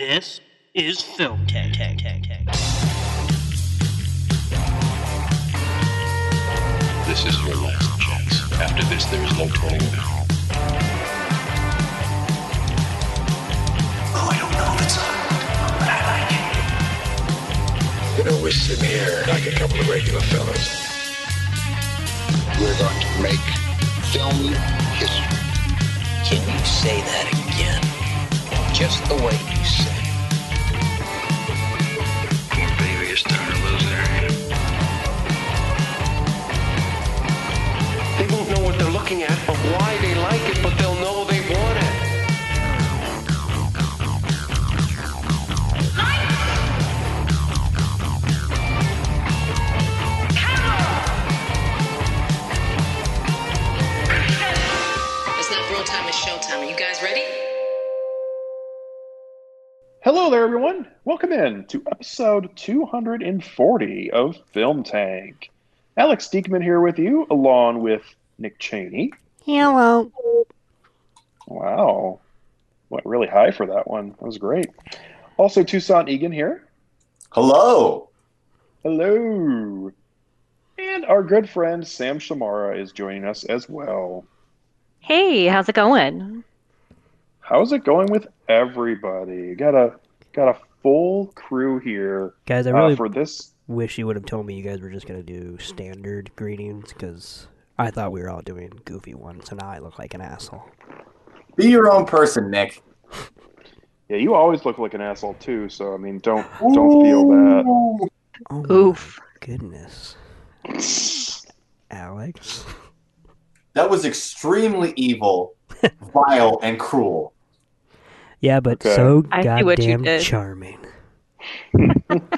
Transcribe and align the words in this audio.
This 0.00 0.40
is 0.72 1.02
Film 1.02 1.46
Tag 1.46 1.74
Tag 1.74 1.98
Tag 1.98 2.24
Tag. 2.24 2.46
This 7.06 7.26
is 7.26 7.38
your 7.44 7.56
last 7.56 8.00
chance. 8.00 8.50
After 8.54 8.82
this, 8.84 9.04
there 9.04 9.22
is 9.22 9.30
no 9.36 9.46
turning 9.48 9.78
back. 9.92 10.26
Oh, 14.16 14.28
I 14.32 14.38
don't 14.40 14.52
know 14.56 14.72
if 14.72 14.80
it's 14.80 14.96
on, 14.96 15.14
but 15.76 15.88
I 15.92 16.00
like 16.08 16.32
it. 18.16 18.24
You 18.24 18.24
know, 18.24 18.42
we're 18.42 18.52
sitting 18.52 18.88
here 18.88 19.22
like 19.28 19.46
a 19.48 19.52
couple 19.52 19.80
of 19.80 19.86
regular 19.90 20.22
fellas. 20.22 20.80
We're 22.58 22.78
going 22.78 23.00
to 23.02 23.22
make 23.22 23.46
film 24.08 24.54
history. 24.96 25.28
Can 26.24 26.40
you 26.48 26.64
say 26.64 27.02
that 27.02 27.28
again? 27.30 27.39
Just 28.80 29.04
the 29.10 29.14
way 29.16 29.36
you 29.52 29.64
said 29.66 29.92
it. 29.92 30.14
Poor 32.48 32.68
baby 32.78 33.12
is 33.12 33.20
starting 33.20 33.54
to 33.54 33.60
lose 33.68 33.84
their 33.84 34.06
hair. 34.14 34.30
They 38.16 38.26
won't 38.34 38.48
know 38.50 38.64
what 38.64 38.78
they're 38.78 38.90
looking 38.90 39.22
at 39.22 39.38
or 39.50 39.56
why 39.76 39.98
they 40.00 40.14
like 40.14 40.40
it, 40.48 40.59
Hello 60.30 60.38
there, 60.38 60.46
everyone. 60.46 60.86
Welcome 61.04 61.32
in 61.32 61.64
to 61.64 61.82
episode 61.90 62.54
240 62.54 64.10
of 64.12 64.36
Film 64.52 64.84
Tank. 64.84 65.50
Alex 65.96 66.28
Diekman 66.28 66.62
here 66.62 66.80
with 66.80 67.00
you, 67.00 67.26
along 67.32 67.82
with 67.82 68.04
Nick 68.38 68.60
Cheney. 68.60 69.12
Hello. 69.44 70.12
Wow. 71.48 72.20
Went 72.90 73.06
really 73.06 73.26
high 73.26 73.50
for 73.50 73.66
that 73.66 73.88
one. 73.88 74.10
That 74.10 74.22
was 74.22 74.38
great. 74.38 74.70
Also, 75.36 75.64
Toussaint 75.64 76.08
Egan 76.08 76.30
here. 76.30 76.64
Hello. 77.30 78.08
Hello. 78.84 79.90
And 80.78 81.04
our 81.06 81.24
good 81.24 81.50
friend 81.50 81.84
Sam 81.84 82.20
Shamara 82.20 82.80
is 82.80 82.92
joining 82.92 83.24
us 83.24 83.42
as 83.42 83.68
well. 83.68 84.24
Hey, 85.00 85.46
how's 85.46 85.68
it 85.68 85.74
going? 85.74 86.44
How's 87.40 87.72
it 87.72 87.82
going 87.82 88.12
with 88.12 88.28
everybody? 88.48 89.56
Got 89.56 89.74
a 89.74 89.94
got 90.32 90.48
a 90.48 90.58
full 90.82 91.26
crew 91.34 91.78
here 91.78 92.34
Guys, 92.46 92.66
I 92.66 92.70
uh, 92.70 92.74
really 92.74 92.96
for 92.96 93.08
this. 93.08 93.52
wish 93.66 93.98
you 93.98 94.06
would 94.06 94.16
have 94.16 94.26
told 94.26 94.46
me 94.46 94.54
you 94.54 94.62
guys 94.62 94.80
were 94.80 94.90
just 94.90 95.06
gonna 95.06 95.22
do 95.22 95.58
standard 95.58 96.30
greetings 96.36 96.92
because 96.92 97.48
I 97.78 97.90
thought 97.90 98.12
we 98.12 98.20
were 98.20 98.30
all 98.30 98.42
doing 98.42 98.70
goofy 98.84 99.14
ones, 99.14 99.48
so 99.48 99.56
now 99.56 99.68
I 99.68 99.78
look 99.78 99.98
like 99.98 100.12
an 100.14 100.20
asshole. 100.20 100.64
Be 101.56 101.68
your 101.68 101.90
own 101.92 102.04
person, 102.06 102.50
Nick. 102.50 102.82
Yeah, 104.08 104.16
you 104.18 104.34
always 104.34 104.64
look 104.64 104.78
like 104.78 104.92
an 104.94 105.00
asshole 105.00 105.34
too. 105.34 105.68
So 105.68 105.94
I 105.94 105.96
mean, 105.96 106.18
don't 106.18 106.46
don't 106.60 107.02
feel 107.04 107.28
bad. 107.28 107.64
Oh 108.50 108.72
Oof. 108.72 109.18
my 109.18 109.46
goodness, 109.46 110.16
Alex. 111.90 112.64
That 113.74 113.88
was 113.88 114.04
extremely 114.04 114.92
evil, 114.96 115.54
vile, 116.12 116.58
and 116.62 116.78
cruel. 116.78 117.32
Yeah, 118.40 118.60
but 118.60 118.84
Okay. 118.84 118.94
so 118.94 119.22
I 119.30 119.42
see 119.42 119.62
what 119.62 119.86
you 119.86 119.96
goddamn 119.96 120.06
charming. 120.18 120.78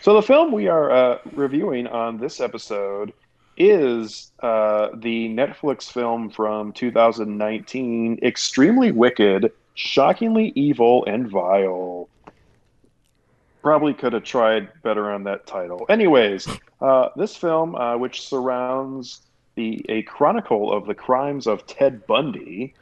So 0.00 0.14
the 0.14 0.22
film 0.22 0.52
we 0.52 0.68
are 0.68 0.90
uh, 0.90 1.18
reviewing 1.32 1.86
on 1.86 2.18
this 2.18 2.40
episode 2.40 3.12
is 3.56 4.32
uh, 4.42 4.88
the 4.96 5.28
Netflix 5.30 5.90
film 5.90 6.28
from 6.28 6.72
2019, 6.72 8.18
Extremely 8.22 8.92
Wicked, 8.92 9.50
Shockingly 9.74 10.52
Evil, 10.54 11.04
and 11.06 11.28
Vile. 11.30 12.08
Probably 13.62 13.94
could 13.94 14.12
have 14.12 14.24
tried 14.24 14.68
better 14.82 15.10
on 15.10 15.24
that 15.24 15.46
title. 15.46 15.86
Anyways, 15.88 16.46
uh, 16.82 17.08
this 17.16 17.34
film, 17.36 17.74
uh, 17.74 17.96
which 17.96 18.28
surrounds 18.28 19.22
the 19.54 19.84
a 19.88 20.02
chronicle 20.02 20.70
of 20.72 20.86
the 20.86 20.94
crimes 20.94 21.46
of 21.46 21.66
Ted 21.66 22.06
Bundy. 22.06 22.74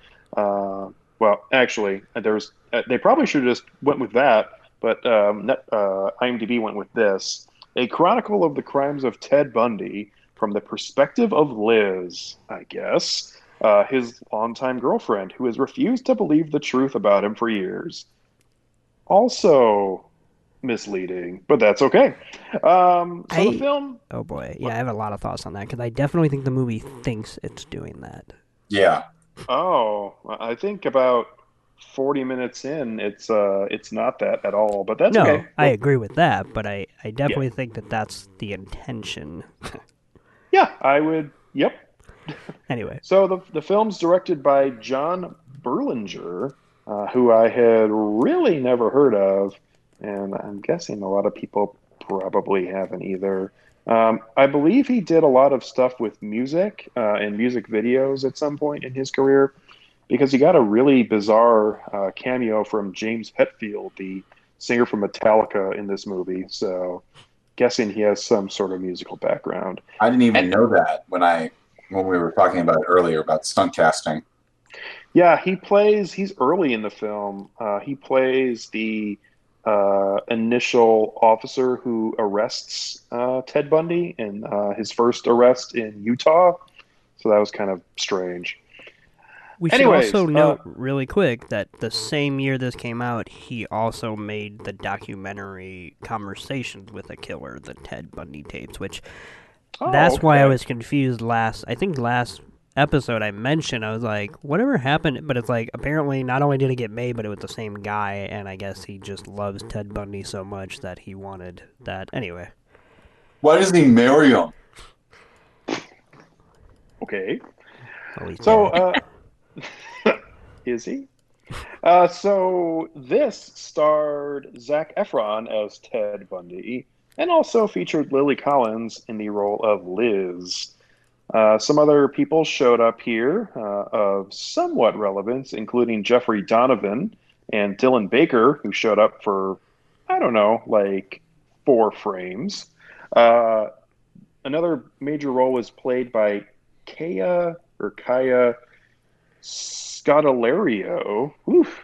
Well, 1.23 1.45
actually, 1.53 2.03
there's 2.21 2.51
uh, 2.73 2.83
they 2.89 2.99
probably 2.99 3.27
should 3.27 3.45
have 3.45 3.53
just 3.53 3.63
went 3.81 4.01
with 4.01 4.11
that, 4.15 4.51
but 4.81 5.07
um, 5.07 5.47
net, 5.47 5.63
uh, 5.71 6.11
IMDb 6.21 6.61
went 6.61 6.75
with 6.77 6.93
this: 6.95 7.47
a 7.77 7.87
chronicle 7.87 8.43
of 8.43 8.57
the 8.57 8.63
crimes 8.63 9.05
of 9.05 9.21
Ted 9.21 9.53
Bundy 9.53 10.11
from 10.35 10.51
the 10.51 10.61
perspective 10.61 11.33
of 11.33 11.53
Liz, 11.57 12.35
I 12.49 12.65
guess, 12.69 13.37
uh, 13.61 13.85
his 13.85 14.21
longtime 14.33 14.81
girlfriend, 14.81 15.31
who 15.31 15.47
has 15.47 15.61
refused 15.61 16.07
to 16.07 16.17
believe 16.17 16.51
the 16.51 16.59
truth 16.59 16.97
about 16.97 17.23
him 17.23 17.37
for 17.37 17.49
years. 17.49 18.05
Also 19.07 20.05
misleading, 20.65 21.45
but 21.47 21.61
that's 21.61 21.83
okay. 21.83 22.17
Um, 22.65 23.27
so 23.31 23.37
I- 23.37 23.53
the 23.53 23.59
film 23.61 24.01
Oh 24.11 24.25
boy, 24.25 24.57
yeah, 24.59 24.71
I 24.71 24.75
have 24.75 24.89
a 24.89 24.93
lot 24.93 25.13
of 25.13 25.21
thoughts 25.21 25.47
on 25.47 25.53
that 25.53 25.69
because 25.69 25.79
I 25.79 25.89
definitely 25.89 26.31
think 26.31 26.45
the 26.45 26.51
movie 26.51 26.81
thinks 26.81 27.39
it's 27.45 27.65
doing 27.65 28.01
that. 28.01 28.33
Yeah. 28.69 29.05
Oh, 29.49 30.15
I 30.41 30.55
think 30.55 30.85
about 30.85 31.27
forty 31.95 32.25
minutes 32.25 32.65
in, 32.65 33.01
it's 33.01 33.31
uh, 33.31 33.67
it's 33.71 33.93
not 33.93 34.19
that 34.21 34.45
at 34.45 34.55
all. 34.55 34.85
But 34.85 34.99
that's 34.99 35.15
no, 35.15 35.23
okay. 35.23 35.47
I 35.59 35.67
agree 35.67 35.97
with 35.97 36.15
that, 36.15 36.53
but 36.53 36.67
I, 36.67 36.87
I 37.05 37.11
definitely 37.11 37.51
think 37.51 37.75
that 37.75 37.91
that's 37.91 38.29
the 38.39 38.53
intention. 38.53 39.45
Yeah, 40.53 40.71
I 40.83 41.01
would. 41.01 41.31
Yep. 41.55 41.73
anyway, 42.69 43.01
So 43.03 43.27
the 43.27 43.39
the 43.53 43.63
film's 43.63 43.99
directed 43.99 44.43
by 44.43 44.71
John 44.71 45.35
Berlinger, 45.63 46.55
uh, 46.87 47.07
who 47.09 47.33
I 47.33 47.49
had 47.49 47.89
really 47.91 48.61
never 48.61 48.91
heard 48.91 49.15
of, 49.15 49.55
and 50.01 50.35
I'm 50.35 50.61
guessing 50.61 51.03
a 51.03 51.09
lot 51.09 51.27
of 51.27 51.35
people 51.35 51.77
probably 52.07 52.67
haven't 52.67 53.03
either. 53.03 53.53
Um, 53.87 54.21
I 54.37 54.47
believe 54.47 54.87
he 54.87 55.01
did 55.01 55.23
a 55.23 55.29
lot 55.29 55.53
of 55.53 55.65
stuff 55.65 55.99
with 55.99 56.21
music 56.23 56.91
uh, 56.97 57.15
and 57.15 57.37
music 57.37 57.67
videos 57.69 58.25
at 58.25 58.39
some 58.39 58.57
point 58.57 58.85
in 58.85 58.95
his 58.95 59.11
career, 59.11 59.55
because 60.09 60.31
he 60.31 60.39
got 60.39 60.55
a 60.55 60.61
really 60.61 61.03
bizarre 61.03 61.83
uh, 61.93 62.11
cameo 62.13 62.65
from 62.65 62.93
James 62.93 63.33
Hetfield, 63.39 63.91
the 63.97 64.23
singer 64.59 64.87
from 64.87 65.01
Metallica, 65.01 65.77
in 65.77 65.87
this 65.87 66.07
movie. 66.07 66.45
So, 66.49 67.03
guessing 67.57 67.91
he 67.91 68.03
has 68.03 68.23
some 68.23 68.49
sort 68.49 68.73
of 68.73 68.81
musical 68.81 69.17
background. 69.17 69.81
I 70.01 70.11
didn't 70.11 70.23
even 70.23 70.49
know 70.49 70.69
that 70.69 71.05
when 71.09 71.23
I 71.23 71.51
when 71.91 72.07
we 72.07 72.19
were 72.19 72.33
talking 72.33 72.61
about 72.61 72.77
it 72.77 72.87
earlier 72.87 73.21
about 73.21 73.45
stunt 73.45 73.75
casting. 73.75 74.23
Yeah, 75.13 75.39
he 75.39 75.57
plays. 75.57 76.13
He's 76.13 76.33
early 76.41 76.73
in 76.73 76.83
the 76.83 76.91
film. 76.91 77.51
Uh, 77.59 77.81
he 77.81 77.95
plays 77.95 78.69
the 78.69 79.19
uh, 79.65 80.19
initial 80.29 81.19
officer 81.23 81.77
who 81.77 82.15
arrests 82.19 83.03
uh, 83.13 83.43
Ted 83.47 83.71
Bundy 83.71 84.15
in 84.19 84.45
uh, 84.45 84.75
his 84.75 84.91
first 84.91 85.27
arrest 85.27 85.75
in 85.75 86.03
Utah. 86.03 86.57
So 87.19 87.29
that 87.29 87.39
was 87.39 87.51
kind 87.51 87.71
of 87.71 87.81
strange. 87.97 88.59
we 89.61 89.71
should 89.71 89.83
also 89.83 90.27
uh, 90.27 90.31
note 90.31 90.61
really 90.65 91.07
quick 91.07 91.49
that 91.49 91.69
the 91.81 91.91
same 91.91 92.41
year 92.41 92.59
this 92.59 92.75
came 92.75 93.01
out, 93.01 93.29
he 93.29 93.67
also 93.69 94.17
made 94.17 94.65
the 94.65 94.73
documentary 94.73 95.95
"Conversations 96.03 96.91
with 96.91 97.11
a 97.11 97.17
Killer," 97.17 97.61
the 97.61 97.75
Ted 97.75 98.11
Bundy 98.11 98.43
tapes, 98.43 98.81
which 98.81 99.03
Oh, 99.81 99.91
That's 99.91 100.23
why 100.23 100.39
I 100.39 100.47
was 100.47 100.65
confused 100.65 101.21
last. 101.21 101.65
I 101.67 101.75
think 101.75 101.99
last 101.99 102.41
episode 102.77 103.23
I 103.23 103.31
mentioned 103.31 103.85
I 103.85 103.93
was 103.93 104.03
like, 104.03 104.35
whatever 104.43 104.77
happened? 104.79 105.27
But 105.27 105.37
it's 105.37 105.49
like 105.49 105.71
apparently 105.75 106.23
not 106.23 106.43
only 106.43 106.59
did 106.59 106.71
it 106.71 106.77
get 106.77 106.91
made, 106.91 107.17
but 107.17 107.25
it 107.25 107.29
was 107.29 107.39
the 107.39 107.49
same 107.49 107.75
guy, 107.75 108.29
and 108.31 108.49
I 108.49 108.57
guess 108.57 108.85
he 108.85 108.99
just 108.99 109.27
loves 109.27 109.63
Ted 109.69 109.93
Bundy 109.93 110.23
so 110.23 110.45
much 110.45 110.81
that 110.81 110.99
he 110.99 111.15
wanted 111.15 111.63
that. 111.81 112.09
Anyway, 112.13 112.49
Why 113.41 113.59
doesn't 113.59 113.77
he 113.77 113.87
marry 113.87 114.31
him? 114.31 114.53
Okay. 117.03 117.41
at 118.17 118.45
So, 118.45 118.67
uh, 118.67 118.93
is 120.65 120.85
he? 120.85 121.09
Uh, 121.83 122.07
so 122.09 122.89
this 122.95 123.53
starred 123.55 124.57
Zac 124.59 124.95
Efron 124.97 125.51
as 125.51 125.79
Ted 125.79 126.29
Bundy, 126.29 126.87
and 127.19 127.31
also 127.31 127.67
featured 127.67 128.13
Lily 128.13 128.37
Collins 128.37 129.05
in 129.09 129.19
the 129.19 129.29
role 129.29 129.61
of 129.65 129.87
Liz. 129.87 130.75
Uh, 131.33 131.59
some 131.59 131.79
other 131.79 132.09
people 132.09 132.45
showed 132.45 132.81
up 132.81 133.01
here 133.01 133.51
uh, 133.57 133.85
of 133.93 134.33
somewhat 134.33 134.97
relevance, 134.97 135.53
including 135.53 136.05
Jeffrey 136.05 136.43
Donovan 136.43 137.15
and 137.53 137.79
Dylan 137.79 138.11
Baker, 138.11 138.61
who 138.63 138.73
showed 138.73 138.99
up 138.99 139.23
for, 139.23 139.59
I 140.09 140.19
don't 140.19 140.35
know, 140.35 140.63
like 140.67 141.23
four 141.65 141.91
frames. 141.91 142.67
Uh, 143.17 143.69
another 144.45 144.85
major 145.01 145.33
role 145.33 145.53
was 145.53 145.71
played 145.71 146.13
by 146.13 146.45
Kaya 146.87 147.57
or 147.79 147.91
Kaya 147.91 148.57
Scodelario. 149.43 151.33
Oof. 151.49 151.83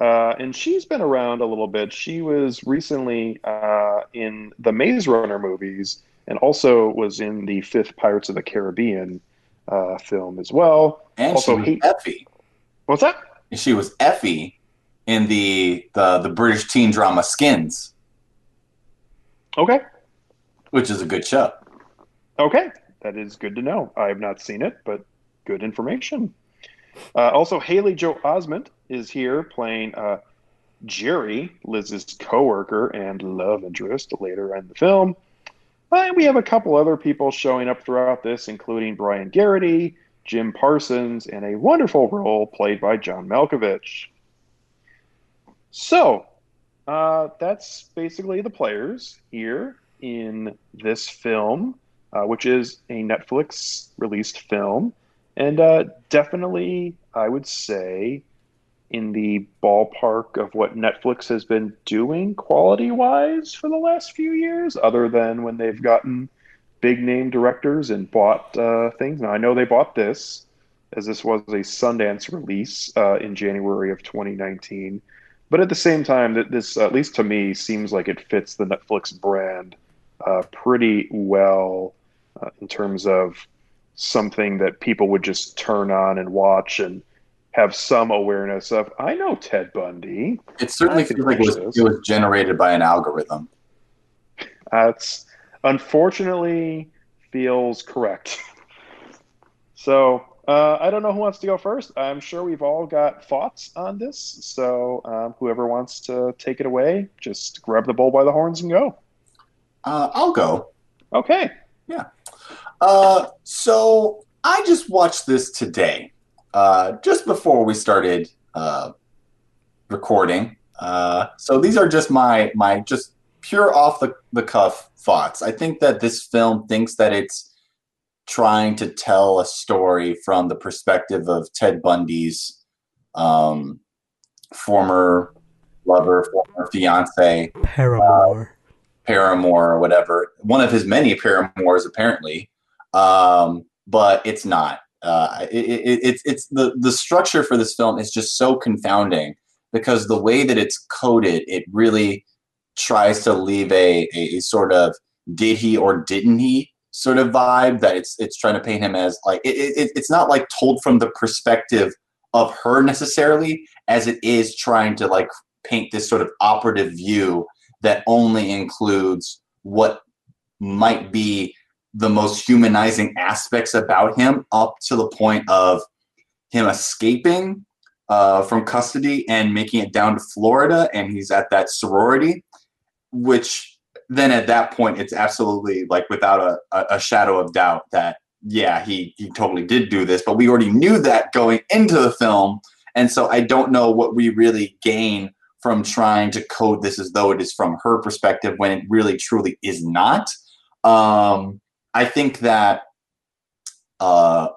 Uh, 0.00 0.34
and 0.38 0.54
she's 0.54 0.84
been 0.84 1.00
around 1.00 1.40
a 1.40 1.46
little 1.46 1.66
bit. 1.66 1.92
She 1.92 2.22
was 2.22 2.62
recently 2.64 3.40
uh, 3.42 4.02
in 4.12 4.52
the 4.60 4.70
Maze 4.72 5.08
Runner 5.08 5.40
movies 5.40 6.02
and 6.28 6.38
also 6.38 6.88
was 6.90 7.18
in 7.20 7.44
the 7.46 7.60
fifth 7.62 7.96
Pirates 7.96 8.28
of 8.28 8.36
the 8.36 8.42
Caribbean 8.42 9.20
uh, 9.66 9.98
film 9.98 10.38
as 10.38 10.52
well. 10.52 11.02
And 11.16 11.34
also, 11.34 11.62
she 11.64 11.72
was 11.72 11.80
Effie. 11.82 12.26
what's 12.86 13.02
that? 13.02 13.16
She 13.52 13.72
was 13.72 13.94
Effie 13.98 14.58
in 15.06 15.26
the 15.26 15.88
the 15.94 16.18
the 16.18 16.28
British 16.28 16.68
teen 16.68 16.90
drama 16.92 17.22
Skins, 17.24 17.92
Okay. 19.56 19.80
which 20.70 20.90
is 20.90 21.02
a 21.02 21.06
good 21.06 21.26
show. 21.26 21.52
Okay, 22.38 22.68
that 23.00 23.16
is 23.16 23.34
good 23.36 23.56
to 23.56 23.62
know. 23.62 23.90
I 23.96 24.06
have 24.08 24.20
not 24.20 24.40
seen 24.40 24.62
it, 24.62 24.78
but 24.84 25.04
good 25.44 25.62
information. 25.64 26.32
Uh, 27.14 27.30
also, 27.30 27.58
Haley 27.58 27.94
Joel 27.94 28.16
Osment 28.24 28.66
is 28.88 29.10
here 29.10 29.42
playing 29.42 29.94
uh, 29.94 30.18
Jerry, 30.84 31.56
Liz's 31.64 32.04
coworker 32.18 32.88
and 32.88 33.22
love 33.22 33.64
interest 33.64 34.12
later 34.20 34.54
in 34.54 34.68
the 34.68 34.74
film. 34.74 35.16
And 35.90 36.16
we 36.16 36.24
have 36.24 36.36
a 36.36 36.42
couple 36.42 36.76
other 36.76 36.96
people 36.96 37.30
showing 37.30 37.68
up 37.68 37.82
throughout 37.82 38.22
this, 38.22 38.48
including 38.48 38.94
Brian 38.94 39.30
Geraghty, 39.30 39.96
Jim 40.24 40.52
Parsons, 40.52 41.26
and 41.26 41.44
a 41.44 41.56
wonderful 41.56 42.08
role 42.08 42.46
played 42.46 42.80
by 42.80 42.96
John 42.96 43.28
Malkovich. 43.28 44.06
So, 45.70 46.26
uh, 46.86 47.28
that's 47.40 47.84
basically 47.94 48.42
the 48.42 48.50
players 48.50 49.18
here 49.30 49.76
in 50.00 50.56
this 50.74 51.08
film 51.08 51.74
uh, 52.12 52.22
which 52.22 52.46
is 52.46 52.78
a 52.88 53.02
Netflix 53.02 53.88
released 53.98 54.40
film. 54.48 54.92
And 55.36 55.60
uh, 55.60 55.84
definitely, 56.08 56.94
I 57.14 57.28
would 57.28 57.46
say, 57.46 58.22
in 58.90 59.12
the 59.12 59.46
ballpark 59.62 60.42
of 60.42 60.54
what 60.54 60.76
Netflix 60.76 61.28
has 61.28 61.44
been 61.44 61.74
doing 61.84 62.34
quality 62.34 62.90
wise 62.90 63.52
for 63.52 63.68
the 63.68 63.76
last 63.76 64.12
few 64.12 64.32
years, 64.32 64.76
other 64.82 65.08
than 65.08 65.42
when 65.42 65.56
they've 65.58 65.82
gotten 65.82 66.28
big 66.80 67.00
name 67.00 67.30
directors 67.30 67.90
and 67.90 68.10
bought 68.10 68.56
uh, 68.56 68.90
things. 68.92 69.20
Now, 69.20 69.30
I 69.30 69.38
know 69.38 69.54
they 69.54 69.64
bought 69.64 69.94
this, 69.94 70.46
as 70.96 71.06
this 71.06 71.24
was 71.24 71.42
a 71.48 71.60
Sundance 71.60 72.32
release 72.32 72.90
uh, 72.96 73.16
in 73.16 73.34
January 73.34 73.90
of 73.90 74.02
2019. 74.02 75.02
But 75.50 75.60
at 75.60 75.68
the 75.68 75.74
same 75.74 76.04
time, 76.04 76.46
this, 76.50 76.76
at 76.76 76.92
least 76.92 77.14
to 77.16 77.24
me, 77.24 77.54
seems 77.54 77.92
like 77.92 78.08
it 78.08 78.28
fits 78.28 78.54
the 78.54 78.64
Netflix 78.64 79.18
brand 79.18 79.76
uh, 80.26 80.42
pretty 80.52 81.08
well 81.10 81.94
uh, 82.40 82.50
in 82.60 82.68
terms 82.68 83.06
of 83.06 83.46
something 83.94 84.58
that 84.58 84.80
people 84.80 85.08
would 85.08 85.24
just 85.24 85.58
turn 85.58 85.90
on 85.90 86.18
and 86.18 86.30
watch 86.30 86.80
and 86.80 87.02
have 87.58 87.74
some 87.74 88.10
awareness 88.10 88.72
of. 88.72 88.92
I 88.98 89.14
know 89.14 89.34
Ted 89.34 89.72
Bundy. 89.72 90.40
It 90.60 90.70
certainly 90.70 91.02
I 91.02 91.06
feels 91.06 91.26
like 91.26 91.40
it 91.40 91.46
was, 91.46 91.76
it 91.76 91.82
was 91.82 92.00
generated 92.04 92.56
by 92.56 92.72
an 92.72 92.82
algorithm. 92.82 93.48
That's 94.70 95.26
unfortunately 95.64 96.90
feels 97.32 97.82
correct. 97.82 98.38
so 99.74 100.24
uh, 100.46 100.78
I 100.80 100.90
don't 100.90 101.02
know 101.02 101.12
who 101.12 101.18
wants 101.18 101.38
to 101.40 101.46
go 101.46 101.58
first. 101.58 101.92
I'm 101.96 102.20
sure 102.20 102.42
we've 102.42 102.62
all 102.62 102.86
got 102.86 103.24
thoughts 103.24 103.70
on 103.76 103.98
this. 103.98 104.38
So 104.40 105.02
um, 105.04 105.34
whoever 105.38 105.66
wants 105.66 106.00
to 106.00 106.34
take 106.38 106.60
it 106.60 106.66
away, 106.66 107.08
just 107.20 107.60
grab 107.60 107.86
the 107.86 107.92
bull 107.92 108.10
by 108.10 108.24
the 108.24 108.32
horns 108.32 108.62
and 108.62 108.70
go. 108.70 108.98
Uh, 109.84 110.10
I'll 110.14 110.32
go. 110.32 110.70
Okay. 111.12 111.50
Yeah. 111.86 112.04
Uh, 112.80 113.26
so 113.44 114.24
I 114.44 114.62
just 114.66 114.88
watched 114.88 115.26
this 115.26 115.50
today, 115.50 116.12
uh, 116.58 116.98
just 117.04 117.24
before 117.24 117.64
we 117.64 117.72
started 117.72 118.28
uh, 118.54 118.90
recording. 119.90 120.56
Uh, 120.80 121.26
so 121.36 121.60
these 121.60 121.76
are 121.76 121.86
just 121.86 122.10
my 122.10 122.50
my 122.56 122.80
just 122.80 123.12
pure 123.42 123.72
off 123.72 124.00
the, 124.00 124.12
the 124.32 124.42
cuff 124.42 124.90
thoughts. 124.96 125.40
I 125.40 125.52
think 125.52 125.78
that 125.78 126.00
this 126.00 126.26
film 126.26 126.66
thinks 126.66 126.96
that 126.96 127.12
it's 127.12 127.54
trying 128.26 128.74
to 128.74 128.88
tell 128.88 129.38
a 129.38 129.46
story 129.46 130.16
from 130.24 130.48
the 130.48 130.56
perspective 130.56 131.28
of 131.28 131.48
Ted 131.52 131.80
Bundy's 131.80 132.64
um, 133.14 133.78
former 134.52 135.34
lover, 135.84 136.28
former 136.32 136.68
fiance, 136.72 137.52
Paramore. 137.62 138.56
paramour 139.06 139.74
or 139.74 139.78
whatever. 139.78 140.32
One 140.40 140.60
of 140.60 140.72
his 140.72 140.84
many 140.84 141.14
paramours, 141.14 141.86
apparently, 141.86 142.50
um, 142.94 143.64
but 143.86 144.26
it's 144.26 144.44
not. 144.44 144.80
Uh, 145.02 145.46
it, 145.50 145.64
it, 145.64 146.00
it's 146.02 146.22
it's 146.24 146.46
the 146.48 146.74
the 146.78 146.92
structure 146.92 147.44
for 147.44 147.56
this 147.56 147.74
film 147.74 147.98
is 147.98 148.10
just 148.10 148.36
so 148.36 148.56
confounding 148.56 149.34
because 149.72 150.08
the 150.08 150.20
way 150.20 150.44
that 150.44 150.58
it's 150.58 150.78
coded, 150.90 151.44
it 151.46 151.64
really 151.72 152.24
tries 152.76 153.22
to 153.24 153.32
leave 153.32 153.70
a, 153.72 154.08
a, 154.14 154.36
a 154.36 154.40
sort 154.40 154.72
of 154.72 154.94
did 155.34 155.58
he 155.58 155.76
or 155.76 155.98
didn't 156.04 156.38
he 156.38 156.70
sort 156.90 157.18
of 157.18 157.28
vibe 157.28 157.80
that 157.80 157.96
it's 157.96 158.16
it's 158.18 158.36
trying 158.36 158.54
to 158.54 158.60
paint 158.60 158.82
him 158.82 158.94
as 158.96 159.18
like 159.24 159.40
it, 159.44 159.50
it, 159.50 159.90
it's 159.94 160.10
not 160.10 160.28
like 160.28 160.46
told 160.58 160.80
from 160.82 160.98
the 160.98 161.10
perspective 161.10 161.92
of 162.34 162.54
her 162.62 162.82
necessarily 162.82 163.62
as 163.88 164.06
it 164.06 164.18
is 164.22 164.56
trying 164.56 164.94
to 164.96 165.06
like 165.06 165.28
paint 165.64 165.90
this 165.92 166.08
sort 166.08 166.22
of 166.22 166.30
operative 166.40 166.92
view 166.92 167.46
that 167.82 168.02
only 168.06 168.50
includes 168.50 169.40
what 169.62 170.00
might 170.60 171.12
be 171.12 171.54
the 171.94 172.08
most 172.08 172.46
humanizing 172.46 173.14
aspects 173.16 173.74
about 173.74 174.18
him 174.18 174.44
up 174.52 174.76
to 174.86 174.96
the 174.96 175.08
point 175.08 175.48
of 175.48 175.82
him 176.50 176.66
escaping 176.66 177.64
uh, 178.08 178.42
from 178.42 178.64
custody 178.64 179.28
and 179.28 179.52
making 179.52 179.82
it 179.82 179.92
down 179.92 180.14
to 180.14 180.20
Florida, 180.34 180.88
and 180.94 181.10
he's 181.10 181.30
at 181.30 181.50
that 181.50 181.70
sorority, 181.70 182.44
which 183.12 183.78
then 184.08 184.30
at 184.30 184.46
that 184.46 184.72
point 184.72 184.98
it's 184.98 185.12
absolutely 185.12 185.84
like 185.90 186.08
without 186.08 186.58
a, 186.72 186.86
a, 186.94 186.98
shadow 186.98 187.38
of 187.38 187.52
doubt 187.52 187.82
that 187.92 188.16
yeah 188.42 188.82
he 188.82 189.14
he 189.18 189.30
totally 189.32 189.64
did 189.64 189.90
do 189.90 190.04
this, 190.04 190.22
but 190.24 190.36
we 190.36 190.48
already 190.48 190.70
knew 190.70 190.98
that 190.98 191.32
going 191.32 191.60
into 191.70 192.00
the 192.00 192.12
film, 192.12 192.60
and 192.94 193.10
so 193.10 193.28
I 193.28 193.40
don't 193.40 193.70
know 193.70 193.90
what 193.90 194.14
we 194.14 194.30
really 194.30 194.78
gain 194.82 195.30
from 195.62 195.82
trying 195.82 196.30
to 196.30 196.44
code 196.44 196.82
this 196.82 196.98
as 196.98 197.12
though 197.12 197.30
it 197.30 197.42
is 197.42 197.52
from 197.52 197.76
her 197.82 197.98
perspective 198.00 198.54
when 198.58 198.70
it 198.70 198.84
really 198.88 199.16
truly 199.16 199.58
is 199.62 199.84
not. 199.84 200.30
Um, 200.84 201.60
I 201.98 202.04
think 202.04 202.38
that 202.38 202.82
uh, 203.98 204.50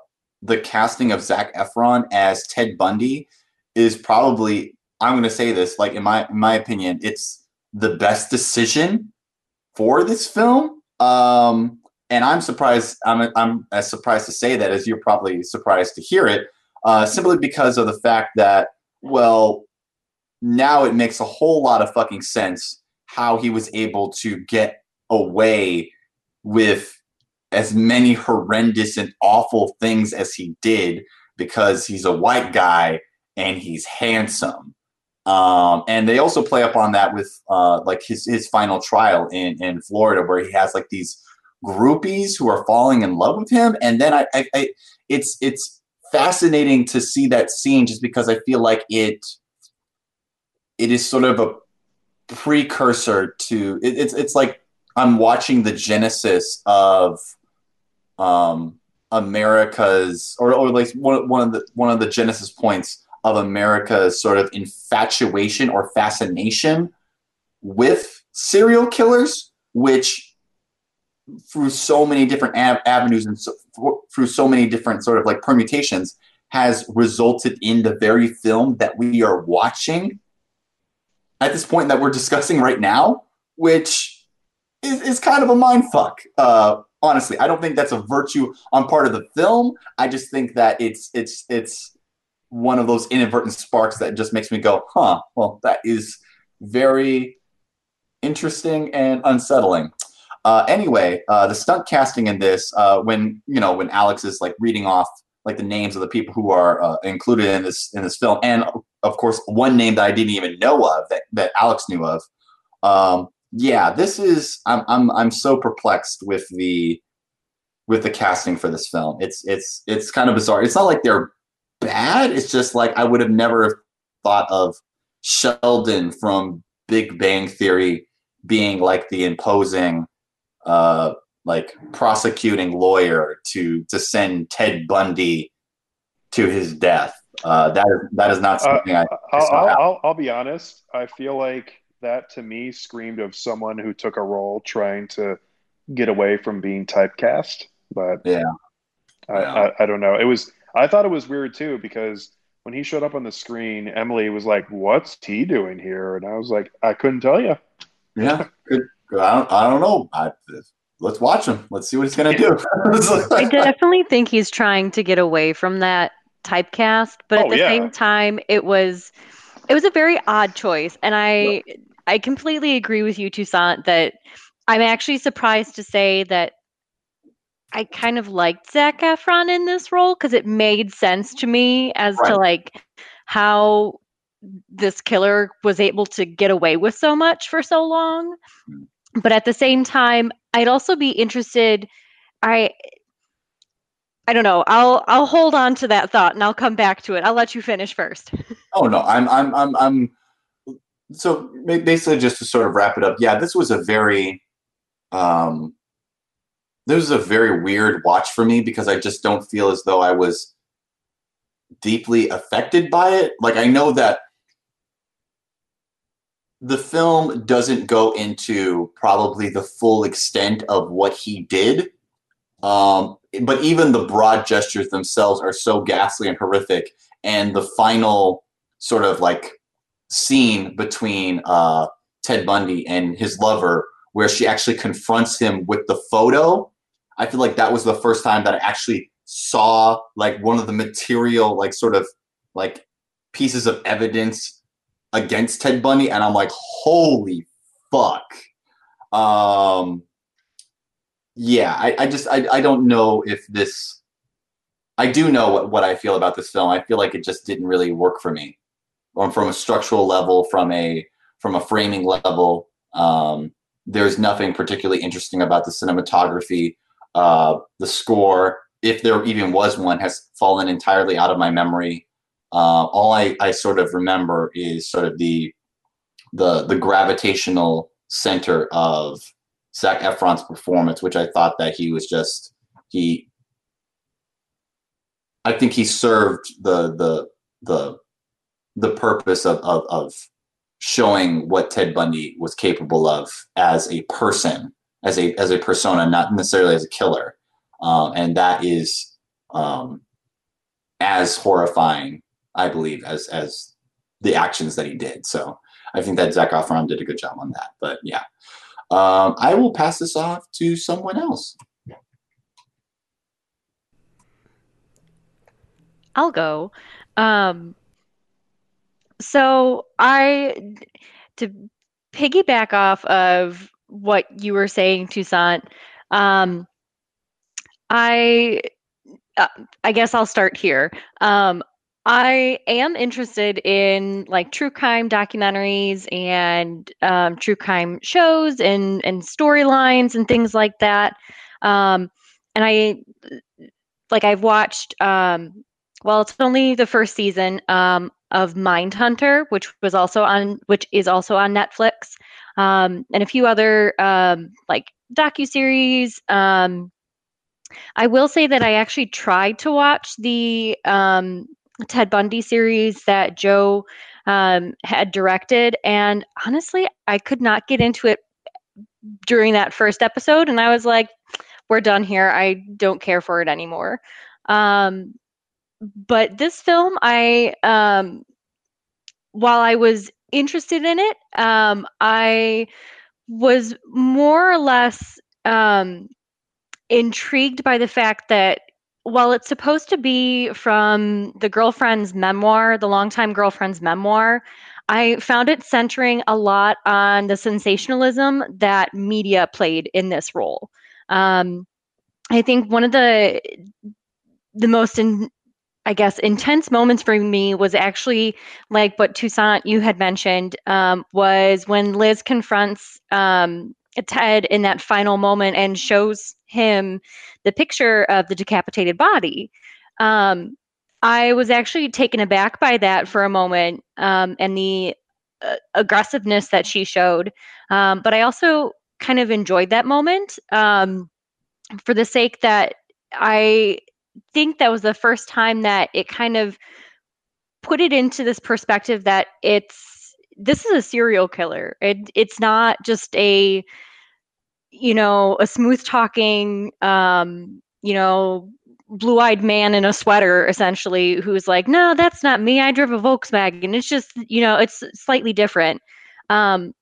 the 0.43 0.59
casting 0.59 1.11
of 1.11 1.23
Zac 1.23 1.51
Efron 1.55 2.05
as 2.11 2.45
Ted 2.45 2.77
Bundy 2.77 3.27
is 3.73 3.97
probably 3.97 4.77
I'm 4.99 5.13
going 5.13 5.23
to 5.23 5.29
say 5.31 5.51
this 5.51 5.79
like 5.79 5.93
in 5.93 6.03
my 6.03 6.27
in 6.27 6.37
my 6.37 6.53
opinion 6.53 6.99
it's 7.01 7.43
the 7.73 7.95
best 7.95 8.29
decision 8.29 9.11
for 9.75 10.03
this 10.03 10.27
film. 10.27 10.83
Um, 10.99 11.79
and 12.11 12.23
I'm 12.23 12.41
surprised. 12.41 12.97
I'm 13.07 13.31
I'm 13.35 13.65
as 13.71 13.89
surprised 13.89 14.27
to 14.27 14.31
say 14.31 14.55
that 14.57 14.69
as 14.69 14.85
you're 14.85 14.99
probably 14.99 15.41
surprised 15.41 15.95
to 15.95 16.01
hear 16.01 16.27
it, 16.27 16.45
uh, 16.85 17.07
simply 17.07 17.39
because 17.39 17.79
of 17.79 17.87
the 17.87 17.99
fact 18.01 18.33
that 18.35 18.67
well, 19.01 19.63
now 20.43 20.83
it 20.83 20.93
makes 20.93 21.19
a 21.19 21.25
whole 21.25 21.63
lot 21.63 21.81
of 21.81 21.91
fucking 21.91 22.21
sense 22.21 22.83
how 23.07 23.37
he 23.37 23.49
was 23.49 23.67
able 23.73 24.11
to 24.21 24.37
get 24.41 24.83
away 25.09 25.91
with 26.43 27.00
as 27.51 27.73
many 27.73 28.13
horrendous 28.13 28.97
and 28.97 29.13
awful 29.21 29.75
things 29.79 30.13
as 30.13 30.33
he 30.33 30.55
did 30.61 31.03
because 31.37 31.85
he's 31.85 32.05
a 32.05 32.11
white 32.11 32.53
guy 32.53 32.99
and 33.35 33.57
he's 33.57 33.85
handsome. 33.85 34.75
Um, 35.25 35.83
and 35.87 36.07
they 36.07 36.19
also 36.19 36.43
play 36.43 36.63
up 36.63 36.75
on 36.75 36.93
that 36.93 37.13
with 37.13 37.31
uh, 37.49 37.81
like 37.83 38.01
his 38.05 38.25
his 38.25 38.47
final 38.47 38.81
trial 38.81 39.27
in 39.31 39.61
in 39.61 39.81
Florida, 39.81 40.23
where 40.23 40.43
he 40.43 40.51
has 40.51 40.73
like 40.73 40.87
these 40.89 41.21
groupies 41.63 42.31
who 42.39 42.49
are 42.49 42.65
falling 42.65 43.03
in 43.03 43.17
love 43.17 43.37
with 43.37 43.49
him, 43.49 43.75
and 43.81 44.01
then 44.01 44.13
I, 44.15 44.25
I, 44.33 44.45
I 44.55 44.69
it's 45.09 45.37
it's 45.39 45.81
fascinating 46.11 46.85
to 46.85 46.99
see 46.99 47.27
that 47.27 47.51
scene 47.51 47.85
just 47.85 48.01
because 48.01 48.29
I 48.29 48.39
feel 48.39 48.61
like 48.61 48.83
it 48.89 49.23
it 50.79 50.91
is 50.91 51.07
sort 51.07 51.23
of 51.23 51.39
a 51.39 51.53
precursor 52.27 53.35
to 53.37 53.79
it, 53.83 53.97
it's 53.97 54.15
it's 54.15 54.33
like 54.33 54.61
I'm 54.95 55.19
watching 55.19 55.63
the 55.63 55.71
genesis 55.71 56.61
of 56.65 57.19
um, 58.21 58.79
America's 59.11 60.35
or 60.39 60.53
or 60.53 60.69
like 60.69 60.91
one 60.91 61.27
one 61.27 61.41
of 61.41 61.51
the 61.51 61.65
one 61.73 61.89
of 61.89 61.99
the 61.99 62.07
genesis 62.07 62.51
points 62.51 63.05
of 63.23 63.35
America's 63.35 64.21
sort 64.21 64.37
of 64.37 64.49
infatuation 64.53 65.69
or 65.69 65.91
fascination 65.93 66.93
with 67.61 68.23
serial 68.31 68.87
killers, 68.87 69.51
which 69.73 70.35
through 71.51 71.69
so 71.69 72.05
many 72.05 72.25
different 72.25 72.55
av- 72.55 72.81
avenues 72.85 73.25
and 73.25 73.39
so, 73.39 73.53
through 74.13 74.27
so 74.27 74.47
many 74.47 74.67
different 74.67 75.03
sort 75.03 75.17
of 75.17 75.25
like 75.25 75.41
permutations 75.41 76.17
has 76.49 76.85
resulted 76.89 77.57
in 77.61 77.81
the 77.81 77.95
very 77.95 78.27
film 78.27 78.77
that 78.77 78.97
we 78.97 79.23
are 79.23 79.41
watching 79.41 80.19
at 81.39 81.53
this 81.53 81.65
point 81.65 81.87
that 81.87 81.99
we're 81.99 82.11
discussing 82.11 82.59
right 82.59 82.79
now, 82.79 83.23
which 83.55 84.25
is, 84.83 85.01
is 85.01 85.19
kind 85.19 85.43
of 85.43 85.49
a 85.49 85.55
mind 85.55 85.91
fuck. 85.91 86.21
Uh, 86.37 86.81
honestly, 87.01 87.37
I 87.39 87.47
don't 87.47 87.61
think 87.61 87.75
that's 87.75 87.91
a 87.91 88.01
virtue 88.01 88.53
on 88.71 88.87
part 88.87 89.07
of 89.07 89.13
the 89.13 89.25
film. 89.35 89.73
I 89.97 90.07
just 90.07 90.31
think 90.31 90.55
that 90.55 90.79
it's 90.79 91.09
it's 91.13 91.45
it's 91.49 91.97
one 92.49 92.79
of 92.79 92.87
those 92.87 93.07
inadvertent 93.07 93.53
sparks 93.53 93.97
that 93.99 94.15
just 94.15 94.33
makes 94.33 94.51
me 94.51 94.57
go, 94.57 94.83
huh, 94.93 95.21
well, 95.35 95.59
that 95.63 95.79
is 95.85 96.17
very 96.59 97.37
interesting 98.21 98.93
and 98.93 99.21
unsettling. 99.23 99.89
Uh, 100.43 100.65
anyway, 100.67 101.21
uh, 101.27 101.47
the 101.47 101.55
stunt 101.55 101.87
casting 101.87 102.27
in 102.27 102.39
this, 102.39 102.73
uh, 102.75 102.99
when 103.01 103.41
you 103.47 103.59
know 103.59 103.73
when 103.73 103.89
Alex 103.89 104.23
is 104.23 104.39
like 104.41 104.55
reading 104.59 104.85
off 104.85 105.07
like 105.43 105.57
the 105.57 105.63
names 105.63 105.95
of 105.95 106.01
the 106.01 106.07
people 106.07 106.33
who 106.33 106.51
are 106.51 106.81
uh, 106.83 106.97
included 107.03 107.45
in 107.45 107.63
this 107.63 107.93
in 107.93 108.03
this 108.03 108.17
film, 108.17 108.39
and 108.43 108.65
of 109.03 109.17
course 109.17 109.39
one 109.47 109.77
name 109.77 109.95
that 109.95 110.05
I 110.05 110.11
didn't 110.11 110.33
even 110.33 110.57
know 110.59 110.83
of 110.83 111.05
that 111.09 111.23
that 111.33 111.51
Alex 111.59 111.85
knew 111.89 112.05
of. 112.05 112.21
Um, 112.83 113.29
yeah, 113.51 113.91
this 113.91 114.19
is 114.19 114.59
I'm 114.65 114.83
I'm 114.87 115.11
I'm 115.11 115.31
so 115.31 115.57
perplexed 115.57 116.23
with 116.25 116.47
the 116.49 117.01
with 117.87 118.03
the 118.03 118.09
casting 118.09 118.55
for 118.55 118.69
this 118.69 118.87
film. 118.87 119.17
It's 119.19 119.45
it's 119.45 119.83
it's 119.87 120.11
kind 120.11 120.29
of 120.29 120.35
bizarre. 120.35 120.63
It's 120.63 120.75
not 120.75 120.85
like 120.85 121.03
they're 121.03 121.31
bad. 121.81 122.31
It's 122.31 122.51
just 122.51 122.75
like 122.75 122.95
I 122.97 123.03
would 123.03 123.19
have 123.19 123.29
never 123.29 123.83
thought 124.23 124.47
of 124.49 124.75
Sheldon 125.21 126.11
from 126.11 126.63
Big 126.87 127.17
Bang 127.19 127.47
Theory 127.47 128.07
being 128.45 128.79
like 128.79 129.09
the 129.09 129.25
imposing 129.25 130.05
uh 130.65 131.13
like 131.43 131.73
prosecuting 131.91 132.71
lawyer 132.71 133.39
to 133.47 133.83
to 133.85 133.99
send 133.99 134.49
Ted 134.49 134.87
Bundy 134.87 135.51
to 136.31 136.47
his 136.47 136.73
death. 136.73 137.13
Uh, 137.43 137.71
that 137.71 137.85
is 137.85 138.09
that 138.13 138.31
is 138.31 138.39
not 138.39 138.61
something 138.61 138.95
uh, 138.95 139.05
I. 139.09 139.37
I'll, 139.37 139.51
I'll, 139.51 139.67
I'll, 139.67 139.99
I'll 140.03 140.13
be 140.13 140.29
honest. 140.29 140.83
I 140.93 141.07
feel 141.07 141.35
like 141.35 141.80
that 142.01 142.29
to 142.31 142.43
me 142.43 142.71
screamed 142.71 143.19
of 143.19 143.35
someone 143.35 143.77
who 143.77 143.93
took 143.93 144.17
a 144.17 144.21
role 144.21 144.61
trying 144.61 145.07
to 145.09 145.37
get 145.93 146.09
away 146.09 146.37
from 146.37 146.61
being 146.61 146.85
typecast. 146.85 147.65
But 147.93 148.21
yeah, 148.25 148.43
I, 149.29 149.39
yeah. 149.39 149.53
I, 149.53 149.83
I 149.83 149.85
don't 149.85 149.99
know. 149.99 150.15
It 150.15 150.25
was 150.25 150.51
I 150.75 150.87
thought 150.87 151.05
it 151.05 151.11
was 151.11 151.27
weird 151.27 151.53
too 151.53 151.77
because 151.79 152.31
when 152.63 152.73
he 152.73 152.83
showed 152.83 153.03
up 153.03 153.15
on 153.15 153.23
the 153.23 153.31
screen, 153.31 153.87
Emily 153.87 154.29
was 154.29 154.45
like, 154.45 154.69
"What's 154.69 155.17
he 155.23 155.45
doing 155.45 155.79
here?" 155.79 156.15
And 156.15 156.25
I 156.25 156.37
was 156.37 156.49
like, 156.49 156.71
"I 156.83 156.93
couldn't 156.93 157.21
tell 157.21 157.41
you." 157.41 157.57
Yeah. 158.15 158.45
I 158.69 159.35
don't. 159.35 159.51
I 159.51 159.69
don't 159.69 159.81
know. 159.81 160.09
I, 160.13 160.31
let's 160.99 161.19
watch 161.19 161.45
him. 161.47 161.65
Let's 161.69 161.89
see 161.89 161.97
what 161.97 162.03
he's 162.03 162.15
gonna 162.15 162.37
do. 162.37 162.57
I 163.31 163.45
definitely 163.45 164.03
think 164.03 164.29
he's 164.29 164.49
trying 164.49 164.91
to 164.91 165.03
get 165.03 165.19
away 165.19 165.53
from 165.53 165.79
that 165.79 166.13
typecast, 166.43 167.17
but 167.27 167.39
oh, 167.39 167.41
at 167.41 167.47
oh, 167.47 167.49
the 167.49 167.57
yeah. 167.57 167.67
same 167.67 167.91
time, 167.91 168.39
it 168.47 168.63
was 168.63 169.11
it 169.67 169.73
was 169.73 169.83
a 169.83 169.89
very 169.89 170.19
odd 170.27 170.55
choice, 170.55 170.97
and 171.03 171.13
I 171.15 171.63
I 172.11 172.19
completely 172.19 172.75
agree 172.75 173.03
with 173.03 173.17
you, 173.17 173.31
Toussaint, 173.31 173.85
that 173.85 174.15
I'm 174.67 174.81
actually 174.81 175.17
surprised 175.17 175.75
to 175.75 175.83
say 175.83 176.25
that 176.25 176.53
I 177.71 177.85
kind 177.85 178.19
of 178.19 178.27
liked 178.27 178.69
Zac 178.69 178.99
Efron 178.99 179.49
in 179.49 179.63
this 179.65 179.93
role 179.93 180.15
because 180.15 180.33
it 180.33 180.45
made 180.45 180.93
sense 180.93 181.33
to 181.35 181.47
me 181.47 181.93
as 181.93 182.17
right. 182.17 182.31
to 182.31 182.35
like 182.35 182.83
how 183.27 184.01
this 184.67 184.99
killer 184.99 185.51
was 185.63 185.79
able 185.79 186.05
to 186.07 186.25
get 186.25 186.51
away 186.51 186.75
with 186.75 186.95
so 186.95 187.15
much 187.15 187.47
for 187.47 187.63
so 187.63 187.81
long. 187.85 188.35
Mm. 188.69 188.87
But 189.23 189.31
at 189.31 189.45
the 189.45 189.53
same 189.53 189.85
time, 189.85 190.33
I'd 190.53 190.67
also 190.67 190.97
be 190.97 191.11
interested. 191.11 191.87
I 192.43 192.71
I 194.27 194.33
don't 194.33 194.43
know. 194.43 194.65
I'll 194.67 195.05
I'll 195.07 195.25
hold 195.25 195.55
on 195.55 195.75
to 195.75 195.87
that 195.87 196.11
thought 196.11 196.33
and 196.33 196.43
I'll 196.43 196.53
come 196.53 196.75
back 196.75 197.03
to 197.03 197.15
it. 197.15 197.23
I'll 197.23 197.33
let 197.33 197.55
you 197.55 197.61
finish 197.61 197.93
first. 197.93 198.31
oh 198.73 198.87
no, 198.87 198.99
I'm 198.99 199.29
I'm 199.29 199.55
I'm 199.55 199.75
I'm 199.77 200.11
so 201.13 201.49
basically 201.65 202.19
just 202.19 202.37
to 202.39 202.45
sort 202.45 202.67
of 202.67 202.73
wrap 202.73 202.97
it 202.97 203.03
up. 203.03 203.17
Yeah, 203.19 203.37
this 203.39 203.55
was 203.55 203.71
a 203.71 203.83
very 203.83 204.41
um 205.11 205.73
this 206.87 206.95
was 206.95 207.11
a 207.11 207.17
very 207.17 207.61
weird 207.61 208.03
watch 208.03 208.31
for 208.31 208.43
me 208.45 208.61
because 208.61 208.87
I 208.87 208.99
just 208.99 209.23
don't 209.23 209.43
feel 209.49 209.69
as 209.69 209.83
though 209.83 210.01
I 210.01 210.11
was 210.11 210.53
deeply 211.81 212.29
affected 212.29 212.89
by 212.89 213.09
it. 213.09 213.33
Like 213.39 213.55
I 213.55 213.65
know 213.65 213.91
that 213.91 214.19
the 216.59 216.77
film 216.77 217.43
doesn't 217.45 217.87
go 217.87 218.11
into 218.13 218.91
probably 218.95 219.49
the 219.49 219.63
full 219.63 220.03
extent 220.03 220.63
of 220.69 220.91
what 220.91 221.13
he 221.13 221.41
did. 221.43 221.89
Um, 222.61 223.17
but 223.41 223.63
even 223.63 223.91
the 223.91 224.05
broad 224.05 224.45
gestures 224.45 224.89
themselves 224.89 225.41
are 225.41 225.53
so 225.53 225.81
ghastly 225.81 226.27
and 226.27 226.37
horrific. 226.37 226.91
And 227.23 227.55
the 227.55 227.63
final 227.63 228.43
sort 228.77 229.03
of 229.03 229.19
like 229.19 229.53
scene 230.11 230.75
between 230.75 231.41
uh, 231.45 231.87
Ted 232.23 232.45
Bundy 232.45 232.85
and 232.87 233.17
his 233.17 233.39
lover, 233.39 233.87
where 234.13 234.29
she 234.29 234.45
actually 234.45 234.77
confronts 234.77 235.39
him 235.39 235.65
with 235.65 235.87
the 235.87 235.99
photo, 236.11 236.71
I 237.17 237.25
feel 237.25 237.39
like 237.39 237.55
that 237.55 237.71
was 237.71 237.83
the 237.83 237.95
first 237.95 238.23
time 238.23 238.43
that 238.43 238.55
I 238.55 238.57
actually 238.57 239.11
saw 239.25 240.01
like 240.15 240.41
one 240.43 240.59
of 240.59 240.67
the 240.67 240.73
material, 240.73 241.57
like 241.57 241.73
sort 241.73 241.95
of 241.95 242.07
like 242.53 242.85
pieces 243.31 243.67
of 243.67 243.81
evidence 243.85 244.61
against 245.13 245.61
Ted 245.61 245.81
Bundy, 245.81 246.11
and 246.11 246.23
I'm 246.23 246.33
like, 246.33 246.51
holy 246.51 247.47
fuck. 247.91 248.23
Um, 249.11 250.03
yeah, 251.35 251.75
I, 251.77 251.95
I 251.99 252.07
just 252.07 252.27
I, 252.27 252.47
I 252.51 252.61
don't 252.61 252.87
know 252.87 253.23
if 253.25 253.45
this. 253.47 254.01
I 254.97 255.11
do 255.11 255.31
know 255.31 255.51
what, 255.51 255.71
what 255.71 255.83
I 255.83 255.95
feel 255.95 256.15
about 256.15 256.35
this 256.35 256.51
film. 256.51 256.69
I 256.69 256.81
feel 256.83 256.97
like 256.97 257.15
it 257.15 257.23
just 257.23 257.45
didn't 257.45 257.65
really 257.65 257.91
work 257.91 258.21
for 258.21 258.31
me, 258.31 258.57
um, 259.17 259.31
from 259.31 259.47
a 259.47 259.53
structural 259.53 260.07
level, 260.07 260.45
from 260.45 260.71
a 260.71 261.05
from 261.39 261.55
a 261.55 261.61
framing 261.61 262.05
level. 262.05 262.69
Um, 262.93 263.51
there's 263.85 264.19
nothing 264.19 264.53
particularly 264.53 265.01
interesting 265.01 265.41
about 265.41 265.65
the 265.65 265.71
cinematography. 265.71 266.75
Uh, 267.15 267.57
the 267.79 267.87
score, 267.87 268.59
if 268.81 269.01
there 269.01 269.23
even 269.25 269.51
was 269.51 269.77
one, 269.77 269.99
has 269.99 270.29
fallen 270.37 270.67
entirely 270.67 271.17
out 271.17 271.31
of 271.31 271.37
my 271.37 271.49
memory. 271.49 272.07
Uh, 272.53 272.85
all 272.85 273.11
I, 273.11 273.35
I 273.39 273.51
sort 273.51 273.79
of 273.79 273.93
remember 273.93 274.51
is 274.53 274.89
sort 274.89 275.05
of 275.05 275.17
the 275.17 275.53
the 276.33 276.65
the 276.65 276.77
gravitational 276.77 277.91
center 278.07 278.67
of 278.71 279.19
Zac 279.75 280.01
Efron's 280.01 280.43
performance, 280.43 281.01
which 281.01 281.15
I 281.15 281.27
thought 281.27 281.55
that 281.59 281.75
he 281.75 281.91
was 281.91 282.07
just 282.07 282.53
he. 282.89 283.27
I 285.43 285.53
think 285.53 285.73
he 285.73 285.85
served 285.85 286.45
the 286.61 286.95
the 286.95 287.27
the 287.63 287.97
the 288.75 288.91
purpose 288.91 289.45
of, 289.45 289.57
of, 289.59 289.85
of 289.89 290.13
showing 290.79 291.49
what 291.49 291.69
Ted 291.69 291.93
Bundy 291.93 292.35
was 292.39 292.55
capable 292.55 293.07
of 293.07 293.29
as 293.55 293.91
a 293.91 294.01
person, 294.03 294.73
as 295.03 295.17
a 295.17 295.33
as 295.35 295.51
a 295.51 295.59
persona, 295.59 296.09
not 296.09 296.33
necessarily 296.33 296.75
as 296.75 296.85
a 296.85 296.89
killer, 296.89 297.35
um, 297.81 298.13
and 298.15 298.37
that 298.37 298.63
is 298.63 299.17
um, 299.53 300.01
as 300.99 301.37
horrifying 301.37 302.21
I 302.55 302.69
believe, 302.69 303.03
as 303.03 303.27
as 303.27 303.73
the 304.21 304.35
actions 304.35 304.75
that 304.75 304.85
he 304.85 304.95
did. 304.95 305.25
So 305.25 305.59
I 305.93 306.01
think 306.01 306.17
that 306.17 306.33
Zac 306.33 306.51
Efron 306.51 306.87
did 306.87 307.01
a 307.01 307.05
good 307.05 307.17
job 307.17 307.37
on 307.39 307.51
that. 307.51 307.71
But 307.79 307.99
yeah, 308.03 308.23
um, 308.91 309.35
I 309.39 309.53
will 309.55 309.73
pass 309.73 309.99
this 309.99 310.15
off 310.15 310.49
to 310.53 310.75
someone 310.75 311.17
else. 311.17 311.57
I'll 316.15 316.31
go. 316.31 316.71
Um, 317.15 317.75
so 319.21 319.85
I 319.99 320.75
to 321.37 321.51
piggyback 322.13 322.73
off 322.73 323.05
of 323.05 323.71
what 323.87 324.25
you 324.41 324.53
were 324.53 324.67
saying, 324.67 325.07
Toussaint. 325.07 325.63
Um, 326.11 326.67
I 327.89 328.61
uh, 329.37 329.47
I 329.83 329.91
guess 329.91 330.13
I'll 330.13 330.25
start 330.25 330.57
here. 330.57 330.91
Um, 331.21 331.63
I 332.05 332.59
am 332.67 332.95
interested 332.95 333.59
in 333.63 334.25
like 334.27 334.51
true 334.51 334.71
crime 334.71 335.07
documentaries 335.07 336.07
and 336.11 336.91
um, 337.01 337.35
true 337.35 337.55
crime 337.55 337.99
shows 338.01 338.59
and 338.59 339.03
and 339.05 339.21
storylines 339.21 340.15
and 340.15 340.27
things 340.27 340.53
like 340.53 340.79
that. 340.79 341.15
Um, 341.61 342.09
and 342.55 342.65
I 342.65 343.03
like 344.09 344.23
I've 344.23 344.43
watched. 344.43 344.95
Um, 345.01 345.63
well, 346.03 346.21
it's 346.21 346.35
only 346.39 346.75
the 346.75 346.87
first 346.87 347.15
season 347.15 347.61
um, 347.67 348.11
of 348.31 348.55
Mindhunter, 348.55 349.45
which 349.49 349.71
was 349.81 349.93
also 349.93 350.23
on, 350.23 350.59
which 350.67 350.87
is 350.91 351.07
also 351.07 351.35
on 351.35 351.53
Netflix, 351.53 352.15
um, 352.57 353.05
and 353.13 353.23
a 353.23 353.27
few 353.27 353.45
other 353.45 353.93
um, 353.99 354.51
like 354.67 354.91
docu 355.13 355.47
series. 355.47 356.21
Um, 356.29 356.91
I 357.95 358.07
will 358.07 358.27
say 358.27 358.47
that 358.47 358.63
I 358.63 358.73
actually 358.73 359.07
tried 359.07 359.59
to 359.59 359.71
watch 359.71 360.15
the 360.17 360.77
um, 360.85 361.45
Ted 361.87 362.09
Bundy 362.09 362.41
series 362.41 363.03
that 363.05 363.37
Joe 363.37 363.85
um, 364.25 364.73
had 364.85 365.11
directed. 365.11 365.75
And 365.83 366.25
honestly, 366.45 366.87
I 367.07 367.17
could 367.17 367.41
not 367.41 367.67
get 367.67 367.81
into 367.81 368.07
it 368.07 368.19
during 369.25 369.53
that 369.53 369.73
first 369.73 370.01
episode. 370.01 370.49
And 370.49 370.59
I 370.59 370.69
was 370.69 370.85
like, 370.85 371.09
we're 371.69 371.81
done 371.81 372.03
here. 372.03 372.29
I 372.29 372.63
don't 372.75 373.01
care 373.01 373.21
for 373.21 373.41
it 373.41 373.47
anymore. 373.47 374.01
Um, 374.49 375.13
but 375.81 376.37
this 376.37 376.61
film, 376.61 376.97
I, 377.01 377.53
um, 377.63 378.23
while 379.31 379.59
I 379.59 379.75
was 379.75 380.11
interested 380.31 380.83
in 380.83 380.99
it, 380.99 381.17
um, 381.37 381.85
I 381.99 382.67
was 383.27 383.75
more 383.87 384.51
or 384.51 384.57
less 384.57 385.19
um, 385.45 386.09
intrigued 386.89 387.63
by 387.63 387.77
the 387.77 387.87
fact 387.87 388.29
that 388.29 388.61
while 389.03 389.31
it's 389.33 389.47
supposed 389.49 389.89
to 389.89 389.97
be 389.97 390.53
from 390.53 391.33
the 391.39 391.49
girlfriend's 391.49 392.13
memoir, 392.13 392.77
the 392.77 392.87
longtime 392.89 393.33
girlfriend's 393.33 393.81
memoir, 393.81 394.43
I 394.89 395.17
found 395.17 395.49
it 395.49 395.63
centering 395.63 396.23
a 396.27 396.37
lot 396.37 396.77
on 396.85 397.27
the 397.27 397.37
sensationalism 397.37 398.43
that 398.57 398.93
media 398.93 399.49
played 399.53 399.89
in 399.93 400.09
this 400.09 400.35
role. 400.35 400.69
Um, 401.09 401.65
I 402.31 402.41
think 402.41 402.71
one 402.71 402.83
of 402.83 402.91
the 402.91 403.41
the 404.53 404.67
most 404.67 404.99
in, 404.99 405.29
I 405.85 405.93
guess 405.93 406.19
intense 406.19 406.69
moments 406.69 407.01
for 407.01 407.17
me 407.17 407.55
was 407.55 407.73
actually 407.73 408.35
like 408.69 408.97
what 408.99 409.15
Toussaint 409.15 409.65
you 409.65 409.79
had 409.79 409.97
mentioned 409.97 410.55
um, 410.67 411.03
was 411.11 411.67
when 411.67 411.93
Liz 411.93 412.21
confronts 412.21 412.99
um, 413.11 413.75
Ted 414.05 414.45
in 414.45 414.61
that 414.61 414.79
final 414.79 415.17
moment 415.17 415.57
and 415.57 415.77
shows 415.77 416.35
him 416.45 417.01
the 417.43 417.51
picture 417.51 418.03
of 418.05 418.27
the 418.27 418.35
decapitated 418.35 418.97
body. 418.97 419.51
Um, 419.99 420.55
I 421.01 421.33
was 421.33 421.49
actually 421.49 421.89
taken 421.89 422.19
aback 422.19 422.59
by 422.59 422.77
that 422.77 423.07
for 423.07 423.23
a 423.23 423.29
moment 423.29 423.83
um, 423.97 424.35
and 424.39 424.55
the 424.55 424.95
uh, 425.41 425.55
aggressiveness 425.73 426.49
that 426.49 426.67
she 426.67 426.83
showed. 426.83 427.31
Um, 427.71 428.01
but 428.03 428.13
I 428.13 428.21
also 428.21 428.71
kind 428.99 429.19
of 429.19 429.31
enjoyed 429.31 429.71
that 429.71 429.87
moment 429.87 430.37
um, 430.51 431.09
for 431.83 431.95
the 431.95 432.05
sake 432.05 432.41
that 432.41 432.75
I 433.13 433.79
think 434.33 434.57
that 434.57 434.71
was 434.71 434.81
the 434.81 434.93
first 434.93 435.27
time 435.27 435.61
that 435.61 435.89
it 435.93 436.07
kind 436.07 436.37
of 436.37 436.57
put 437.63 437.79
it 437.79 437.93
into 437.93 438.23
this 438.23 438.39
perspective 438.39 439.03
that 439.03 439.27
it's 439.43 440.15
this 440.37 440.65
is 440.65 440.71
a 440.71 440.81
serial 440.81 441.27
killer. 441.27 441.77
It, 441.81 442.09
it's 442.15 442.39
not 442.39 442.77
just 442.83 443.15
a 443.15 443.63
you 444.71 444.93
know 444.93 445.37
a 445.39 445.47
smooth 445.47 445.83
talking 445.83 446.71
um, 446.81 447.61
you 447.81 447.93
know 447.93 448.49
blue-eyed 448.89 449.41
man 449.43 449.73
in 449.73 449.85
a 449.85 449.93
sweater 449.93 450.45
essentially 450.47 451.21
who's 451.21 451.47
like 451.47 451.67
no 451.67 451.93
that's 451.95 452.23
not 452.23 452.41
me. 452.41 452.59
I 452.59 452.71
drove 452.71 452.91
a 452.91 452.99
volkswagen. 452.99 453.75
It's 453.75 453.87
just 453.87 454.11
you 454.27 454.41
know 454.41 454.57
it's 454.57 454.83
slightly 454.93 455.33
different. 455.33 455.81
Um, 456.29 456.73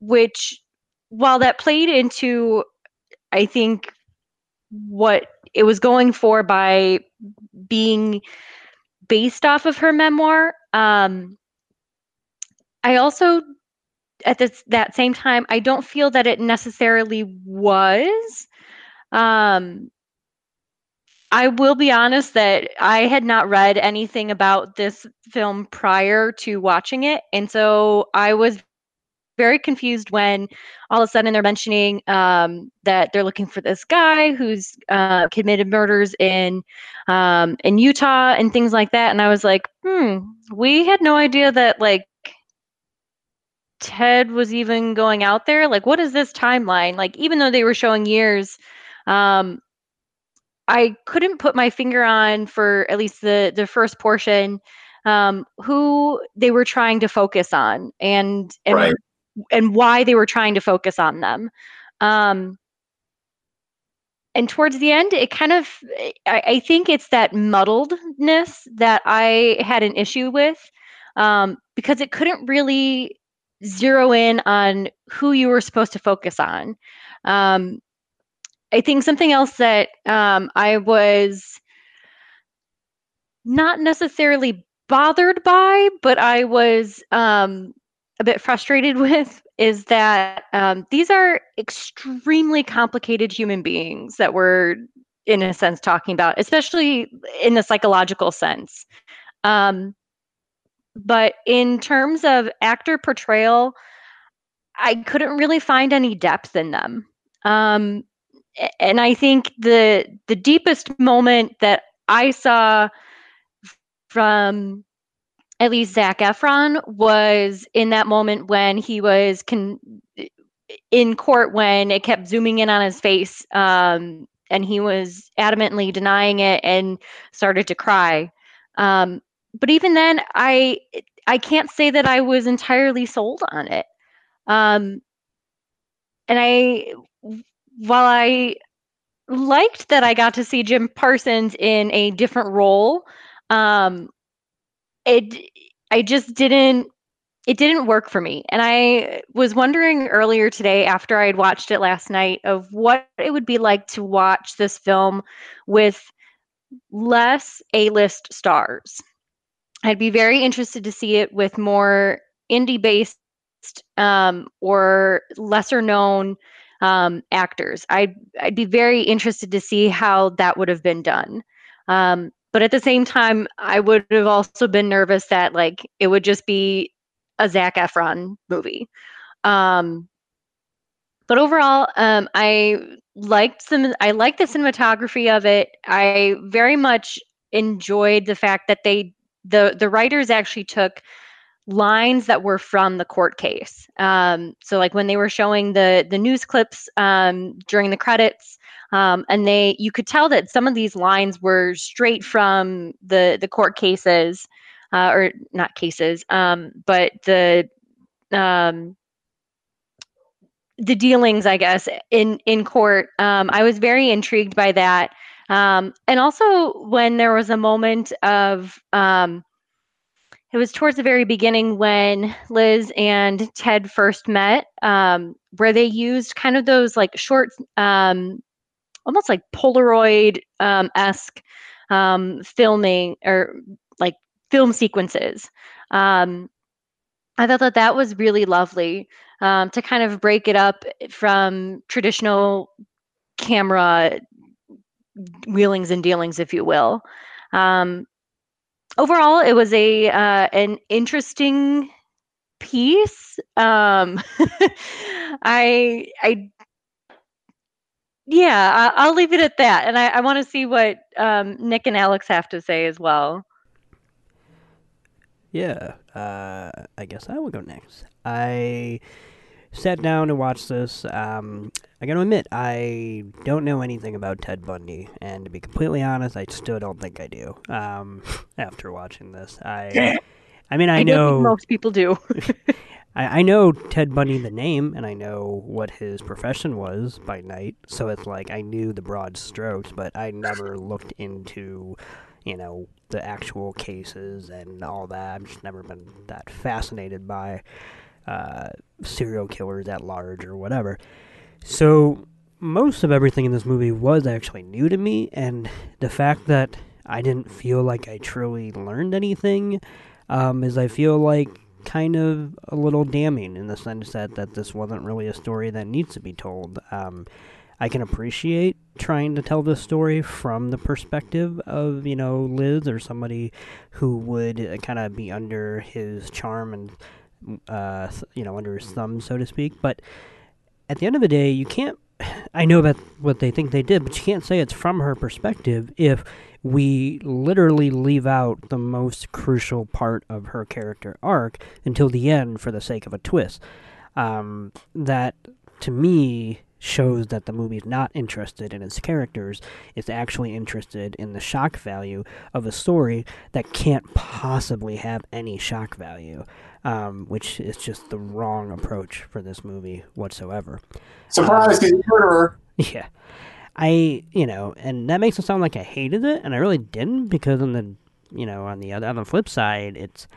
which 0.00 0.60
while 1.08 1.38
that 1.38 1.58
played 1.58 1.88
into 1.88 2.62
i 3.32 3.46
think 3.46 3.92
what 4.88 5.26
it 5.54 5.64
was 5.64 5.80
going 5.80 6.12
for 6.12 6.42
by 6.42 7.00
being 7.68 8.20
based 9.08 9.44
off 9.44 9.66
of 9.66 9.78
her 9.78 9.92
memoir 9.92 10.54
um, 10.72 11.36
i 12.84 12.96
also 12.96 13.42
at 14.26 14.38
this 14.38 14.62
that 14.66 14.94
same 14.94 15.14
time 15.14 15.46
i 15.48 15.58
don't 15.58 15.84
feel 15.84 16.10
that 16.10 16.26
it 16.26 16.40
necessarily 16.40 17.24
was 17.44 18.46
um, 19.12 19.90
I 21.30 21.48
will 21.48 21.74
be 21.74 21.90
honest 21.90 22.34
that 22.34 22.70
I 22.80 23.00
had 23.00 23.24
not 23.24 23.48
read 23.48 23.76
anything 23.76 24.30
about 24.30 24.76
this 24.76 25.06
film 25.30 25.66
prior 25.66 26.32
to 26.32 26.58
watching 26.58 27.04
it. 27.04 27.22
And 27.32 27.50
so 27.50 28.08
I 28.14 28.34
was 28.34 28.62
very 29.38 29.58
confused 29.58 30.10
when 30.10 30.48
all 30.90 31.00
of 31.02 31.08
a 31.08 31.10
sudden 31.10 31.32
they're 31.32 31.42
mentioning 31.42 32.02
um, 32.08 32.70
that 32.84 33.12
they're 33.12 33.24
looking 33.24 33.46
for 33.46 33.62
this 33.62 33.84
guy 33.84 34.34
who's 34.34 34.76
uh, 34.90 35.28
committed 35.28 35.68
murders 35.68 36.14
in 36.18 36.62
um, 37.08 37.56
in 37.64 37.78
Utah 37.78 38.34
and 38.34 38.52
things 38.52 38.72
like 38.74 38.92
that. 38.92 39.10
And 39.10 39.22
I 39.22 39.30
was 39.30 39.44
like, 39.44 39.68
hmm, 39.82 40.18
we 40.52 40.84
had 40.86 41.00
no 41.00 41.16
idea 41.16 41.50
that 41.52 41.80
like 41.80 42.04
Ted 43.80 44.30
was 44.32 44.52
even 44.52 44.94
going 44.94 45.22
out 45.22 45.46
there. 45.46 45.68
Like, 45.68 45.86
what 45.86 46.00
is 46.00 46.12
this 46.12 46.32
timeline? 46.32 46.96
Like, 46.96 47.16
even 47.16 47.38
though 47.38 47.50
they 47.50 47.64
were 47.64 47.74
showing 47.74 48.06
years, 48.06 48.58
um, 49.06 49.60
I 50.68 50.96
couldn't 51.06 51.38
put 51.38 51.54
my 51.56 51.70
finger 51.70 52.04
on 52.04 52.46
for 52.46 52.86
at 52.90 52.98
least 52.98 53.22
the 53.22 53.52
the 53.54 53.66
first 53.66 53.98
portion 53.98 54.60
um, 55.04 55.44
who 55.58 56.20
they 56.36 56.50
were 56.50 56.64
trying 56.64 57.00
to 57.00 57.08
focus 57.08 57.52
on 57.52 57.92
and 58.00 58.52
and 58.66 58.76
Right. 58.76 58.94
And 59.50 59.74
why 59.74 60.04
they 60.04 60.14
were 60.14 60.26
trying 60.26 60.54
to 60.54 60.60
focus 60.60 60.98
on 60.98 61.20
them. 61.20 61.50
Um, 62.00 62.58
and 64.34 64.48
towards 64.48 64.78
the 64.78 64.92
end, 64.92 65.12
it 65.12 65.30
kind 65.30 65.52
of 65.52 65.68
I, 66.26 66.42
I 66.46 66.60
think 66.60 66.88
it's 66.88 67.08
that 67.08 67.32
muddledness 67.32 68.62
that 68.76 69.02
I 69.04 69.56
had 69.60 69.82
an 69.82 69.96
issue 69.96 70.30
with 70.30 70.58
um, 71.16 71.56
because 71.74 72.00
it 72.00 72.12
couldn't 72.12 72.46
really 72.46 73.16
zero 73.64 74.12
in 74.12 74.40
on 74.46 74.88
who 75.10 75.32
you 75.32 75.48
were 75.48 75.60
supposed 75.60 75.92
to 75.92 75.98
focus 75.98 76.38
on. 76.38 76.76
Um, 77.24 77.80
I 78.72 78.80
think 78.80 79.02
something 79.02 79.32
else 79.32 79.56
that 79.56 79.88
um, 80.06 80.50
I 80.54 80.76
was 80.76 81.60
not 83.44 83.80
necessarily 83.80 84.64
bothered 84.88 85.42
by, 85.42 85.88
but 86.02 86.18
I 86.18 86.44
was 86.44 87.02
um, 87.10 87.74
a 88.20 88.24
bit 88.24 88.40
frustrated 88.40 88.96
with 88.98 89.42
is 89.58 89.84
that 89.84 90.44
um, 90.52 90.86
these 90.90 91.10
are 91.10 91.40
extremely 91.58 92.62
complicated 92.62 93.32
human 93.32 93.62
beings 93.62 94.16
that 94.16 94.34
we're, 94.34 94.76
in 95.26 95.42
a 95.42 95.52
sense, 95.52 95.80
talking 95.80 96.14
about, 96.14 96.34
especially 96.38 97.10
in 97.42 97.54
the 97.54 97.62
psychological 97.62 98.30
sense. 98.30 98.86
Um, 99.44 99.94
but 100.96 101.34
in 101.46 101.78
terms 101.78 102.24
of 102.24 102.48
actor 102.60 102.98
portrayal, 102.98 103.72
I 104.78 104.96
couldn't 104.96 105.36
really 105.36 105.60
find 105.60 105.92
any 105.92 106.14
depth 106.14 106.56
in 106.56 106.70
them. 106.70 107.06
Um, 107.44 108.04
and 108.80 109.00
I 109.00 109.14
think 109.14 109.52
the 109.58 110.06
the 110.26 110.34
deepest 110.34 110.98
moment 110.98 111.52
that 111.60 111.82
I 112.08 112.32
saw 112.32 112.88
from 114.08 114.84
at 115.60 115.70
least 115.70 115.94
Zac 115.94 116.18
Efron 116.18 116.86
was 116.86 117.66
in 117.74 117.90
that 117.90 118.06
moment 118.06 118.48
when 118.48 118.76
he 118.78 119.00
was 119.00 119.42
con- 119.42 119.80
in 120.90 121.16
court 121.16 121.52
when 121.52 121.90
it 121.90 122.02
kept 122.02 122.28
zooming 122.28 122.58
in 122.58 122.70
on 122.70 122.82
his 122.82 123.00
face 123.00 123.44
um, 123.52 124.28
and 124.50 124.64
he 124.64 124.80
was 124.80 125.30
adamantly 125.38 125.92
denying 125.92 126.38
it 126.40 126.60
and 126.62 126.98
started 127.32 127.66
to 127.66 127.74
cry. 127.74 128.30
Um, 128.76 129.20
but 129.58 129.70
even 129.70 129.94
then, 129.94 130.20
I 130.34 130.78
I 131.26 131.38
can't 131.38 131.70
say 131.70 131.90
that 131.90 132.06
I 132.06 132.20
was 132.20 132.46
entirely 132.46 133.04
sold 133.04 133.42
on 133.50 133.68
it. 133.68 133.86
Um, 134.46 135.02
and 136.28 136.38
I, 136.38 136.92
while 137.78 138.04
I 138.04 138.56
liked 139.28 139.88
that 139.88 140.04
I 140.04 140.14
got 140.14 140.34
to 140.34 140.44
see 140.44 140.62
Jim 140.62 140.88
Parsons 140.88 141.54
in 141.58 141.92
a 141.92 142.10
different 142.12 142.50
role, 142.50 143.02
um, 143.50 144.08
it 145.04 145.50
I 145.90 146.02
just 146.02 146.34
didn't 146.34 146.88
it 147.46 147.56
didn't 147.56 147.86
work 147.86 148.10
for 148.10 148.20
me. 148.20 148.44
And 148.50 148.60
I 148.60 149.22
was 149.32 149.54
wondering 149.54 150.08
earlier 150.08 150.50
today 150.50 150.84
after 150.84 151.16
I'd 151.18 151.36
watched 151.36 151.70
it 151.70 151.78
last 151.80 152.10
night 152.10 152.40
of 152.44 152.66
what 152.72 153.08
it 153.16 153.32
would 153.32 153.46
be 153.46 153.56
like 153.56 153.86
to 153.88 154.02
watch 154.02 154.56
this 154.58 154.76
film 154.76 155.22
with 155.66 156.04
less 156.92 157.62
A-list 157.72 158.34
stars. 158.34 159.00
I'd 159.82 159.98
be 159.98 160.10
very 160.10 160.40
interested 160.40 160.84
to 160.84 160.92
see 160.92 161.16
it 161.16 161.32
with 161.32 161.56
more 161.56 162.20
indie 162.52 162.82
based 162.82 163.16
um, 163.96 164.48
or 164.60 165.22
lesser 165.38 165.80
known 165.80 166.36
um, 166.82 167.22
actors. 167.32 167.86
I'd, 167.88 168.14
I'd 168.38 168.54
be 168.56 168.66
very 168.66 169.00
interested 169.00 169.52
to 169.52 169.60
see 169.60 169.88
how 169.88 170.30
that 170.30 170.58
would 170.58 170.68
have 170.68 170.82
been 170.82 171.02
done. 171.02 171.42
Um, 171.86 172.30
but 172.52 172.62
at 172.62 172.70
the 172.70 172.80
same 172.80 173.04
time, 173.04 173.46
I 173.58 173.80
would 173.80 174.06
have 174.10 174.26
also 174.26 174.68
been 174.68 174.88
nervous 174.88 175.26
that 175.26 175.52
like 175.52 175.86
it 176.00 176.08
would 176.08 176.24
just 176.24 176.46
be 176.46 176.92
a 177.38 177.48
Zac 177.48 177.76
Efron 177.76 178.36
movie. 178.48 178.88
Um, 179.44 180.08
but 181.26 181.38
overall, 181.38 181.88
um, 181.96 182.28
I 182.34 182.78
liked 183.14 183.62
some. 183.62 183.94
I 184.00 184.12
liked 184.12 184.38
the 184.38 184.44
cinematography 184.44 185.34
of 185.34 185.44
it. 185.44 185.68
I 185.86 186.36
very 186.44 186.76
much 186.76 187.18
enjoyed 187.52 188.26
the 188.26 188.34
fact 188.34 188.68
that 188.68 188.78
they 188.84 189.14
the 189.44 189.76
the 189.78 189.90
writers 189.90 190.30
actually 190.30 190.64
took 190.64 191.02
lines 191.68 192.26
that 192.26 192.42
were 192.42 192.58
from 192.58 192.96
the 192.96 193.04
court 193.04 193.36
case. 193.36 193.86
Um, 193.98 194.54
so 194.64 194.78
like 194.78 194.94
when 194.94 195.06
they 195.06 195.16
were 195.16 195.28
showing 195.28 195.74
the 195.74 196.06
the 196.08 196.18
news 196.18 196.44
clips 196.44 196.88
um, 196.96 197.58
during 197.68 197.90
the 197.90 197.96
credits, 197.96 198.58
um, 198.92 199.24
and 199.28 199.46
they 199.46 199.76
you 199.78 199.92
could 199.92 200.06
tell 200.06 200.28
that 200.30 200.50
some 200.50 200.66
of 200.66 200.74
these 200.74 200.96
lines 200.96 201.40
were 201.40 201.74
straight 201.74 202.24
from 202.24 202.92
the 203.06 203.36
the 203.40 203.48
court 203.48 203.76
cases, 203.76 204.48
uh, 204.92 205.10
or 205.12 205.32
not 205.52 205.74
cases, 205.74 206.24
um, 206.30 206.72
but 206.86 207.12
the 207.24 207.68
um, 208.32 208.96
the 210.78 210.94
dealings, 210.94 211.44
I 211.44 211.58
guess, 211.58 211.86
in 212.10 212.38
in 212.46 212.64
court. 212.64 213.10
Um, 213.18 213.50
I 213.52 213.62
was 213.62 213.78
very 213.78 214.10
intrigued 214.10 214.56
by 214.56 214.72
that, 214.72 215.10
and 215.50 215.92
also 216.08 216.78
when 216.84 217.18
there 217.18 217.34
was 217.34 217.50
a 217.50 217.58
moment 217.58 218.12
of 218.22 218.78
um, 218.94 219.44
it 220.52 220.56
was 220.56 220.72
towards 220.72 220.96
the 220.96 221.02
very 221.02 221.24
beginning 221.24 221.78
when 221.78 222.34
Liz 222.48 222.92
and 222.96 223.52
Ted 223.54 223.90
first 223.90 224.28
met, 224.28 224.66
um, 224.82 225.34
where 225.56 225.72
they 225.72 225.84
used 225.84 226.36
kind 226.36 226.56
of 226.56 226.64
those 226.64 226.96
like 226.96 227.16
short 227.16 227.50
um, 227.76 228.42
almost 229.04 229.28
like 229.28 229.42
Polaroid 229.54 230.40
esque 230.60 231.42
um, 231.90 232.42
filming 232.44 233.16
or 233.24 233.54
like 233.98 234.14
film 234.50 234.72
sequences. 234.72 235.50
Um, 235.90 236.50
I 237.38 237.46
thought 237.46 237.60
that 237.60 237.74
that 237.74 237.94
was 237.94 238.18
really 238.18 238.44
lovely 238.44 239.08
um, 239.40 239.70
to 239.70 239.82
kind 239.82 240.02
of 240.02 240.20
break 240.20 240.48
it 240.48 240.56
up 240.56 240.84
from 241.10 241.82
traditional 241.88 242.70
camera 243.38 244.20
wheelings 245.46 245.90
and 245.90 246.02
dealings, 246.02 246.38
if 246.38 246.52
you 246.52 246.64
will. 246.64 247.00
Um, 247.52 248.06
overall, 248.98 249.40
it 249.40 249.54
was 249.54 249.72
a 249.72 250.10
uh, 250.10 250.48
an 250.52 250.78
interesting 250.88 251.88
piece. 252.60 253.38
Um, 253.56 254.20
I 255.42 256.08
I 256.22 256.50
yeah, 258.26 258.92
I, 258.94 259.08
will 259.08 259.14
leave 259.14 259.32
it 259.32 259.40
at 259.40 259.56
that, 259.56 259.88
and 259.88 259.98
I, 259.98 260.08
I 260.08 260.20
want 260.20 260.44
to 260.44 260.50
see 260.50 260.66
what 260.66 260.98
um, 261.16 261.56
Nick 261.58 261.86
and 261.86 261.96
Alex 261.96 262.28
have 262.28 262.46
to 262.50 262.60
say 262.60 262.84
as 262.84 263.00
well. 263.00 263.46
Yeah, 265.50 265.94
uh, 266.14 266.70
I 266.98 267.06
guess 267.06 267.30
I 267.30 267.38
will 267.38 267.48
go 267.50 267.62
next. 267.62 268.04
I 268.26 269.00
sat 269.78 270.02
down 270.02 270.28
to 270.28 270.34
watch 270.34 270.66
this. 270.68 271.04
Um, 271.04 271.72
I 272.00 272.06
got 272.06 272.14
to 272.14 272.20
admit, 272.20 272.46
I 272.52 273.24
don't 273.44 273.64
know 273.64 273.80
anything 273.80 274.14
about 274.14 274.40
Ted 274.40 274.64
Bundy, 274.64 275.08
and 275.20 275.44
to 275.44 275.50
be 275.50 275.60
completely 275.60 276.02
honest, 276.02 276.36
I 276.36 276.46
still 276.48 276.78
don't 276.78 277.00
think 277.00 277.20
I 277.20 277.26
do. 277.26 277.54
Um, 277.68 278.22
after 278.58 278.92
watching 278.92 279.32
this, 279.32 279.58
I, 279.62 280.18
I 280.70 280.76
mean, 280.76 280.90
I, 280.90 280.98
I 280.98 281.02
know 281.02 281.40
most 281.40 281.68
people 281.68 281.90
do. 281.90 282.18
I, 283.14 283.38
I 283.38 283.42
know 283.42 283.72
Ted 283.72 284.14
Bundy 284.14 284.38
the 284.38 284.50
name, 284.50 284.94
and 284.96 285.06
I 285.06 285.14
know 285.14 285.62
what 285.64 285.90
his 285.90 286.20
profession 286.20 286.76
was 286.76 287.18
by 287.24 287.40
night. 287.40 287.76
So 287.86 288.08
it's 288.08 288.26
like 288.26 288.50
I 288.50 288.60
knew 288.60 288.92
the 288.92 289.02
broad 289.02 289.36
strokes, 289.36 289.92
but 289.92 290.16
I 290.16 290.30
never 290.30 290.78
looked 290.78 291.12
into, 291.18 291.96
you 292.44 292.56
know, 292.56 292.88
the 293.08 293.24
actual 293.24 293.72
cases 293.72 294.50
and 294.50 294.84
all 294.84 295.06
that. 295.08 295.36
I've 295.36 295.48
just 295.48 295.64
never 295.64 295.82
been 295.82 296.06
that 296.26 296.50
fascinated 296.50 297.26
by 297.26 297.62
uh, 298.28 298.68
serial 299.02 299.48
killers 299.48 299.88
at 299.88 300.02
large 300.02 300.44
or 300.44 300.56
whatever. 300.56 300.98
So 301.64 302.28
most 302.60 303.04
of 303.04 303.10
everything 303.10 303.44
in 303.46 303.52
this 303.52 303.64
movie 303.64 303.92
was 303.92 304.26
actually 304.26 304.62
new 304.62 304.88
to 304.88 304.96
me, 304.96 305.30
and 305.32 305.70
the 306.00 306.10
fact 306.10 306.46
that 306.46 306.76
I 307.06 307.22
didn't 307.22 307.50
feel 307.50 307.82
like 307.82 308.06
I 308.06 308.18
truly 308.18 308.70
learned 308.72 309.14
anything 309.14 309.80
um, 310.28 310.62
is 310.62 310.76
I 310.76 310.88
feel 310.88 311.18
like 311.18 311.48
kind 311.84 312.16
of 312.16 312.58
a 312.68 312.76
little 312.76 313.04
damning 313.04 313.56
in 313.56 313.66
the 313.66 313.76
sense 313.76 314.12
that, 314.12 314.34
that 314.34 314.54
this 314.54 314.74
wasn't 314.74 315.02
really 315.02 315.26
a 315.26 315.34
story 315.34 315.70
that 315.70 315.86
needs 315.86 316.12
to 316.14 316.20
be 316.20 316.34
told. 316.34 316.78
Um, 316.90 317.26
I 317.80 317.88
can 317.88 318.02
appreciate 318.02 318.76
trying 318.98 319.36
to 319.36 319.42
tell 319.42 319.62
this 319.62 319.80
story 319.80 320.20
from 320.20 320.70
the 320.70 320.78
perspective 320.78 321.60
of, 321.60 322.06
you 322.06 322.16
know, 322.16 322.42
Liz 322.42 322.88
or 322.88 322.98
somebody 322.98 323.52
who 323.92 324.18
would 324.18 324.82
kind 324.82 324.98
of 324.98 325.14
be 325.14 325.30
under 325.30 325.80
his 325.80 326.28
charm 326.30 326.74
and, 326.74 326.90
uh, 327.68 328.08
you 328.34 328.44
know, 328.44 328.56
under 328.58 328.78
his 328.78 328.90
thumb, 328.90 329.20
so 329.20 329.36
to 329.36 329.46
speak. 329.46 329.80
But 329.80 330.02
at 330.88 330.98
the 330.98 331.06
end 331.06 331.16
of 331.16 331.22
the 331.22 331.28
day, 331.28 331.50
you 331.50 331.66
can't. 331.66 331.98
I 332.54 332.64
know 332.64 332.80
about 332.80 332.96
what 333.20 333.38
they 333.38 333.50
think 333.50 333.70
they 333.70 333.82
did, 333.82 334.04
but 334.04 334.16
you 334.16 334.22
can't 334.22 334.44
say 334.44 334.58
it's 334.58 334.72
from 334.72 335.00
her 335.00 335.14
perspective 335.14 335.92
if 335.96 336.24
we 336.62 337.20
literally 337.22 337.90
leave 337.90 338.26
out 338.26 338.68
the 338.70 338.78
most 338.78 339.30
crucial 339.30 339.86
part 339.86 340.24
of 340.28 340.46
her 340.46 340.64
character 340.64 341.16
arc 341.22 341.62
until 341.84 342.08
the 342.08 342.28
end 342.28 342.60
for 342.60 342.72
the 342.72 342.80
sake 342.80 343.06
of 343.06 343.14
a 343.14 343.18
twist. 343.18 343.62
Um, 344.16 344.72
that, 344.94 345.36
to 345.80 345.92
me, 345.92 346.62
shows 346.78 347.26
that 347.28 347.46
the 347.46 347.52
movie's 347.52 347.84
not 347.84 348.10
interested 348.14 348.72
in 348.72 348.82
its 348.82 349.00
characters. 349.00 349.60
It's 349.94 350.08
actually 350.08 350.54
interested 350.54 351.16
in 351.16 351.32
the 351.32 351.40
shock 351.40 351.76
value 351.78 352.24
of 352.54 352.66
a 352.66 352.72
story 352.72 353.26
that 353.52 353.72
can't 353.72 354.14
possibly 354.14 354.96
have 354.96 355.24
any 355.32 355.58
shock 355.58 355.96
value, 355.96 356.44
um, 356.84 357.26
which 357.26 357.60
is 357.60 357.76
just 357.76 358.10
the 358.10 358.18
wrong 358.18 358.70
approach 358.70 359.24
for 359.24 359.42
this 359.42 359.64
movie 359.64 360.04
whatsoever. 360.14 360.80
Surprise, 361.28 361.82
um, 361.82 362.00
murderer! 362.06 362.58
Yeah. 362.76 363.08
I, 363.74 364.22
you 364.32 364.46
know, 364.46 364.74
and 364.76 365.10
that 365.10 365.18
makes 365.18 365.38
it 365.38 365.44
sound 365.44 365.62
like 365.62 365.76
I 365.76 365.82
hated 365.82 366.24
it, 366.24 366.42
and 366.44 366.54
I 366.54 366.58
really 366.58 366.78
didn't 366.78 367.26
because 367.26 367.60
on 367.60 367.72
the, 367.72 367.94
you 368.30 368.46
know, 368.46 368.66
on 368.66 368.80
the 368.80 368.92
other, 368.92 369.06
on 369.06 369.16
the 369.16 369.24
flip 369.24 369.48
side, 369.48 369.96
it's, 369.96 370.24
it, 370.24 370.28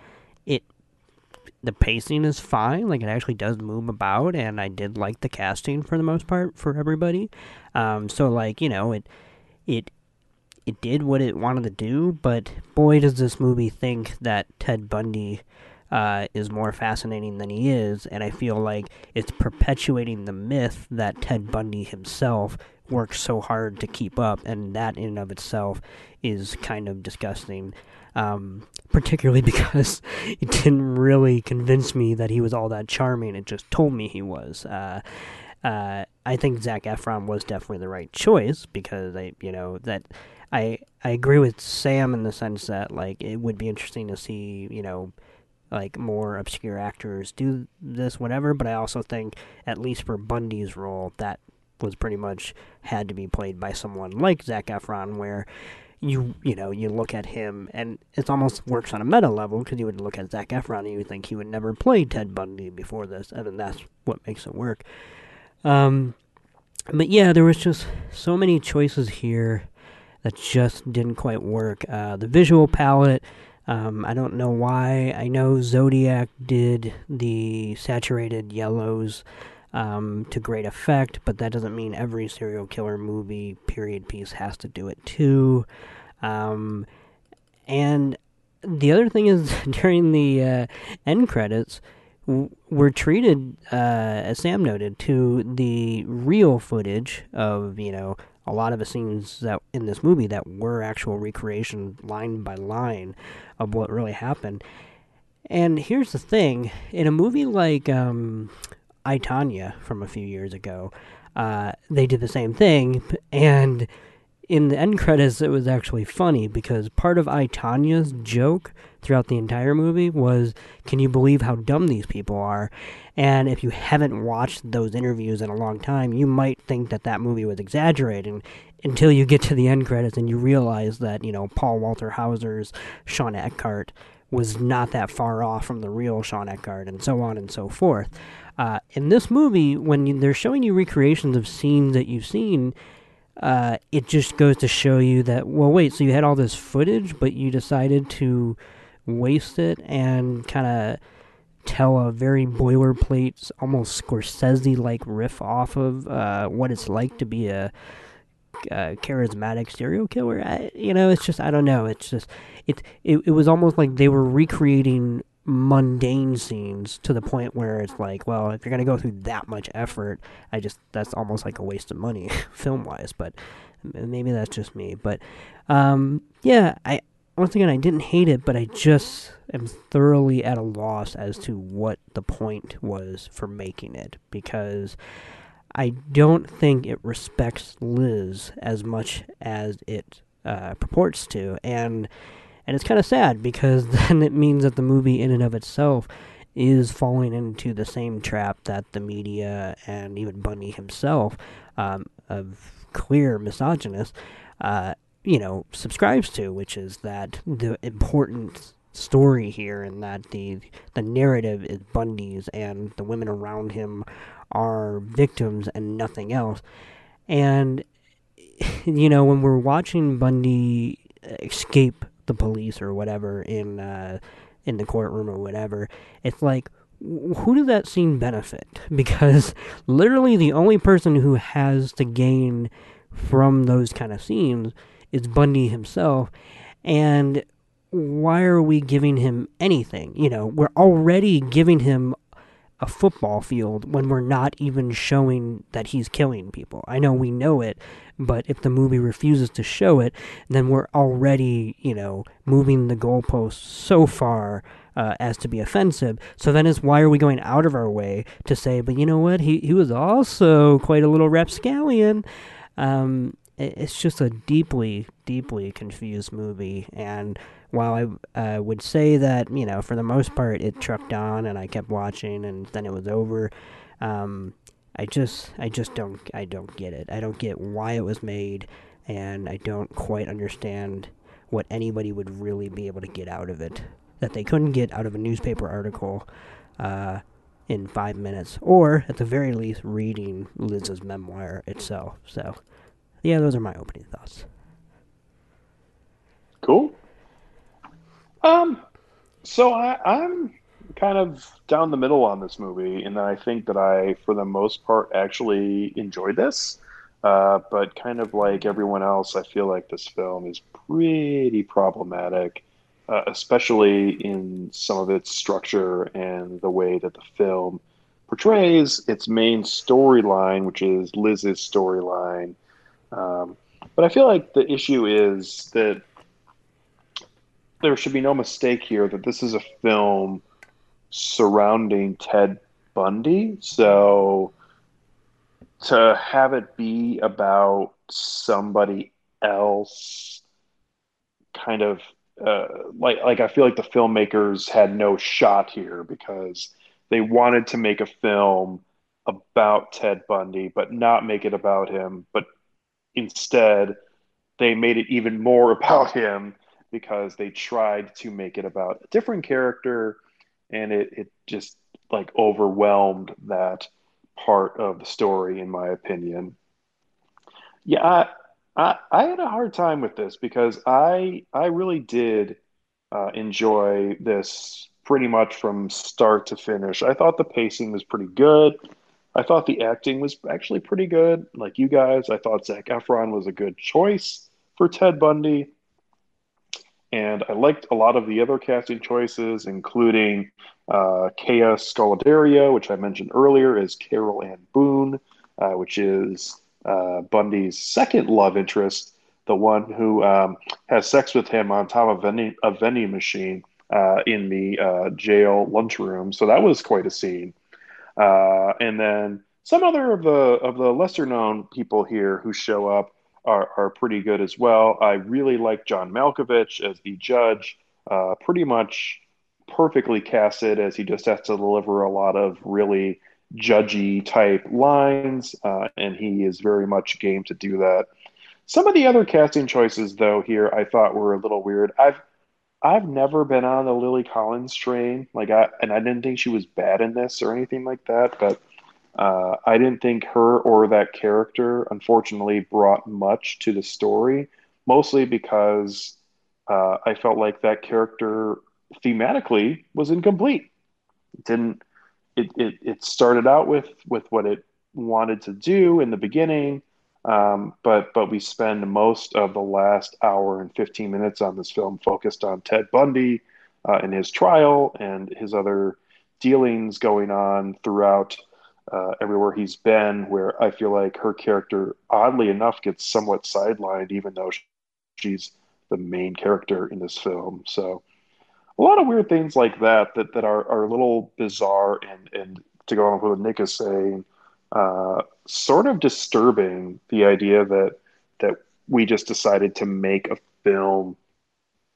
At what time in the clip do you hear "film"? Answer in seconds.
172.54-172.84, 310.08-310.48, 317.38-317.80, 329.82-330.42, 348.06-348.82, 461.72-462.00, 477.18-477.64, 490.64-491.16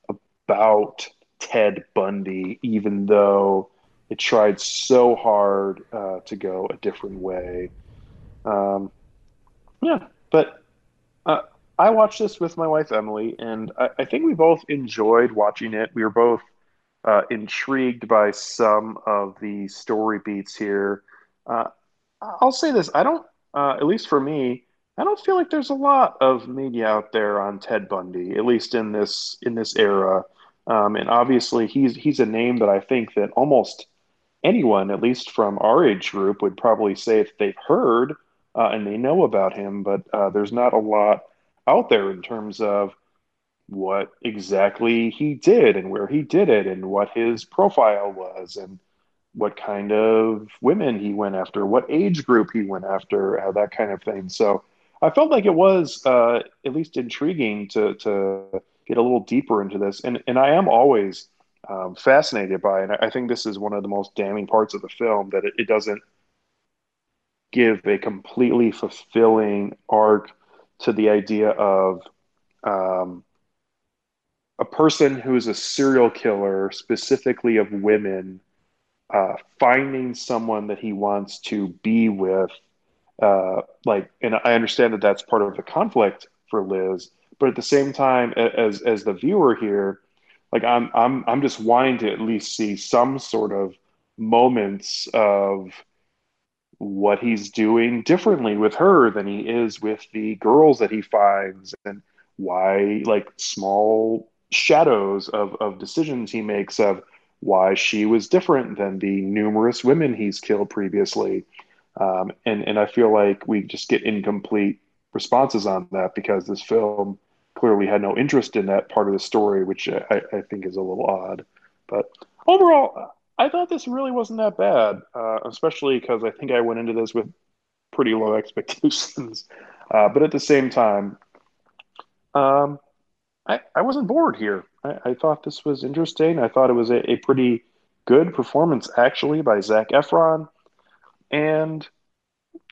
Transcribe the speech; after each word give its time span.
about 0.10 1.08
Ted 1.40 1.86
Bundy, 1.94 2.60
even 2.62 3.08
though 3.08 3.70
it 4.10 4.20
tried 4.20 4.60
so 4.60 5.16
hard 5.16 5.84
uh, 5.92 6.20
to 6.26 6.36
go 6.36 6.68
a 6.70 6.78
different 6.78 7.20
way. 7.20 7.72
Um, 8.46 8.92
yeah, 9.82 10.08
but 10.32 10.64
uh, 11.26 11.42
I 11.78 11.90
watched 11.90 12.20
this 12.20 12.40
with 12.40 12.58
my 12.58 12.68
wife 12.68 12.92
Emily, 12.92 13.36
and 13.40 13.72
I, 13.78 13.90
I, 14.00 14.06
think 14.06 14.26
we 14.26 14.34
both 14.34 14.64
enjoyed 14.70 15.32
watching 15.32 15.74
it. 15.74 15.90
We 15.94 16.04
were 16.04 16.12
both 16.12 16.42
uh, 17.04 17.24
intrigued 17.32 18.08
by 18.08 18.32
some 18.32 18.98
of 19.06 19.36
the 19.42 19.68
story 19.68 20.20
beats 20.24 20.56
here. 20.56 21.04
Uh, 21.48 21.66
I'll 22.22 22.52
say 22.52 22.72
this: 22.72 22.90
I 22.94 23.04
don't, 23.04 23.26
uh, 23.54 23.78
at 23.78 23.86
least 23.86 24.08
for 24.08 24.20
me, 24.20 24.66
I 24.98 25.04
don't 25.04 25.20
feel 25.20 25.36
like 25.36 25.50
there's 25.50 25.72
a 25.72 25.76
lot 25.76 26.18
of 26.22 26.48
media 26.48 26.88
out 26.88 27.12
there 27.12 27.42
on 27.42 27.60
Ted 27.60 27.90
Bundy, 27.90 28.36
at 28.36 28.46
least 28.46 28.76
in 28.76 28.92
this 28.92 29.38
in 29.42 29.56
this 29.56 29.76
era. 29.76 30.24
Um, 30.68 30.96
and 30.96 31.10
obviously, 31.10 31.68
he's 31.68 31.96
he's 31.96 32.20
a 32.20 32.26
name 32.26 32.58
that 32.58 32.70
I 32.70 32.80
think 32.80 33.14
that 33.16 33.32
almost 33.32 33.88
anyone, 34.46 34.92
at 34.92 35.02
least 35.02 35.32
from 35.32 35.58
our 35.60 35.86
age 35.86 36.12
group, 36.12 36.42
would 36.42 36.58
probably 36.58 36.96
say 36.96 37.20
if 37.20 37.38
they've 37.38 37.58
heard 37.68 38.14
uh, 38.56 38.70
and 38.70 38.88
they 38.88 38.98
know 38.98 39.24
about 39.24 39.54
him. 39.54 39.84
But 39.84 40.04
uh, 40.14 40.30
there's 40.30 40.54
not 40.54 40.74
a 40.74 40.80
lot 40.80 41.24
out 41.68 41.90
there 41.90 42.12
in 42.12 42.22
terms 42.22 42.62
of 42.62 42.94
what 43.68 44.12
exactly 44.22 45.10
he 45.10 45.34
did 45.34 45.76
and 45.76 45.90
where 45.90 46.08
he 46.08 46.22
did 46.22 46.50
it 46.50 46.68
and 46.68 46.86
what 46.86 47.10
his 47.10 47.44
profile 47.44 48.12
was 48.12 48.56
and 48.56 48.80
what 49.34 49.58
kind 49.58 49.92
of 49.92 50.48
women 50.62 51.00
he 51.00 51.14
went 51.14 51.36
after, 51.36 51.66
what 51.66 51.90
age 51.90 52.26
group 52.26 52.52
he 52.54 52.62
went 52.64 52.86
after, 52.86 53.40
uh, 53.40 53.52
that 53.52 53.72
kind 53.72 53.92
of 53.92 54.02
thing. 54.04 54.30
So 54.30 54.64
I 55.02 55.10
felt 55.10 55.32
like 55.32 55.46
it 55.46 55.54
was 55.54 56.06
uh, 56.06 56.40
at 56.66 56.74
least 56.74 56.98
intriguing 56.98 57.68
to 57.70 57.96
to 57.96 58.62
get 58.88 58.98
a 58.98 59.02
little 59.02 59.22
deeper 59.22 59.62
into 59.62 59.78
this, 59.78 60.02
and 60.02 60.24
and 60.28 60.40
I 60.40 60.52
am 60.52 60.68
always 60.68 61.28
um, 61.70 61.96
fascinated 61.96 62.62
by, 62.62 62.82
and 62.82 62.92
I 62.92 63.10
think 63.10 63.30
this 63.30 63.46
is 63.46 63.58
one 63.60 63.74
of 63.74 63.82
the 63.82 63.90
most 63.90 64.16
damning 64.16 64.48
parts 64.48 64.74
of 64.74 64.82
the 64.82 64.90
film 64.90 65.30
that 65.32 65.46
it, 65.46 65.54
it 65.58 65.68
doesn't 65.68 66.02
give 67.52 67.86
a 67.86 67.98
completely 67.98 68.72
fulfilling 68.72 69.76
arc 69.90 70.32
to 70.80 70.92
the 70.92 71.10
idea 71.10 71.50
of 71.50 72.02
um, 72.64 73.24
a 74.60 74.66
person 74.66 75.20
who's 75.20 75.48
a 75.48 75.54
serial 75.54 76.10
killer, 76.10 76.72
specifically 76.72 77.58
of 77.58 77.72
women, 77.72 78.40
uh, 79.14 79.36
finding 79.60 80.16
someone 80.16 80.68
that 80.68 80.80
he 80.80 80.94
wants 80.94 81.40
to 81.40 81.70
be 81.84 82.10
with. 82.10 82.52
Uh, 83.22 83.62
like, 83.86 84.10
and 84.22 84.36
I 84.44 84.54
understand 84.54 84.94
that 84.94 85.02
that's 85.02 85.22
part 85.22 85.42
of 85.42 85.56
the 85.56 85.64
conflict 85.64 86.28
for 86.50 86.62
Liz, 86.62 87.10
but 87.40 87.50
at 87.50 87.56
the 87.56 87.62
same 87.62 87.94
time, 87.94 88.34
as 88.34 88.82
as 88.82 89.04
the 89.04 89.14
viewer 89.14 89.56
here, 89.56 90.02
like 90.56 90.64
I'm 90.64 90.90
I'm 90.94 91.26
I'm 91.28 91.42
just 91.42 91.60
wanting 91.60 91.98
to 91.98 92.14
at 92.14 92.22
least 92.22 92.56
see 92.56 92.78
some 92.78 93.20
sort 93.20 93.52
of 93.52 93.76
moments 94.18 95.10
of 95.14 95.72
what 96.78 97.20
he's 97.20 97.50
doing 97.52 98.04
differently 98.04 98.56
with 98.56 98.76
her 98.76 99.12
than 99.12 99.28
he 99.28 99.42
is 99.42 99.82
with 99.82 100.08
the 100.14 100.36
girls 100.36 100.80
that 100.80 100.92
he 100.92 101.02
finds 101.02 101.76
and 101.84 102.02
why 102.38 103.04
like 103.06 103.28
small 103.36 104.32
shadows 104.50 105.28
of, 105.28 105.58
of 105.60 105.78
decisions 105.78 106.32
he 106.32 106.42
makes 106.42 106.80
of 106.80 107.04
why 107.42 107.74
she 107.74 108.06
was 108.06 108.30
different 108.30 108.78
than 108.78 109.00
the 109.00 109.22
numerous 109.22 109.84
women 109.84 110.14
he's 110.14 110.40
killed 110.40 110.70
previously. 110.70 111.44
Um, 112.00 112.32
and 112.46 112.66
and 112.66 112.80
I 112.80 112.86
feel 112.86 113.12
like 113.12 113.46
we 113.46 113.62
just 113.64 113.90
get 113.90 114.04
incomplete 114.04 114.80
responses 115.12 115.68
on 115.68 115.90
that 115.92 116.16
because 116.16 116.48
this 116.48 116.62
film 116.62 117.20
clearly 117.56 117.88
had 117.88 118.02
no 118.02 118.18
interest 118.18 118.56
in 118.56 118.68
that 118.68 118.90
part 118.90 119.08
of 119.08 119.14
the 119.14 119.20
story, 119.20 119.64
which 119.64 119.88
I, 119.90 120.22
I 120.34 120.42
think 120.42 120.66
is 120.66 120.76
a 120.76 120.82
little 120.82 121.06
odd. 121.06 121.46
But 121.88 122.12
overall, 122.48 123.14
I 123.38 123.50
thought 123.50 123.70
this 123.70 123.88
really 123.88 124.12
wasn't 124.12 124.40
that 124.40 124.58
bad, 124.58 125.02
uh, 125.14 125.40
especially 125.46 126.00
because 126.00 126.24
I 126.24 126.32
think 126.32 126.52
I 126.52 126.62
went 126.62 126.80
into 126.80 126.94
this 126.94 127.14
with 127.14 127.32
pretty 127.92 128.14
low 128.14 128.36
expectations. 128.38 129.48
Uh, 129.92 130.10
but 130.10 130.24
at 130.24 130.32
the 130.32 130.40
same 130.40 130.70
time, 130.70 131.18
um, 132.34 132.80
I, 133.48 133.62
I 133.76 133.82
wasn't 133.82 134.08
bored 134.08 134.36
here. 134.36 134.66
I, 134.84 134.98
I, 135.06 135.14
thought 135.14 135.44
this 135.44 135.64
was 135.64 135.84
interesting. 135.84 136.40
I 136.40 136.48
thought 136.48 136.70
it 136.70 136.74
was 136.74 136.90
a, 136.90 137.10
a 137.10 137.18
pretty 137.18 137.64
good 138.06 138.34
performance, 138.34 138.90
actually, 138.98 139.42
by 139.42 139.62
Zac 139.62 139.90
Efron. 139.90 140.50
And 141.32 141.88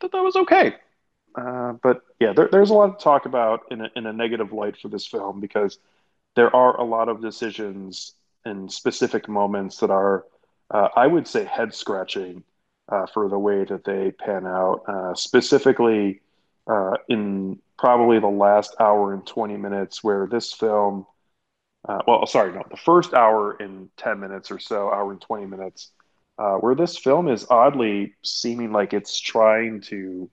that 0.01 0.11
that 0.11 0.23
was 0.23 0.35
okay. 0.35 0.75
Uh, 1.35 1.73
but 1.81 2.01
yeah, 2.19 2.33
there, 2.33 2.49
there's 2.51 2.69
a 2.69 2.73
lot 2.73 2.97
to 2.99 3.03
talk 3.03 3.25
about 3.25 3.61
in 3.71 3.81
a, 3.81 3.89
in 3.95 4.05
a 4.05 4.13
negative 4.13 4.53
light 4.53 4.77
for 4.77 4.87
this 4.87 5.07
film 5.07 5.39
because 5.39 5.79
there 6.35 6.55
are 6.55 6.79
a 6.79 6.83
lot 6.83 7.09
of 7.09 7.21
decisions 7.21 8.13
and 8.45 8.71
specific 8.71 9.27
moments 9.27 9.77
that 9.77 9.89
are, 9.89 10.25
uh, 10.71 10.89
I 10.95 11.07
would 11.07 11.27
say, 11.27 11.43
head 11.45 11.73
scratching 11.73 12.43
uh, 12.89 13.05
for 13.07 13.29
the 13.29 13.39
way 13.39 13.63
that 13.63 13.83
they 13.83 14.11
pan 14.11 14.45
out. 14.45 14.83
Uh, 14.87 15.15
specifically, 15.15 16.21
uh, 16.67 16.97
in 17.09 17.59
probably 17.77 18.19
the 18.19 18.27
last 18.27 18.75
hour 18.79 19.13
and 19.13 19.25
20 19.25 19.57
minutes, 19.57 20.03
where 20.03 20.27
this 20.27 20.53
film, 20.53 21.05
well, 22.07 22.25
sorry, 22.25 22.53
no, 22.53 22.63
the 22.69 22.77
first 22.77 23.13
hour 23.13 23.57
and 23.59 23.89
10 23.97 24.19
minutes 24.19 24.51
or 24.51 24.59
so, 24.59 24.89
hour 24.89 25.11
and 25.11 25.19
20 25.21 25.45
minutes, 25.47 25.91
where 26.37 26.75
this 26.75 26.97
film 26.97 27.27
is 27.27 27.45
oddly 27.49 28.13
seeming 28.23 28.71
like 28.71 28.93
it's 28.93 29.19
trying 29.19 29.81
to 29.81 30.29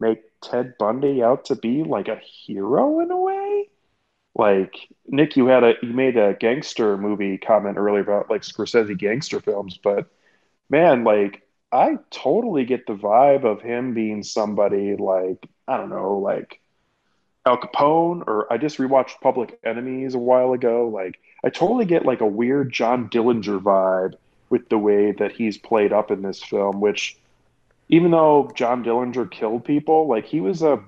make 0.00 0.22
Ted 0.42 0.74
Bundy 0.78 1.22
out 1.22 1.46
to 1.46 1.56
be 1.56 1.82
like 1.82 2.08
a 2.08 2.20
hero 2.20 3.00
in 3.00 3.10
a 3.10 3.18
way. 3.18 3.68
Like 4.36 4.74
Nick, 5.06 5.36
you 5.36 5.46
had 5.46 5.62
a 5.62 5.74
you 5.82 5.92
made 5.92 6.16
a 6.16 6.34
gangster 6.34 6.98
movie 6.98 7.38
comment 7.38 7.78
earlier 7.78 8.02
about 8.02 8.30
like 8.30 8.42
Scorsese 8.42 8.98
gangster 8.98 9.40
films, 9.40 9.78
but 9.82 10.08
man, 10.68 11.04
like 11.04 11.42
I 11.70 11.98
totally 12.10 12.64
get 12.64 12.86
the 12.86 12.94
vibe 12.94 13.44
of 13.44 13.62
him 13.62 13.94
being 13.94 14.22
somebody 14.22 14.96
like 14.96 15.48
I 15.68 15.76
don't 15.76 15.90
know, 15.90 16.18
like 16.18 16.60
Al 17.46 17.58
Capone, 17.58 18.24
or 18.26 18.52
I 18.52 18.58
just 18.58 18.78
rewatched 18.78 19.20
Public 19.20 19.58
Enemies 19.64 20.14
a 20.14 20.18
while 20.18 20.52
ago. 20.52 20.88
Like 20.88 21.20
I 21.44 21.50
totally 21.50 21.84
get 21.84 22.04
like 22.04 22.20
a 22.20 22.26
weird 22.26 22.72
John 22.72 23.08
Dillinger 23.08 23.60
vibe 23.60 24.14
with 24.50 24.68
the 24.68 24.78
way 24.78 25.12
that 25.12 25.32
he's 25.32 25.58
played 25.58 25.92
up 25.92 26.10
in 26.10 26.22
this 26.22 26.42
film, 26.42 26.80
which 26.80 27.18
even 27.88 28.10
though 28.10 28.50
John 28.54 28.84
Dillinger 28.84 29.30
killed 29.30 29.64
people, 29.64 30.06
like 30.08 30.24
he 30.24 30.40
was 30.40 30.62
a 30.62 30.82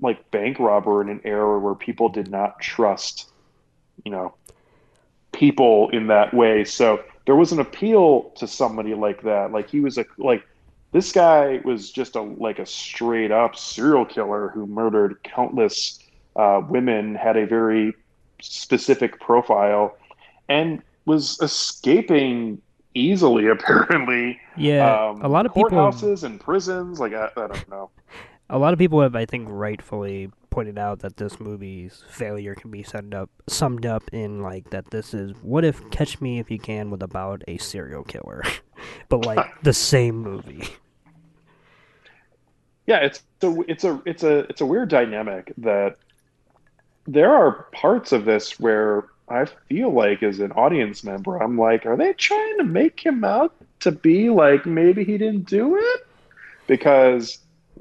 like 0.00 0.30
bank 0.30 0.58
robber 0.58 1.00
in 1.00 1.08
an 1.08 1.20
era 1.24 1.58
where 1.58 1.74
people 1.74 2.08
did 2.08 2.30
not 2.30 2.60
trust, 2.60 3.30
you 4.04 4.10
know, 4.10 4.34
people 5.32 5.88
in 5.90 6.08
that 6.08 6.34
way. 6.34 6.64
So 6.64 7.02
there 7.26 7.36
was 7.36 7.52
an 7.52 7.60
appeal 7.60 8.30
to 8.36 8.46
somebody 8.46 8.94
like 8.94 9.22
that. 9.22 9.52
Like 9.52 9.70
he 9.70 9.80
was 9.80 9.98
a 9.98 10.04
like 10.18 10.44
this 10.92 11.12
guy 11.12 11.60
was 11.64 11.90
just 11.90 12.16
a 12.16 12.22
like 12.22 12.58
a 12.58 12.66
straight 12.66 13.30
up 13.30 13.56
serial 13.56 14.04
killer 14.04 14.48
who 14.48 14.66
murdered 14.66 15.22
countless 15.22 15.98
uh, 16.36 16.60
women, 16.68 17.14
had 17.14 17.36
a 17.36 17.46
very 17.46 17.94
specific 18.40 19.20
profile, 19.20 19.96
and 20.48 20.82
was 21.04 21.40
escaping 21.40 22.60
easily 22.94 23.46
apparently. 23.48 24.40
Yeah 24.56 25.08
um, 25.10 25.22
a 25.22 25.28
lot 25.28 25.46
of 25.46 25.52
courthouses 25.52 26.16
people 26.16 26.26
and 26.26 26.40
prisons 26.40 27.00
like 27.00 27.12
I, 27.14 27.30
I, 27.36 27.46
don't 27.46 27.68
know. 27.68 27.90
A 28.50 28.58
lot 28.58 28.72
of 28.72 28.78
people 28.78 29.00
have 29.00 29.16
i 29.16 29.24
think 29.24 29.48
rightfully 29.50 30.30
pointed 30.52 30.78
out 30.78 30.98
that 31.00 31.16
this 31.16 31.40
movie's 31.40 32.04
failure 32.10 32.54
can 32.54 32.70
be 32.70 32.82
summed 32.82 33.14
up 33.14 33.30
summed 33.48 33.86
up 33.86 34.02
in 34.12 34.42
like 34.42 34.68
that 34.68 34.90
this 34.90 35.14
is 35.14 35.32
what 35.40 35.64
if 35.64 35.90
catch 35.90 36.20
me 36.20 36.38
if 36.38 36.50
you 36.50 36.58
can 36.58 36.90
with 36.90 37.02
about 37.02 37.42
a 37.48 37.56
serial 37.56 38.04
killer 38.04 38.42
but 39.08 39.24
like 39.24 39.44
the 39.62 39.72
same 39.72 40.16
movie. 40.16 40.68
Yeah 42.86 42.98
it's 42.98 43.22
a 43.42 43.54
it's 43.66 43.84
a 43.84 44.02
it's 44.04 44.22
a 44.22 44.40
it's 44.40 44.60
a 44.60 44.66
weird 44.66 44.90
dynamic 44.90 45.52
that 45.56 45.96
there 47.06 47.32
are 47.32 47.68
parts 47.72 48.12
of 48.12 48.26
this 48.26 48.60
where 48.60 49.06
I 49.28 49.46
feel 49.68 49.90
like 49.90 50.22
as 50.22 50.40
an 50.40 50.52
audience 50.52 51.04
member, 51.04 51.42
I'm 51.42 51.56
like, 51.56 51.86
are 51.86 51.96
they 51.96 52.12
trying 52.12 52.58
to 52.58 52.64
make 52.64 53.00
him 53.00 53.24
out 53.24 53.54
to 53.80 53.92
be 53.92 54.30
like 54.30 54.66
maybe 54.66 55.04
he 55.04 55.18
didn't 55.18 55.46
do 55.46 55.76
it? 55.76 56.06
Because 56.66 57.38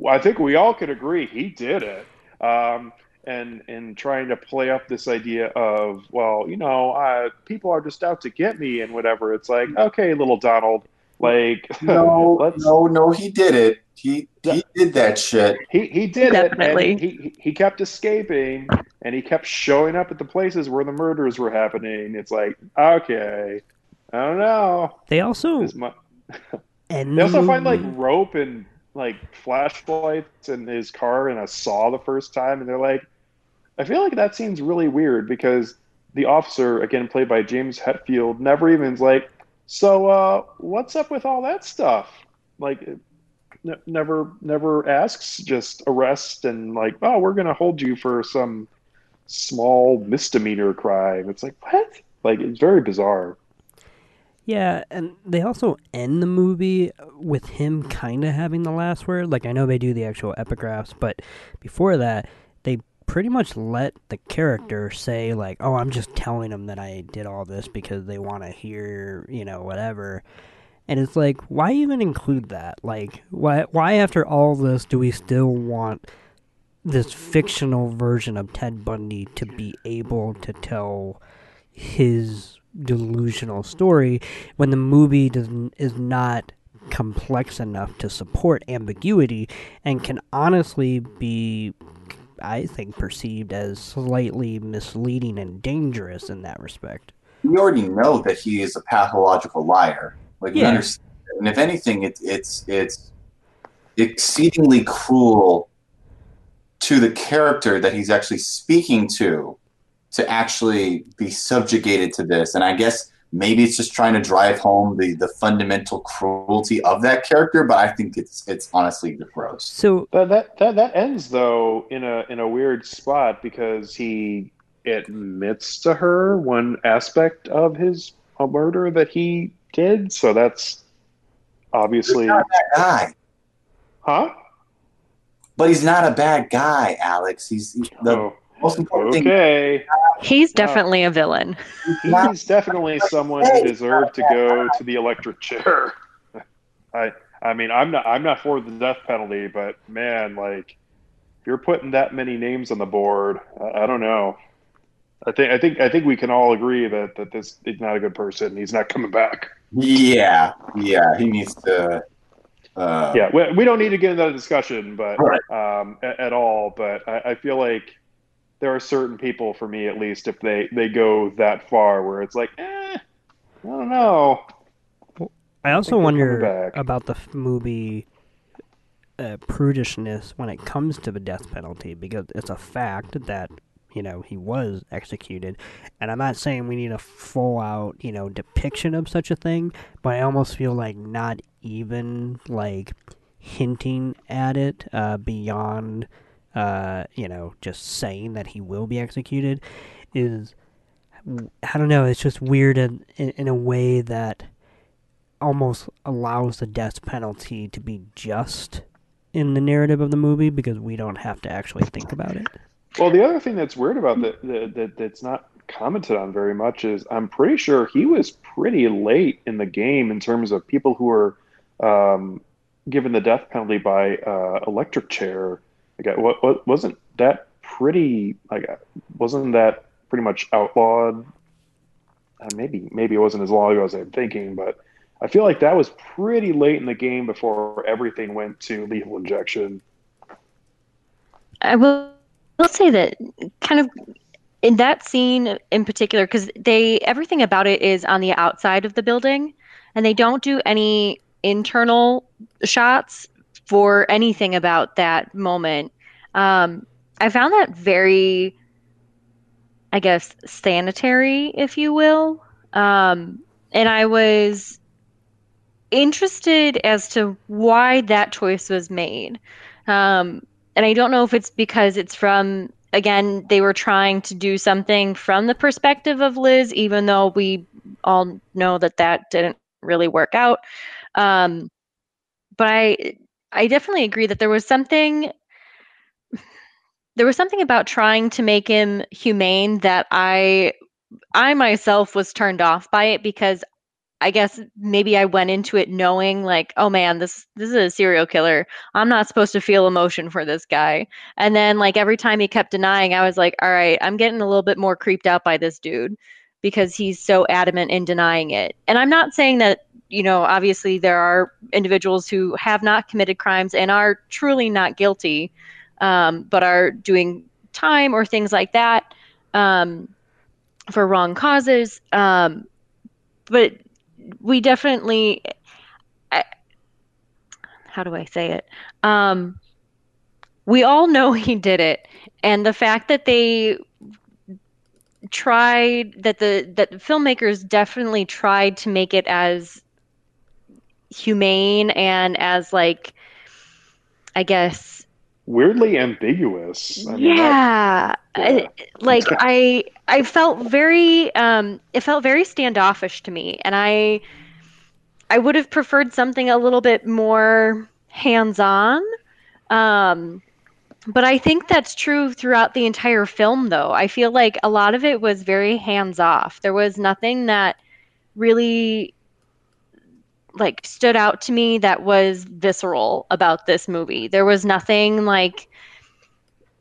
I 0.07 0.19
think 0.19 0.39
we 0.39 0.55
all 0.55 0.73
could 0.73 0.89
agree 0.89 1.25
he 1.25 1.49
did 1.49 1.83
it. 1.83 2.05
Um, 2.39 2.93
and 3.23 3.61
and 3.67 3.95
trying 3.95 4.29
to 4.29 4.35
play 4.35 4.71
up 4.71 4.87
this 4.87 5.07
idea 5.07 5.47
of 5.49 6.03
well, 6.11 6.45
you 6.47 6.57
know, 6.57 6.91
uh, 6.91 7.29
people 7.45 7.71
are 7.71 7.81
just 7.81 8.03
out 8.03 8.21
to 8.21 8.29
get 8.29 8.59
me 8.59 8.81
and 8.81 8.93
whatever. 8.93 9.33
It's 9.33 9.49
like 9.49 9.69
okay, 9.77 10.13
little 10.13 10.37
Donald, 10.37 10.87
like 11.21 11.67
No, 11.81 12.37
let's 12.39 12.63
no, 12.63 12.85
no, 12.87 13.11
he 13.11 13.29
did 13.29 13.55
it. 13.55 13.79
He 13.95 14.27
he 14.43 14.63
did 14.75 14.93
that 14.93 15.19
shit. 15.19 15.57
he 15.69 15.85
he 15.87 16.07
did 16.07 16.33
Definitely. 16.33 16.85
it. 16.85 16.91
And 16.91 16.99
he 16.99 17.07
he- 17.09 17.35
he 17.39 17.51
kept 17.53 17.81
escaping, 17.81 18.67
and 19.03 19.13
he 19.13 19.21
kept 19.21 19.45
showing 19.45 19.95
up 19.95 20.09
at 20.11 20.17
the 20.17 20.25
places 20.25 20.69
where 20.69 20.83
the 20.83 20.91
murders 20.91 21.37
were 21.37 21.51
happening. 21.51 22.15
It's 22.15 22.31
like 22.31 22.55
okay, 22.77 23.61
I 24.11 24.17
don't 24.17 24.39
know. 24.39 24.99
They 25.07 25.19
also 25.21 25.61
This 25.61 25.75
mu- 25.75 25.89
end 26.89 27.17
They 27.17 27.21
also 27.21 27.45
find 27.45 27.63
like 27.63 27.81
rope 27.95 28.33
and 28.35 28.65
like 28.95 29.15
flashlights 29.35 30.49
in 30.49 30.65
his 30.67 30.91
car 30.91 31.29
and 31.29 31.39
a 31.39 31.47
saw 31.47 31.91
the 31.91 31.99
first 31.99 32.33
time, 32.33 32.59
and 32.59 32.67
they're 32.67 32.77
like, 32.79 33.03
I 33.77 33.83
feel 33.83 34.01
like 34.01 34.15
that 34.15 34.35
seems 34.35 34.61
really 34.61 34.87
weird 34.87 35.27
because 35.29 35.75
the 36.13 36.25
officer, 36.25 36.81
again 36.81 37.07
played 37.07 37.29
by 37.29 37.41
James 37.43 37.79
Hetfield, 37.79 38.39
never 38.39 38.67
even's 38.69 38.99
like, 38.99 39.29
so 39.71 40.07
uh, 40.09 40.43
what's 40.57 40.97
up 40.97 41.09
with 41.09 41.25
all 41.25 41.43
that 41.43 41.63
stuff? 41.63 42.11
Like, 42.59 42.85
n- 43.65 43.81
never 43.85 44.29
never 44.41 44.87
asks, 44.87 45.37
just 45.37 45.81
arrest 45.87 46.43
and 46.43 46.75
like, 46.75 46.97
oh, 47.01 47.19
we're 47.19 47.33
gonna 47.33 47.53
hold 47.53 47.81
you 47.81 47.95
for 47.95 48.21
some 48.21 48.67
small 49.27 50.03
misdemeanor 50.05 50.73
crime. 50.73 51.29
It's 51.29 51.41
like 51.41 51.55
what? 51.61 51.89
Like 52.21 52.41
it's 52.41 52.59
very 52.59 52.81
bizarre. 52.81 53.37
Yeah, 54.43 54.83
and 54.91 55.15
they 55.25 55.41
also 55.41 55.77
end 55.93 56.21
the 56.21 56.27
movie 56.27 56.91
with 57.15 57.45
him 57.45 57.83
kind 57.83 58.25
of 58.25 58.33
having 58.33 58.63
the 58.63 58.71
last 58.71 59.07
word. 59.07 59.31
Like, 59.31 59.45
I 59.45 59.53
know 59.53 59.65
they 59.65 59.77
do 59.77 59.93
the 59.93 60.03
actual 60.03 60.35
epigraphs, 60.37 60.93
but 60.99 61.21
before 61.61 61.95
that, 61.95 62.27
pretty 63.11 63.27
much 63.27 63.57
let 63.57 63.93
the 64.07 64.15
character 64.15 64.89
say, 64.89 65.33
like, 65.33 65.57
oh, 65.59 65.75
I'm 65.75 65.89
just 65.89 66.15
telling 66.15 66.49
them 66.49 66.67
that 66.67 66.79
I 66.79 67.03
did 67.11 67.25
all 67.25 67.43
this 67.43 67.67
because 67.67 68.05
they 68.05 68.17
want 68.17 68.41
to 68.43 68.49
hear, 68.49 69.25
you 69.27 69.43
know, 69.43 69.63
whatever. 69.63 70.23
And 70.87 70.97
it's 70.97 71.17
like, 71.17 71.41
why 71.49 71.73
even 71.73 72.01
include 72.01 72.47
that? 72.47 72.79
Like, 72.83 73.21
why, 73.29 73.65
why 73.71 73.95
after 73.95 74.25
all 74.25 74.55
this 74.55 74.85
do 74.85 74.97
we 74.97 75.11
still 75.11 75.53
want 75.53 76.09
this 76.85 77.11
fictional 77.11 77.89
version 77.89 78.37
of 78.37 78.53
Ted 78.53 78.85
Bundy 78.85 79.25
to 79.35 79.45
be 79.45 79.75
able 79.83 80.33
to 80.35 80.53
tell 80.53 81.21
his 81.69 82.59
delusional 82.81 83.61
story 83.61 84.21
when 84.55 84.69
the 84.69 84.77
movie 84.77 85.29
does 85.29 85.49
is 85.75 85.97
not 85.97 86.53
complex 86.89 87.59
enough 87.59 87.97
to 87.97 88.09
support 88.09 88.63
ambiguity 88.69 89.49
and 89.83 90.01
can 90.01 90.21
honestly 90.31 90.99
be 90.99 91.73
I 92.41 92.65
think 92.65 92.97
perceived 92.97 93.53
as 93.53 93.79
slightly 93.79 94.59
misleading 94.59 95.37
and 95.39 95.61
dangerous 95.61 96.29
in 96.29 96.41
that 96.43 96.59
respect. 96.59 97.11
We 97.43 97.57
already 97.57 97.87
know 97.87 98.21
that 98.23 98.39
he 98.39 98.61
is 98.61 98.75
a 98.75 98.81
pathological 98.81 99.65
liar. 99.65 100.17
Like 100.39 100.53
we 100.53 100.61
Yeah. 100.61 100.69
understand, 100.69 100.99
and 101.39 101.47
if 101.47 101.57
anything, 101.57 102.03
it's 102.03 102.21
it's 102.23 102.63
it's 102.67 103.11
exceedingly 103.97 104.83
cruel 104.83 105.69
to 106.81 106.99
the 106.99 107.11
character 107.11 107.79
that 107.79 107.93
he's 107.93 108.09
actually 108.09 108.39
speaking 108.39 109.07
to 109.17 109.57
to 110.13 110.29
actually 110.29 111.05
be 111.17 111.29
subjugated 111.29 112.13
to 112.13 112.23
this. 112.23 112.55
And 112.55 112.63
I 112.63 112.73
guess 112.73 113.10
maybe 113.31 113.63
it's 113.63 113.77
just 113.77 113.93
trying 113.93 114.13
to 114.13 114.21
drive 114.21 114.59
home 114.59 114.97
the 114.97 115.13
the 115.13 115.27
fundamental 115.27 115.99
cruelty 116.01 116.81
of 116.83 117.01
that 117.01 117.27
character. 117.27 117.63
But 117.63 117.77
I 117.77 117.91
think 117.91 118.17
it's 118.17 118.47
it's 118.47 118.69
honestly 118.73 119.17
gross. 119.33 119.65
So 119.65 120.07
That 120.11 120.29
that 120.29 120.57
that 120.57 120.75
that 120.75 120.95
ends 120.95 121.29
though 121.29 121.85
in 121.89 122.03
a 122.03 122.25
in 122.29 122.39
a 122.39 122.47
weird 122.47 122.85
spot 122.85 123.41
because 123.41 123.95
he 123.95 124.51
admits 124.85 125.79
to 125.79 125.93
her 125.93 126.37
one 126.37 126.77
aspect 126.83 127.47
of 127.49 127.75
his 127.75 128.13
uh, 128.39 128.47
murder 128.47 128.89
that 128.91 129.09
he 129.09 129.51
did. 129.73 130.11
So 130.11 130.33
that's 130.33 130.83
obviously, 131.73 132.25
not 132.25 132.41
a 132.41 132.45
bad 132.49 132.65
guy, 132.75 133.13
huh? 134.01 134.33
but 135.57 135.69
he's 135.69 135.83
not 135.83 136.05
a 136.05 136.11
bad 136.11 136.49
guy, 136.49 136.97
Alex. 136.99 137.47
He's 137.47 137.73
he's 137.73 137.89
the 138.03 138.17
Oh, 138.17 138.33
most 138.61 138.77
important 138.79 139.13
thing. 139.13 139.27
okay. 139.27 139.85
He's 140.21 140.51
definitely 140.53 141.03
a 141.03 141.11
villain. 141.11 141.57
He's 142.03 142.45
definitely 142.45 142.99
someone 142.99 143.43
who 143.45 143.63
deserved 143.67 144.13
to 144.15 144.23
go 144.29 144.67
to 144.77 144.83
the 144.83 144.95
electric 144.95 145.39
chair. 145.39 145.93
I 146.93 147.11
I 147.41 147.53
mean 147.53 147.71
I'm 147.71 147.91
not 147.91 148.05
I'm 148.05 148.23
not 148.23 148.39
for 148.39 148.61
the 148.61 148.71
death 148.71 148.97
penalty, 149.07 149.47
but 149.47 149.77
man, 149.87 150.35
like 150.35 150.77
if 151.41 151.47
you're 151.47 151.57
putting 151.57 151.91
that 151.91 152.13
many 152.13 152.37
names 152.37 152.69
on 152.71 152.77
the 152.77 152.85
board, 152.85 153.39
I, 153.59 153.83
I 153.83 153.85
don't 153.87 154.01
know. 154.01 154.37
I 155.25 155.31
think 155.31 155.51
I 155.51 155.57
think 155.57 155.79
I 155.79 155.89
think 155.89 156.05
we 156.05 156.15
can 156.15 156.29
all 156.29 156.53
agree 156.53 156.87
that 156.87 157.15
that 157.15 157.31
this 157.31 157.57
is 157.65 157.79
not 157.79 157.95
a 157.95 157.99
good 157.99 158.13
person. 158.15 158.55
He's 158.57 158.73
not 158.73 158.89
coming 158.89 159.11
back. 159.11 159.49
Yeah, 159.71 160.53
yeah, 160.75 161.17
he 161.17 161.25
needs 161.25 161.55
to. 161.63 162.03
Uh, 162.75 163.13
Yeah, 163.15 163.29
we, 163.33 163.51
we 163.53 163.65
don't 163.65 163.79
need 163.79 163.89
to 163.89 163.97
get 163.97 164.11
into 164.11 164.23
that 164.23 164.33
discussion, 164.33 164.95
but 164.95 165.17
Right. 165.19 165.41
um, 165.81 165.97
at, 166.03 166.19
at 166.19 166.33
all. 166.33 166.73
But 166.75 167.07
I, 167.07 167.31
I 167.31 167.35
feel 167.35 167.57
like 167.57 167.95
there 168.61 168.73
are 168.73 168.79
certain 168.79 169.17
people, 169.17 169.53
for 169.53 169.67
me 169.67 169.87
at 169.87 169.99
least, 169.99 170.27
if 170.27 170.39
they 170.39 170.69
they 170.71 170.87
go 170.87 171.31
that 171.31 171.67
far, 171.69 172.07
where 172.07 172.21
it's 172.21 172.35
like, 172.35 172.51
eh, 172.57 172.97
I 172.97 173.67
don't 173.67 173.89
know. 173.89 174.45
I 175.63 175.73
also 175.73 175.91
they're 175.91 175.99
wonder 175.99 176.71
about 176.75 177.07
the 177.07 177.15
movie 177.33 178.07
uh, 179.19 179.37
prudishness 179.37 180.31
when 180.37 180.49
it 180.49 180.63
comes 180.63 180.97
to 180.99 181.11
the 181.11 181.19
death 181.19 181.51
penalty 181.51 181.93
because 181.93 182.25
it's 182.33 182.49
a 182.49 182.55
fact 182.55 183.25
that 183.25 183.51
you 183.93 184.01
know 184.01 184.21
he 184.21 184.37
was 184.37 184.83
executed, 184.91 185.57
and 185.99 186.11
I'm 186.11 186.19
not 186.19 186.37
saying 186.37 186.67
we 186.67 186.75
need 186.75 186.91
a 186.91 186.99
full 186.99 187.59
out 187.59 187.97
you 187.99 188.11
know 188.11 188.29
depiction 188.29 188.93
of 188.93 189.09
such 189.09 189.31
a 189.31 189.35
thing, 189.35 189.73
but 190.03 190.13
I 190.13 190.21
almost 190.21 190.55
feel 190.55 190.73
like 190.73 190.95
not 190.95 191.41
even 191.63 192.39
like 192.47 192.93
hinting 193.39 194.15
at 194.29 194.55
it 194.55 194.87
uh, 194.93 195.17
beyond 195.17 196.07
uh, 196.55 197.03
you 197.13 197.27
know 197.27 197.53
just 197.61 197.85
saying 197.85 198.33
that 198.33 198.47
he 198.47 198.61
will 198.61 198.87
be 198.87 198.99
executed 198.99 199.61
is 200.13 200.55
I 201.63 201.77
don't 201.77 201.87
know. 201.87 202.05
It's 202.05 202.19
just 202.19 202.41
weird 202.41 202.77
in, 202.77 203.05
in, 203.17 203.29
in 203.31 203.47
a 203.47 203.53
way 203.53 204.01
that 204.01 204.43
almost 205.39 205.89
allows 206.05 206.57
the 206.57 206.67
death 206.67 207.01
penalty 207.03 207.67
to 207.67 207.79
be 207.79 208.01
just 208.15 208.81
in 209.33 209.53
the 209.53 209.61
narrative 209.61 210.01
of 210.01 210.11
the 210.11 210.17
movie 210.17 210.49
because 210.49 210.79
we 210.79 210.95
don't 210.95 211.17
have 211.17 211.41
to 211.41 211.51
actually 211.51 211.83
think 211.85 212.11
about 212.11 212.35
it. 212.35 212.47
Well, 212.99 213.09
the 213.09 213.23
other 213.23 213.39
thing 213.39 213.55
that's 213.55 213.77
weird 213.77 213.97
about 213.97 214.21
that 214.21 214.41
that, 214.43 214.73
that 214.75 214.97
that's 214.97 215.23
not 215.23 215.49
commented 215.67 216.17
on 216.17 216.33
very 216.33 216.53
much 216.53 216.83
is 216.83 217.05
I'm 217.09 217.29
pretty 217.29 217.57
sure 217.57 217.87
he 217.93 218.05
was 218.05 218.31
pretty 218.31 218.89
late 218.89 219.41
in 219.45 219.57
the 219.57 219.65
game 219.65 220.11
in 220.11 220.19
terms 220.19 220.51
of 220.51 220.67
people 220.67 220.93
who 220.95 221.05
were 221.05 221.37
um, 221.79 222.41
given 222.89 223.13
the 223.13 223.21
death 223.21 223.49
penalty 223.49 223.77
by 223.77 224.17
uh, 224.17 224.59
electric 224.67 225.09
chair. 225.09 225.61
Like, 226.05 226.17
what, 226.17 226.43
what 226.43 226.67
wasn't 226.67 226.97
that 227.17 227.47
pretty? 227.61 228.35
Like, 228.49 228.65
wasn't 229.17 229.53
that 229.53 229.85
pretty 230.09 230.23
much 230.23 230.47
outlawed? 230.53 231.25
Uh, 232.39 232.49
maybe 232.55 232.89
maybe 232.91 233.15
it 233.15 233.19
wasn't 233.19 233.43
as 233.43 233.49
long 233.49 233.71
ago 233.71 233.85
as 233.85 233.93
I'm 233.93 234.11
thinking, 234.11 234.55
but 234.55 234.79
I 235.21 235.27
feel 235.27 235.43
like 235.43 235.59
that 235.59 235.75
was 235.75 235.89
pretty 236.15 236.53
late 236.53 236.77
in 236.77 236.85
the 236.85 236.95
game 236.95 237.27
before 237.27 237.85
everything 237.85 238.33
went 238.33 238.59
to 238.61 238.87
lethal 238.87 239.17
injection. 239.17 239.81
I 241.61 241.75
will, 241.75 242.11
will 242.57 242.67
say 242.67 242.89
that 242.89 243.15
kind 243.59 243.79
of 243.79 243.89
in 244.63 244.77
that 244.77 245.07
scene 245.07 245.57
in 245.69 245.85
particular, 245.85 246.25
because 246.25 246.49
they 246.57 246.97
everything 246.99 247.41
about 247.41 247.67
it 247.67 247.81
is 247.81 248.03
on 248.05 248.21
the 248.21 248.33
outside 248.33 248.85
of 248.85 248.95
the 248.95 249.03
building, 249.03 249.53
and 249.93 250.05
they 250.05 250.13
don't 250.13 250.41
do 250.41 250.59
any 250.65 251.19
internal 251.43 252.23
shots 252.63 253.27
for 253.71 254.05
anything 254.11 254.53
about 254.53 254.97
that 254.97 255.33
moment. 255.33 255.93
Um, 256.35 256.85
I 257.21 257.29
found 257.29 257.53
that 257.53 257.73
very, 257.73 258.53
I 259.93 260.01
guess, 260.01 260.35
sanitary, 260.45 261.53
if 261.55 261.77
you 261.77 261.93
will. 261.93 262.43
Um, 262.73 263.39
and 263.71 263.87
I 263.87 264.07
was 264.07 264.77
interested 265.89 266.81
as 266.83 267.07
to 267.13 267.37
why 267.47 268.01
that 268.01 268.33
choice 268.33 268.69
was 268.69 268.89
made. 268.89 269.39
Um, 269.87 270.45
and 270.75 270.85
I 270.85 270.91
don't 270.91 271.11
know 271.11 271.23
if 271.23 271.33
it's 271.33 271.49
because 271.49 271.95
it's 271.95 272.13
from 272.13 272.73
again 272.91 273.45
they 273.47 273.61
were 273.61 273.71
trying 273.71 274.21
to 274.23 274.35
do 274.35 274.57
something 274.57 275.15
from 275.15 275.47
the 275.47 275.55
perspective 275.55 276.19
of 276.19 276.35
Liz, 276.35 276.73
even 276.73 277.05
though 277.05 277.27
we 277.27 277.65
all 278.03 278.37
know 278.53 278.77
that 278.79 278.97
that 278.97 279.31
didn't 279.31 279.55
really 279.81 280.09
work 280.09 280.35
out. 280.35 280.59
Um, 281.15 281.69
but 282.57 282.67
I 282.67 283.15
I 283.51 283.67
definitely 283.67 284.03
agree 284.03 284.27
that 284.27 284.39
there 284.39 284.49
was 284.49 284.65
something 284.65 285.31
there 287.15 287.25
was 287.25 287.35
something 287.35 287.61
about 287.61 287.87
trying 287.87 288.29
to 288.31 288.41
make 288.43 288.67
him 288.67 289.03
humane 289.11 289.79
that 289.79 290.07
I 290.11 290.73
I 291.33 291.53
myself 291.53 292.15
was 292.15 292.33
turned 292.33 292.61
off 292.61 292.89
by 292.91 293.05
it 293.05 293.23
because 293.23 293.63
I 294.21 294.29
guess 294.31 294.59
maybe 294.77 295.17
I 295.17 295.25
went 295.25 295.49
into 295.49 295.77
it 295.77 295.89
knowing 295.89 296.43
like, 296.43 296.73
oh 296.77 296.89
man, 296.89 297.19
this 297.19 297.47
this 297.55 297.69
is 297.69 297.75
a 297.75 297.89
serial 297.89 298.27
killer. 298.27 298.67
I'm 298.93 299.09
not 299.09 299.27
supposed 299.27 299.51
to 299.53 299.61
feel 299.61 299.87
emotion 299.87 300.29
for 300.29 300.45
this 300.45 300.65
guy. 300.65 301.07
And 301.37 301.55
then 301.55 301.79
like 301.79 301.97
every 301.97 302.17
time 302.17 302.39
he 302.39 302.47
kept 302.47 302.71
denying, 302.71 303.13
I 303.13 303.25
was 303.25 303.37
like, 303.37 303.55
all 303.61 303.71
right, 303.71 303.97
I'm 304.01 304.17
getting 304.17 304.41
a 304.41 304.47
little 304.47 304.63
bit 304.63 304.77
more 304.77 304.95
creeped 304.95 305.27
out 305.27 305.43
by 305.43 305.57
this 305.57 305.79
dude 305.79 306.15
because 306.61 306.95
he's 306.95 307.19
so 307.19 307.45
adamant 307.49 307.91
in 307.91 308.05
denying 308.05 308.51
it. 308.51 308.75
And 308.87 308.97
I'm 308.99 309.09
not 309.09 309.33
saying 309.33 309.57
that, 309.59 309.81
you 310.11 310.21
know, 310.23 310.43
obviously 310.43 310.97
there 310.97 311.17
are 311.17 311.53
individuals 311.71 312.27
who 312.27 312.53
have 312.55 312.83
not 312.83 313.07
committed 313.07 313.37
crimes 313.37 313.73
and 313.73 313.89
are 313.89 314.19
truly 314.29 314.69
not 314.69 314.97
guilty, 314.97 315.51
um, 316.01 316.43
but 316.43 316.63
are 316.63 316.91
doing 316.91 317.43
time 317.71 318.13
or 318.13 318.25
things 318.25 318.51
like 318.51 318.73
that 318.73 319.13
um, 319.53 320.13
for 320.91 321.07
wrong 321.07 321.33
causes. 321.33 322.01
Um, 322.11 322.65
but 323.45 323.73
we 324.41 324.59
definitely 324.59 325.41
I, 326.31 326.43
how 327.85 328.03
do 328.03 328.13
I 328.13 328.25
say 328.25 328.51
it? 328.51 328.67
Um, 329.03 329.59
we 330.65 330.83
all 330.83 331.07
know 331.07 331.31
he 331.33 331.55
did 331.55 331.79
it, 331.79 332.05
and 332.43 332.65
the 332.65 332.73
fact 332.73 333.07
that 333.07 333.25
they 333.25 333.77
tried 335.29 336.21
that 336.23 336.39
the 336.39 336.69
that 336.75 336.91
the 336.91 336.97
filmmakers 336.97 337.65
definitely 337.65 338.25
tried 338.25 338.75
to 338.75 338.89
make 338.89 339.13
it 339.13 339.25
as 339.27 339.81
humane 341.11 341.91
and 341.91 342.39
as 342.39 342.73
like 342.73 343.13
I 344.35 344.43
guess 344.43 345.05
weirdly 345.45 345.97
ambiguous. 345.97 347.05
I 347.07 347.17
mean, 347.17 347.35
yeah, 347.35 348.15
that- 348.35 348.35
I- 348.35 348.69
like 348.99 349.33
I 349.39 349.83
I 350.07 350.23
felt 350.23 350.59
very 350.69 351.33
um 351.35 351.79
it 351.93 352.01
felt 352.01 352.23
very 352.23 352.43
standoffish 352.43 353.23
to 353.23 353.31
me 353.31 353.59
and 353.63 353.75
I 353.75 354.21
I 355.29 355.37
would 355.39 355.55
have 355.55 355.69
preferred 355.69 356.13
something 356.13 356.49
a 356.49 356.57
little 356.57 356.81
bit 356.81 357.05
more 357.07 357.89
hands-on. 358.07 359.01
Um 359.69 360.41
but 361.07 361.23
I 361.23 361.37
think 361.37 361.67
that's 361.67 361.95
true 361.95 362.33
throughout 362.33 362.73
the 362.73 362.85
entire 362.85 363.25
film 363.25 363.69
though. 363.69 363.91
I 363.91 364.07
feel 364.07 364.31
like 364.31 364.57
a 364.63 364.69
lot 364.69 364.93
of 364.95 365.03
it 365.03 365.21
was 365.21 365.43
very 365.43 365.77
hands-off. 365.77 366.61
There 366.61 366.73
was 366.73 366.97
nothing 366.97 367.47
that 367.47 367.77
really 368.35 369.13
like 370.53 370.81
stood 370.85 371.15
out 371.15 371.41
to 371.41 371.51
me 371.51 371.77
that 371.79 372.03
was 372.03 372.43
visceral 372.45 373.25
about 373.31 373.65
this 373.65 373.87
movie. 373.87 374.27
There 374.27 374.45
was 374.45 374.65
nothing 374.65 375.25
like 375.25 375.67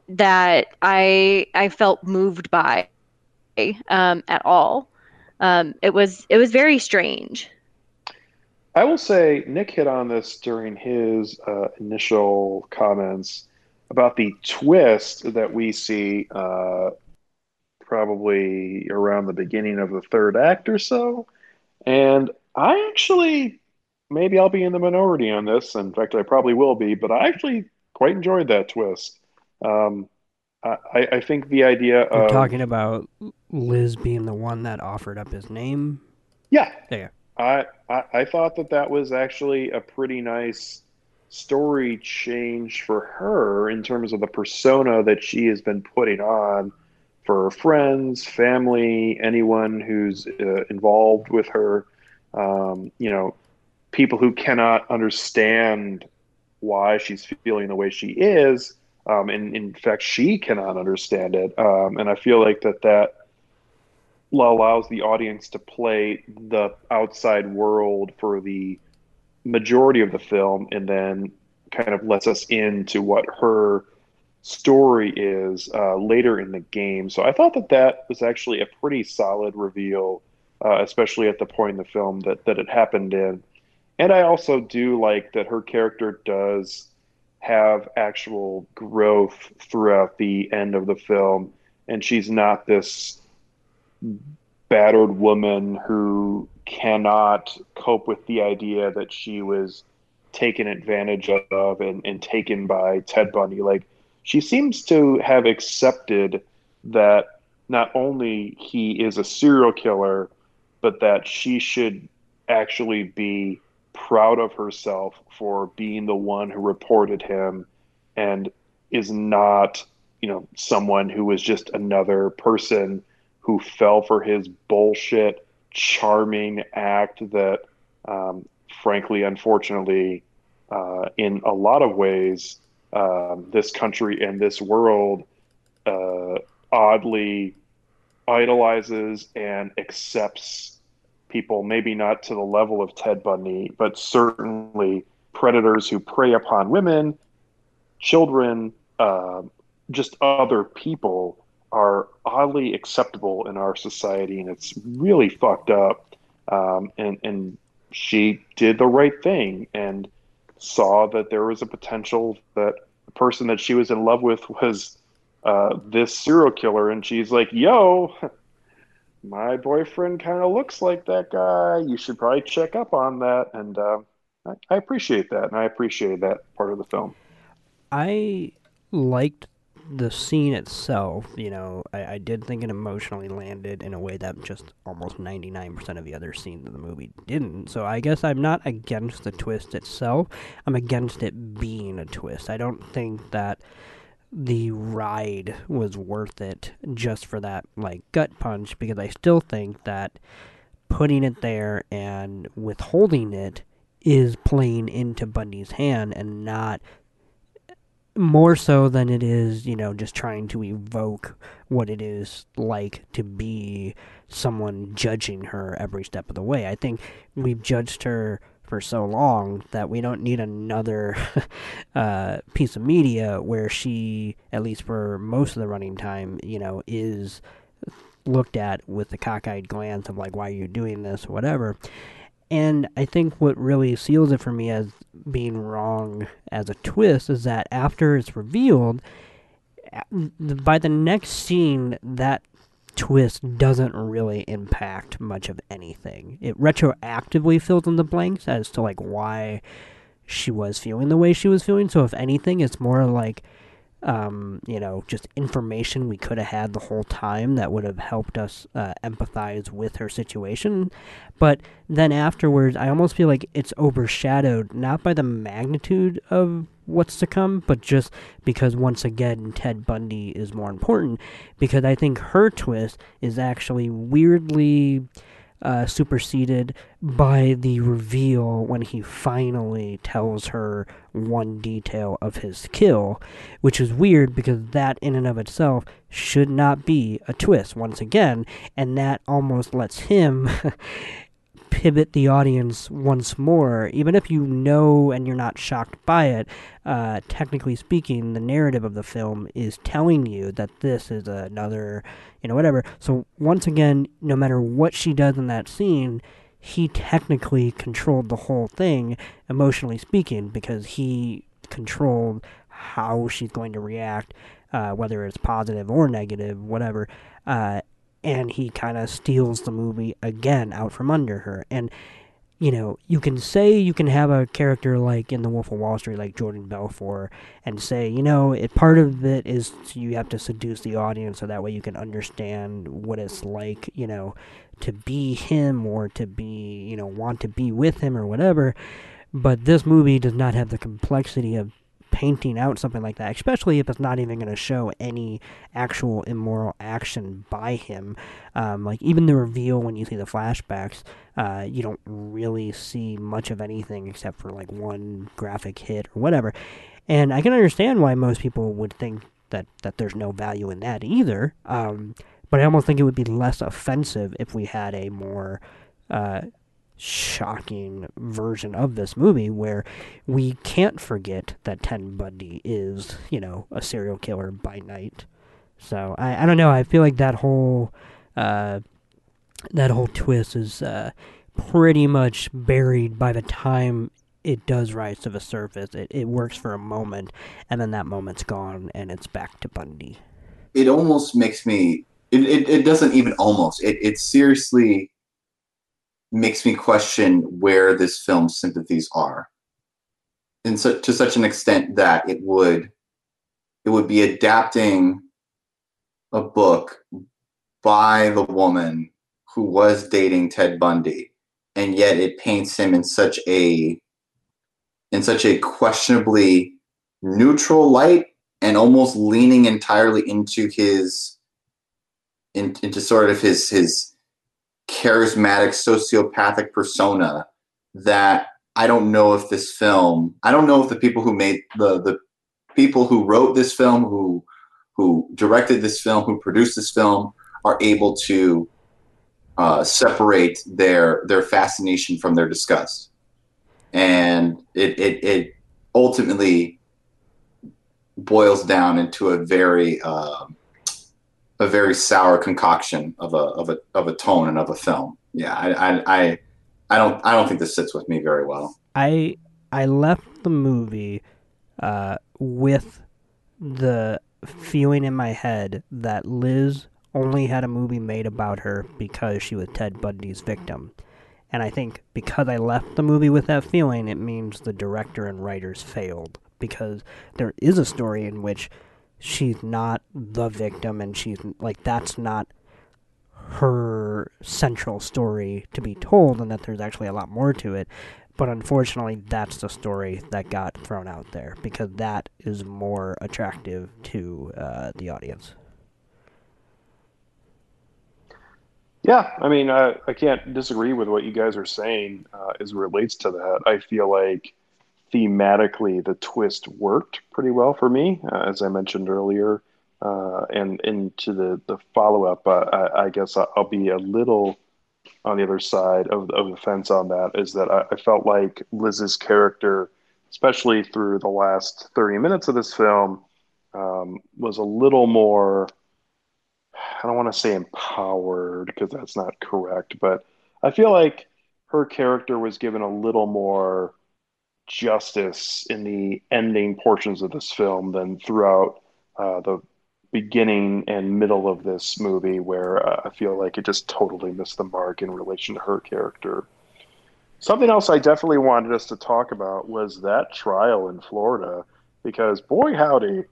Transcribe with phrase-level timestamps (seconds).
[0.08, 2.88] that I I felt moved by
[3.88, 4.88] um, at all.
[5.40, 7.50] Um, it was it was very strange.
[8.74, 13.48] I will say Nick hit on this during his uh, initial comments
[13.90, 16.90] about the twist that we see uh,
[17.80, 21.26] probably around the beginning of the third act or so.
[21.86, 23.59] And I actually,
[24.10, 25.74] maybe I'll be in the minority on this.
[25.74, 29.18] In fact, I probably will be, but I actually quite enjoyed that twist.
[29.64, 30.08] Um,
[30.62, 33.08] I, I think the idea You're of talking about
[33.50, 36.00] Liz being the one that offered up his name.
[36.50, 36.72] Yeah.
[36.90, 37.08] Yeah.
[37.38, 40.82] I, I I thought that that was actually a pretty nice
[41.30, 46.72] story change for her in terms of the persona that she has been putting on
[47.24, 51.86] for her friends, family, anyone who's uh, involved with her.
[52.34, 53.34] Um, you know,
[53.90, 56.04] people who cannot understand
[56.60, 58.74] why she's feeling the way she is,
[59.06, 61.58] um, and in fact, she cannot understand it.
[61.58, 63.14] Um, and I feel like that that
[64.32, 68.78] allows the audience to play the outside world for the
[69.44, 71.32] majority of the film and then
[71.70, 73.84] kind of lets us into what her
[74.42, 77.10] story is uh, later in the game.
[77.10, 80.22] So I thought that that was actually a pretty solid reveal,
[80.64, 83.42] uh, especially at the point in the film that, that it happened in.
[84.00, 86.88] And I also do like that her character does
[87.40, 91.52] have actual growth throughout the end of the film.
[91.86, 93.20] And she's not this
[94.70, 99.84] battered woman who cannot cope with the idea that she was
[100.32, 103.60] taken advantage of and, and taken by Ted Bundy.
[103.60, 103.86] Like
[104.22, 106.40] she seems to have accepted
[106.84, 107.26] that
[107.68, 110.30] not only he is a serial killer,
[110.80, 112.08] but that she should
[112.48, 113.60] actually be
[113.92, 117.66] proud of herself for being the one who reported him
[118.16, 118.50] and
[118.90, 119.84] is not,
[120.20, 123.02] you know, someone who was just another person
[123.40, 127.60] who fell for his bullshit, charming act that,
[128.06, 128.46] um,
[128.82, 130.22] frankly, unfortunately,
[130.70, 132.58] uh, in a lot of ways,
[132.92, 135.24] um, this country and this world
[135.86, 136.34] uh,
[136.72, 137.54] oddly
[138.26, 140.79] idolizes and accepts
[141.30, 146.70] people, maybe not to the level of Ted Bundy, but certainly predators who prey upon
[146.70, 147.18] women,
[147.98, 149.42] children, uh,
[149.90, 156.16] just other people are oddly acceptable in our society, and it's really fucked up.
[156.48, 157.58] Um, and and
[157.92, 160.08] she did the right thing and
[160.58, 162.74] saw that there was a potential that
[163.06, 164.98] the person that she was in love with was
[165.44, 168.14] uh, this serial killer, and she's like, "Yo,
[169.22, 171.78] my boyfriend kind of looks like that guy.
[171.86, 173.98] You should probably check up on that." And uh,
[174.46, 177.14] I, I appreciate that, and I appreciate that part of the film.
[177.92, 178.52] I
[178.92, 179.46] liked
[179.90, 181.26] the scene itself.
[181.36, 185.18] You know, I, I did think it emotionally landed in a way that just almost
[185.18, 187.70] 99% of the other scenes in the movie didn't.
[187.70, 190.28] So I guess I'm not against the twist itself.
[190.66, 192.48] I'm against it being a twist.
[192.50, 193.60] I don't think that
[194.32, 199.84] the ride was worth it just for that like gut punch because I still think
[199.84, 200.18] that
[200.88, 203.62] putting it there and withholding it
[204.00, 206.80] is playing into Bundy's hand and not
[208.16, 213.04] more so than it is, you know, just trying to evoke what it is like
[213.12, 213.94] to be
[214.28, 216.66] someone judging her every step of the way.
[216.66, 217.00] I think
[217.34, 218.40] we've judged her
[218.70, 221.16] for so long that we don't need another
[221.94, 226.58] uh, piece of media where she, at least for most of the running time, you
[226.58, 227.42] know, is
[228.26, 231.76] looked at with the cockeyed glance of like, why are you doing this, or whatever.
[232.48, 234.92] And I think what really seals it for me as
[235.28, 239.02] being wrong as a twist is that after it's revealed,
[240.30, 242.42] by the next scene, that
[243.00, 246.36] twist doesn't really impact much of anything.
[246.42, 249.62] It retroactively fills in the blanks as to like why
[250.26, 251.88] she was feeling the way she was feeling.
[251.88, 253.42] So if anything, it's more like
[254.02, 257.98] um, you know, just information we could have had the whole time that would have
[257.98, 260.90] helped us uh, empathize with her situation.
[261.38, 267.18] But then afterwards, I almost feel like it's overshadowed not by the magnitude of what's
[267.18, 268.12] to come, but just
[268.44, 271.20] because once again, Ted Bundy is more important.
[271.58, 275.06] Because I think her twist is actually weirdly
[275.62, 283.20] uh, superseded by the reveal when he finally tells her one detail of his kill,
[283.60, 288.00] which is weird because that in and of itself should not be a twist once
[288.00, 288.44] again,
[288.76, 290.48] and that almost lets him
[291.70, 296.48] pivot the audience once more, even if you know and you're not shocked by it.
[296.84, 302.02] Uh, technically speaking, the narrative of the film is telling you that this is another,
[302.42, 302.84] you know, whatever.
[302.98, 306.20] So once again, no matter what she does in that scene,
[306.58, 309.16] he technically controlled the whole thing,
[309.48, 314.34] emotionally speaking, because he controlled how she's going to react,
[314.72, 317.08] uh, whether it's positive or negative, whatever.
[317.46, 317.80] Uh,
[318.22, 321.64] and he kind of steals the movie again out from under her.
[321.70, 321.90] And
[322.60, 325.78] you know, you can say you can have a character like in The Wolf of
[325.78, 327.32] Wall Street, like Jordan Belfort,
[327.64, 331.38] and say, you know, it part of it is you have to seduce the audience
[331.38, 334.34] so that way you can understand what it's like, you know,
[334.80, 338.74] to be him or to be, you know, want to be with him or whatever.
[339.32, 341.72] But this movie does not have the complexity of
[342.10, 345.40] painting out something like that, especially if it's not even going to show any
[345.74, 348.16] actual immoral action by him.
[348.54, 351.02] Um, like even the reveal when you see the flashbacks,
[351.36, 356.20] uh, you don't really see much of anything except for like one graphic hit or
[356.20, 356.52] whatever.
[357.08, 360.80] And I can understand why most people would think that that there's no value in
[360.80, 361.54] that either.
[361.64, 362.14] Um,
[362.50, 365.60] but I almost think it would be less offensive if we had a more
[366.10, 366.42] uh,
[367.00, 369.84] shocking version of this movie where
[370.26, 375.24] we can't forget that Ted Bundy is, you know, a serial killer by night.
[375.78, 376.70] So I, I don't know.
[376.70, 377.92] I feel like that whole
[378.36, 378.80] uh,
[379.72, 381.10] that whole twist is uh,
[381.56, 384.10] pretty much buried by the time
[384.44, 385.94] it does rise to the surface.
[385.94, 387.32] It it works for a moment,
[387.68, 390.18] and then that moment's gone, and it's back to Bundy.
[390.74, 392.04] It almost makes me.
[392.30, 393.82] It, it, it doesn't even almost.
[393.82, 395.10] It it seriously
[396.32, 399.48] makes me question where this film's sympathies are,
[400.64, 402.90] and so to such an extent that it would
[403.84, 405.20] it would be adapting
[406.32, 407.04] a book
[407.82, 409.10] by the woman
[409.54, 411.32] who was dating Ted Bundy,
[411.74, 414.00] and yet it paints him in such a
[415.12, 416.74] in such a questionably
[417.22, 418.26] neutral light
[418.62, 421.38] and almost leaning entirely into his
[422.54, 424.09] in, into sort of his his
[424.90, 427.46] charismatic sociopathic persona
[427.94, 431.62] that I don't know if this film I don't know if the people who made
[431.78, 432.18] the the
[432.74, 434.44] people who wrote this film who
[434.94, 437.32] who directed this film who produced this film
[437.64, 438.68] are able to
[439.58, 443.10] uh, separate their their fascination from their disgust.
[443.92, 445.54] And it, it, it
[445.94, 446.78] ultimately
[448.16, 450.46] boils down into a very uh,
[451.60, 455.16] a very sour concoction of a of a of a tone and of a film.
[455.32, 456.38] Yeah, I I I,
[456.88, 458.78] I don't I don't think this sits with me very well.
[458.94, 459.36] I
[459.70, 461.22] I left the movie
[461.80, 463.02] uh, with
[463.60, 469.42] the feeling in my head that Liz only had a movie made about her because
[469.42, 470.92] she was Ted Bundy's victim.
[471.52, 475.26] And I think because I left the movie with that feeling, it means the director
[475.26, 476.38] and writers failed.
[476.58, 477.02] Because
[477.36, 478.70] there is a story in which
[479.20, 482.48] she's not the victim and she's like that's not
[483.32, 487.86] her central story to be told and that there's actually a lot more to it.
[488.36, 493.90] But unfortunately that's the story that got thrown out there because that is more attractive
[494.04, 495.54] to uh, the audience.
[499.02, 503.14] Yeah i mean i can't disagree with what you guys are saying uh, as relates
[503.16, 503.60] to that.
[503.66, 504.52] I feel like
[505.12, 509.62] thematically the twist worked pretty well for me, uh, as I mentioned earlier.
[510.02, 514.58] Uh, and into the the follow up, uh, I, I, guess I'll be a little
[515.26, 517.32] on the other side of, of the fence on that.
[517.34, 519.90] Is that I, I felt like Liz's character,
[520.30, 523.22] especially through the last thirty minutes of this film,
[523.74, 525.68] um, was a little more.
[526.74, 530.24] I don't want to say empowered because that's not correct, but
[530.62, 531.26] I feel like
[531.66, 533.92] her character was given a little more
[534.66, 538.80] justice in the ending portions of this film than throughout
[539.16, 539.60] uh, the
[540.12, 544.56] beginning and middle of this movie, where uh, I feel like it just totally missed
[544.56, 546.44] the mark in relation to her character.
[547.38, 551.64] Something else I definitely wanted us to talk about was that trial in Florida,
[552.02, 553.24] because boy, howdy,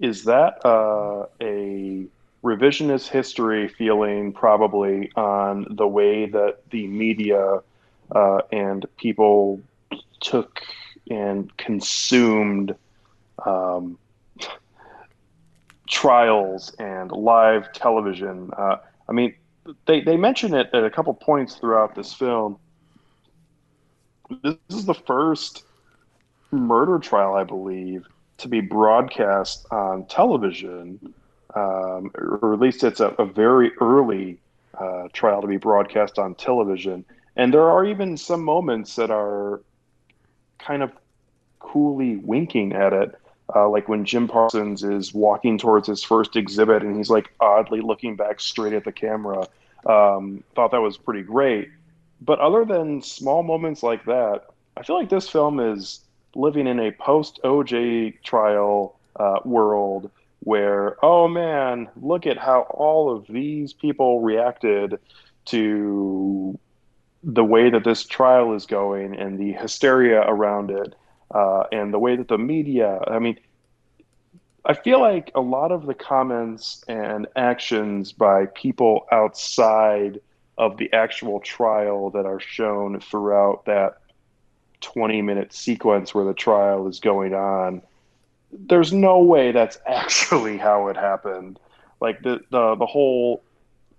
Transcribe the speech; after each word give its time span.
is 0.00 0.24
that 0.24 0.64
uh, 0.64 1.26
a 1.40 2.06
revisionist 2.42 3.08
history 3.08 3.68
feeling 3.68 4.32
probably 4.32 5.10
on 5.14 5.66
the 5.70 5.86
way 5.86 6.26
that 6.26 6.58
the 6.70 6.86
media 6.86 7.60
uh, 8.12 8.40
and 8.52 8.86
people 8.96 9.60
took 10.20 10.60
and 11.10 11.54
consumed 11.56 12.74
um, 13.46 13.98
trials 15.88 16.72
and 16.78 17.10
live 17.10 17.72
television. 17.72 18.50
Uh, 18.56 18.76
I 19.08 19.12
mean, 19.12 19.34
they, 19.86 20.00
they 20.00 20.16
mention 20.16 20.54
it 20.54 20.70
at 20.72 20.84
a 20.84 20.90
couple 20.90 21.12
points 21.14 21.56
throughout 21.56 21.94
this 21.94 22.12
film. 22.12 22.58
This 24.42 24.56
is 24.68 24.86
the 24.86 24.94
first 24.94 25.64
murder 26.52 26.98
trial, 26.98 27.34
I 27.34 27.44
believe, 27.44 28.06
to 28.38 28.48
be 28.48 28.60
broadcast 28.60 29.66
on 29.70 30.06
television, 30.06 31.14
um, 31.54 32.10
or 32.14 32.54
at 32.54 32.60
least 32.60 32.84
it's 32.84 33.00
a, 33.00 33.08
a 33.18 33.26
very 33.26 33.72
early 33.80 34.38
uh, 34.78 35.08
trial 35.12 35.40
to 35.42 35.48
be 35.48 35.56
broadcast 35.56 36.18
on 36.18 36.34
television. 36.34 37.04
And 37.36 37.54
there 37.54 37.68
are 37.70 37.84
even 37.84 38.16
some 38.16 38.42
moments 38.42 38.96
that 38.96 39.10
are 39.10 39.60
kind 40.58 40.82
of 40.82 40.92
coolly 41.58 42.16
winking 42.16 42.72
at 42.72 42.92
it. 42.92 43.14
Uh, 43.54 43.68
like 43.68 43.88
when 43.88 44.04
Jim 44.04 44.28
Parsons 44.28 44.84
is 44.84 45.12
walking 45.12 45.58
towards 45.58 45.88
his 45.88 46.04
first 46.04 46.36
exhibit 46.36 46.82
and 46.82 46.96
he's 46.96 47.10
like 47.10 47.32
oddly 47.40 47.80
looking 47.80 48.14
back 48.14 48.40
straight 48.40 48.72
at 48.72 48.84
the 48.84 48.92
camera. 48.92 49.48
Um, 49.86 50.44
thought 50.54 50.70
that 50.70 50.80
was 50.80 50.96
pretty 50.96 51.22
great. 51.22 51.68
But 52.20 52.38
other 52.38 52.64
than 52.64 53.02
small 53.02 53.42
moments 53.42 53.82
like 53.82 54.04
that, 54.04 54.44
I 54.76 54.82
feel 54.82 54.96
like 54.98 55.08
this 55.08 55.28
film 55.28 55.58
is 55.58 56.00
living 56.34 56.66
in 56.66 56.78
a 56.78 56.92
post 56.92 57.40
OJ 57.42 58.22
trial 58.22 58.96
uh, 59.16 59.40
world 59.44 60.10
where, 60.40 60.96
oh 61.04 61.28
man, 61.28 61.88
look 62.00 62.26
at 62.26 62.38
how 62.38 62.62
all 62.70 63.14
of 63.14 63.26
these 63.26 63.72
people 63.72 64.20
reacted 64.20 64.98
to 65.46 66.58
the 67.22 67.44
way 67.44 67.70
that 67.70 67.84
this 67.84 68.04
trial 68.04 68.54
is 68.54 68.66
going 68.66 69.16
and 69.16 69.38
the 69.38 69.52
hysteria 69.52 70.20
around 70.22 70.70
it 70.70 70.94
uh, 71.34 71.64
and 71.70 71.92
the 71.92 71.98
way 71.98 72.16
that 72.16 72.28
the 72.28 72.38
media, 72.38 73.00
I 73.06 73.18
mean, 73.18 73.38
I 74.64 74.74
feel 74.74 75.00
like 75.00 75.30
a 75.34 75.40
lot 75.40 75.72
of 75.72 75.86
the 75.86 75.94
comments 75.94 76.84
and 76.88 77.26
actions 77.36 78.12
by 78.12 78.46
people 78.46 79.06
outside 79.10 80.20
of 80.58 80.76
the 80.76 80.92
actual 80.92 81.40
trial 81.40 82.10
that 82.10 82.26
are 82.26 82.40
shown 82.40 83.00
throughout 83.00 83.64
that 83.66 83.98
20 84.80 85.22
minute 85.22 85.52
sequence 85.52 86.14
where 86.14 86.24
the 86.24 86.34
trial 86.34 86.88
is 86.88 87.00
going 87.00 87.34
on, 87.34 87.82
there's 88.52 88.92
no 88.92 89.20
way 89.20 89.52
that's 89.52 89.78
actually 89.86 90.56
how 90.56 90.88
it 90.88 90.96
happened. 90.96 91.58
Like 92.00 92.22
the, 92.22 92.40
the, 92.50 92.76
the 92.76 92.86
whole 92.86 93.42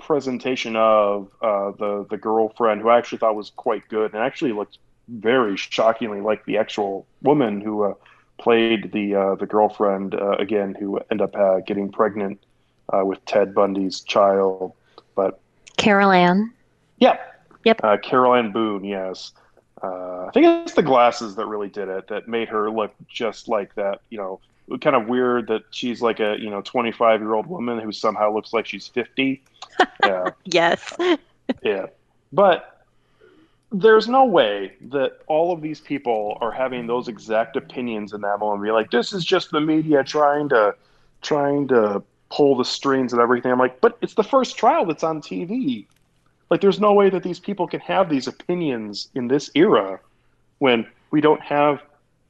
presentation 0.01 0.75
of 0.75 1.29
uh, 1.41 1.71
the 1.71 2.05
the 2.09 2.17
girlfriend, 2.17 2.81
who 2.81 2.89
I 2.89 2.97
actually 2.97 3.19
thought 3.19 3.35
was 3.35 3.51
quite 3.51 3.87
good, 3.87 4.13
and 4.13 4.21
actually 4.21 4.51
looked 4.51 4.77
very 5.07 5.57
shockingly 5.57 6.21
like 6.21 6.45
the 6.45 6.57
actual 6.57 7.05
woman 7.21 7.61
who 7.61 7.83
uh, 7.83 7.93
played 8.37 8.91
the 8.91 9.15
uh, 9.15 9.35
the 9.35 9.45
girlfriend 9.45 10.15
uh, 10.15 10.31
again, 10.31 10.75
who 10.79 10.99
ended 11.09 11.21
up 11.21 11.35
uh, 11.35 11.59
getting 11.61 11.91
pregnant 11.91 12.43
uh, 12.93 13.05
with 13.05 13.23
Ted 13.25 13.53
Bundy's 13.53 14.01
child. 14.01 14.73
But 15.15 15.39
Carole 15.77 16.11
Ann. 16.11 16.53
Yep. 16.99 17.27
Yep. 17.63 17.81
Carole 18.03 18.35
Ann 18.35 18.51
Boone. 18.51 18.83
Yes. 18.83 19.31
I 19.83 20.29
think 20.33 20.45
it's 20.45 20.73
the 20.73 20.83
glasses 20.83 21.35
that 21.35 21.47
really 21.47 21.67
did 21.67 21.89
it. 21.89 22.07
That 22.07 22.27
made 22.27 22.49
her 22.49 22.69
look 22.69 22.93
just 23.07 23.47
like 23.47 23.73
that. 23.75 24.01
You 24.09 24.19
know, 24.19 24.39
kind 24.79 24.95
of 24.95 25.07
weird 25.07 25.47
that 25.47 25.63
she's 25.71 26.01
like 26.01 26.19
a 26.19 26.37
you 26.39 26.49
know 26.49 26.61
25 26.61 27.21
year 27.21 27.33
old 27.33 27.47
woman 27.47 27.79
who 27.79 27.91
somehow 27.91 28.33
looks 28.33 28.53
like 28.53 28.65
she's 28.65 28.87
50 28.87 29.41
yeah. 30.03 30.31
Yes. 30.45 30.95
Yeah. 31.63 31.87
But 32.31 32.85
there's 33.71 34.07
no 34.07 34.25
way 34.25 34.73
that 34.89 35.19
all 35.27 35.53
of 35.53 35.61
these 35.61 35.79
people 35.79 36.37
are 36.41 36.51
having 36.51 36.87
those 36.87 37.07
exact 37.07 37.55
opinions 37.55 38.13
in 38.13 38.21
that 38.21 38.39
moment. 38.39 38.63
Be 38.63 38.71
like 38.71 38.91
this 38.91 39.13
is 39.13 39.23
just 39.23 39.51
the 39.51 39.61
media 39.61 40.03
trying 40.03 40.49
to 40.49 40.75
trying 41.21 41.67
to 41.69 42.03
pull 42.29 42.55
the 42.55 42.65
strings 42.65 43.13
and 43.13 43.21
everything. 43.21 43.51
I'm 43.51 43.59
like 43.59 43.81
but 43.81 43.97
it's 44.01 44.13
the 44.13 44.23
first 44.23 44.57
trial 44.57 44.85
that's 44.85 45.03
on 45.03 45.21
tv 45.21 45.85
like 46.51 46.59
there's 46.59 46.79
no 46.79 46.93
way 46.93 47.09
that 47.09 47.23
these 47.23 47.39
people 47.39 47.65
can 47.65 47.79
have 47.79 48.09
these 48.09 48.27
opinions 48.27 49.07
in 49.15 49.27
this 49.29 49.49
era 49.55 49.99
when 50.59 50.85
we 51.09 51.21
don't 51.21 51.41
have 51.41 51.81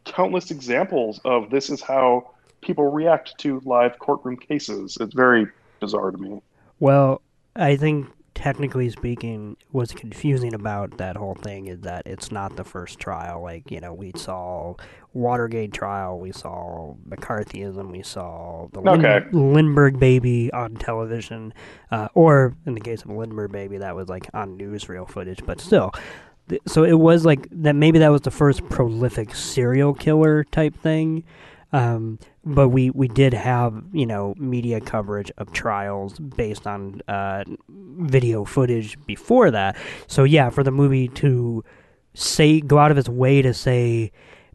countless 0.05 0.51
examples 0.51 1.19
of 1.25 1.49
this 1.49 1.69
is 1.69 1.81
how 1.81 2.31
people 2.61 2.91
react 2.91 3.37
to 3.39 3.61
live 3.65 3.97
courtroom 3.99 4.37
cases. 4.37 4.97
It's 4.99 5.13
very 5.13 5.47
bizarre 5.79 6.11
to 6.11 6.17
me. 6.17 6.41
Well, 6.79 7.21
I 7.55 7.75
think 7.75 8.07
technically 8.33 8.89
speaking, 8.89 9.55
what's 9.71 9.93
confusing 9.93 10.53
about 10.53 10.97
that 10.97 11.15
whole 11.15 11.35
thing 11.35 11.67
is 11.67 11.81
that 11.81 12.03
it's 12.07 12.31
not 12.31 12.55
the 12.55 12.63
first 12.63 12.99
trial. 12.99 13.41
Like, 13.41 13.69
you 13.69 13.79
know, 13.79 13.93
we 13.93 14.13
saw 14.15 14.75
Watergate 15.13 15.73
trial, 15.73 16.19
we 16.19 16.31
saw 16.31 16.95
McCarthyism, 17.07 17.91
we 17.91 18.01
saw 18.01 18.67
the 18.71 18.79
okay. 18.79 19.27
Lindbergh 19.31 19.99
baby 19.99 20.51
on 20.53 20.75
television, 20.75 21.53
uh, 21.91 22.07
or 22.13 22.55
in 22.65 22.73
the 22.73 22.81
case 22.81 23.01
of 23.01 23.09
the 23.09 23.13
Lindbergh 23.13 23.51
baby, 23.51 23.77
that 23.77 23.95
was 23.95 24.09
like 24.09 24.27
on 24.33 24.57
newsreel 24.57 25.07
footage, 25.07 25.45
but 25.45 25.59
still 25.59 25.91
so 26.67 26.83
it 26.83 26.99
was 26.99 27.25
like 27.25 27.47
that 27.51 27.75
maybe 27.75 27.99
that 27.99 28.09
was 28.09 28.21
the 28.21 28.31
first 28.31 28.67
prolific 28.69 29.35
serial 29.35 29.93
killer 29.93 30.43
type 30.45 30.75
thing 30.75 31.23
um, 31.73 32.19
but 32.43 32.69
we, 32.69 32.89
we 32.89 33.07
did 33.07 33.33
have 33.33 33.83
you 33.93 34.05
know 34.05 34.33
media 34.37 34.81
coverage 34.81 35.31
of 35.37 35.51
trials 35.53 36.19
based 36.19 36.67
on 36.67 37.01
uh, 37.07 37.43
video 37.69 38.45
footage 38.45 38.97
before 39.05 39.51
that. 39.51 39.77
So 40.07 40.23
yeah 40.23 40.49
for 40.49 40.63
the 40.63 40.71
movie 40.71 41.07
to 41.09 41.63
say 42.13 42.59
go 42.59 42.77
out 42.77 42.91
of 42.91 42.97
its 42.97 43.07
way 43.09 43.41
to 43.41 43.53
say 43.53 44.11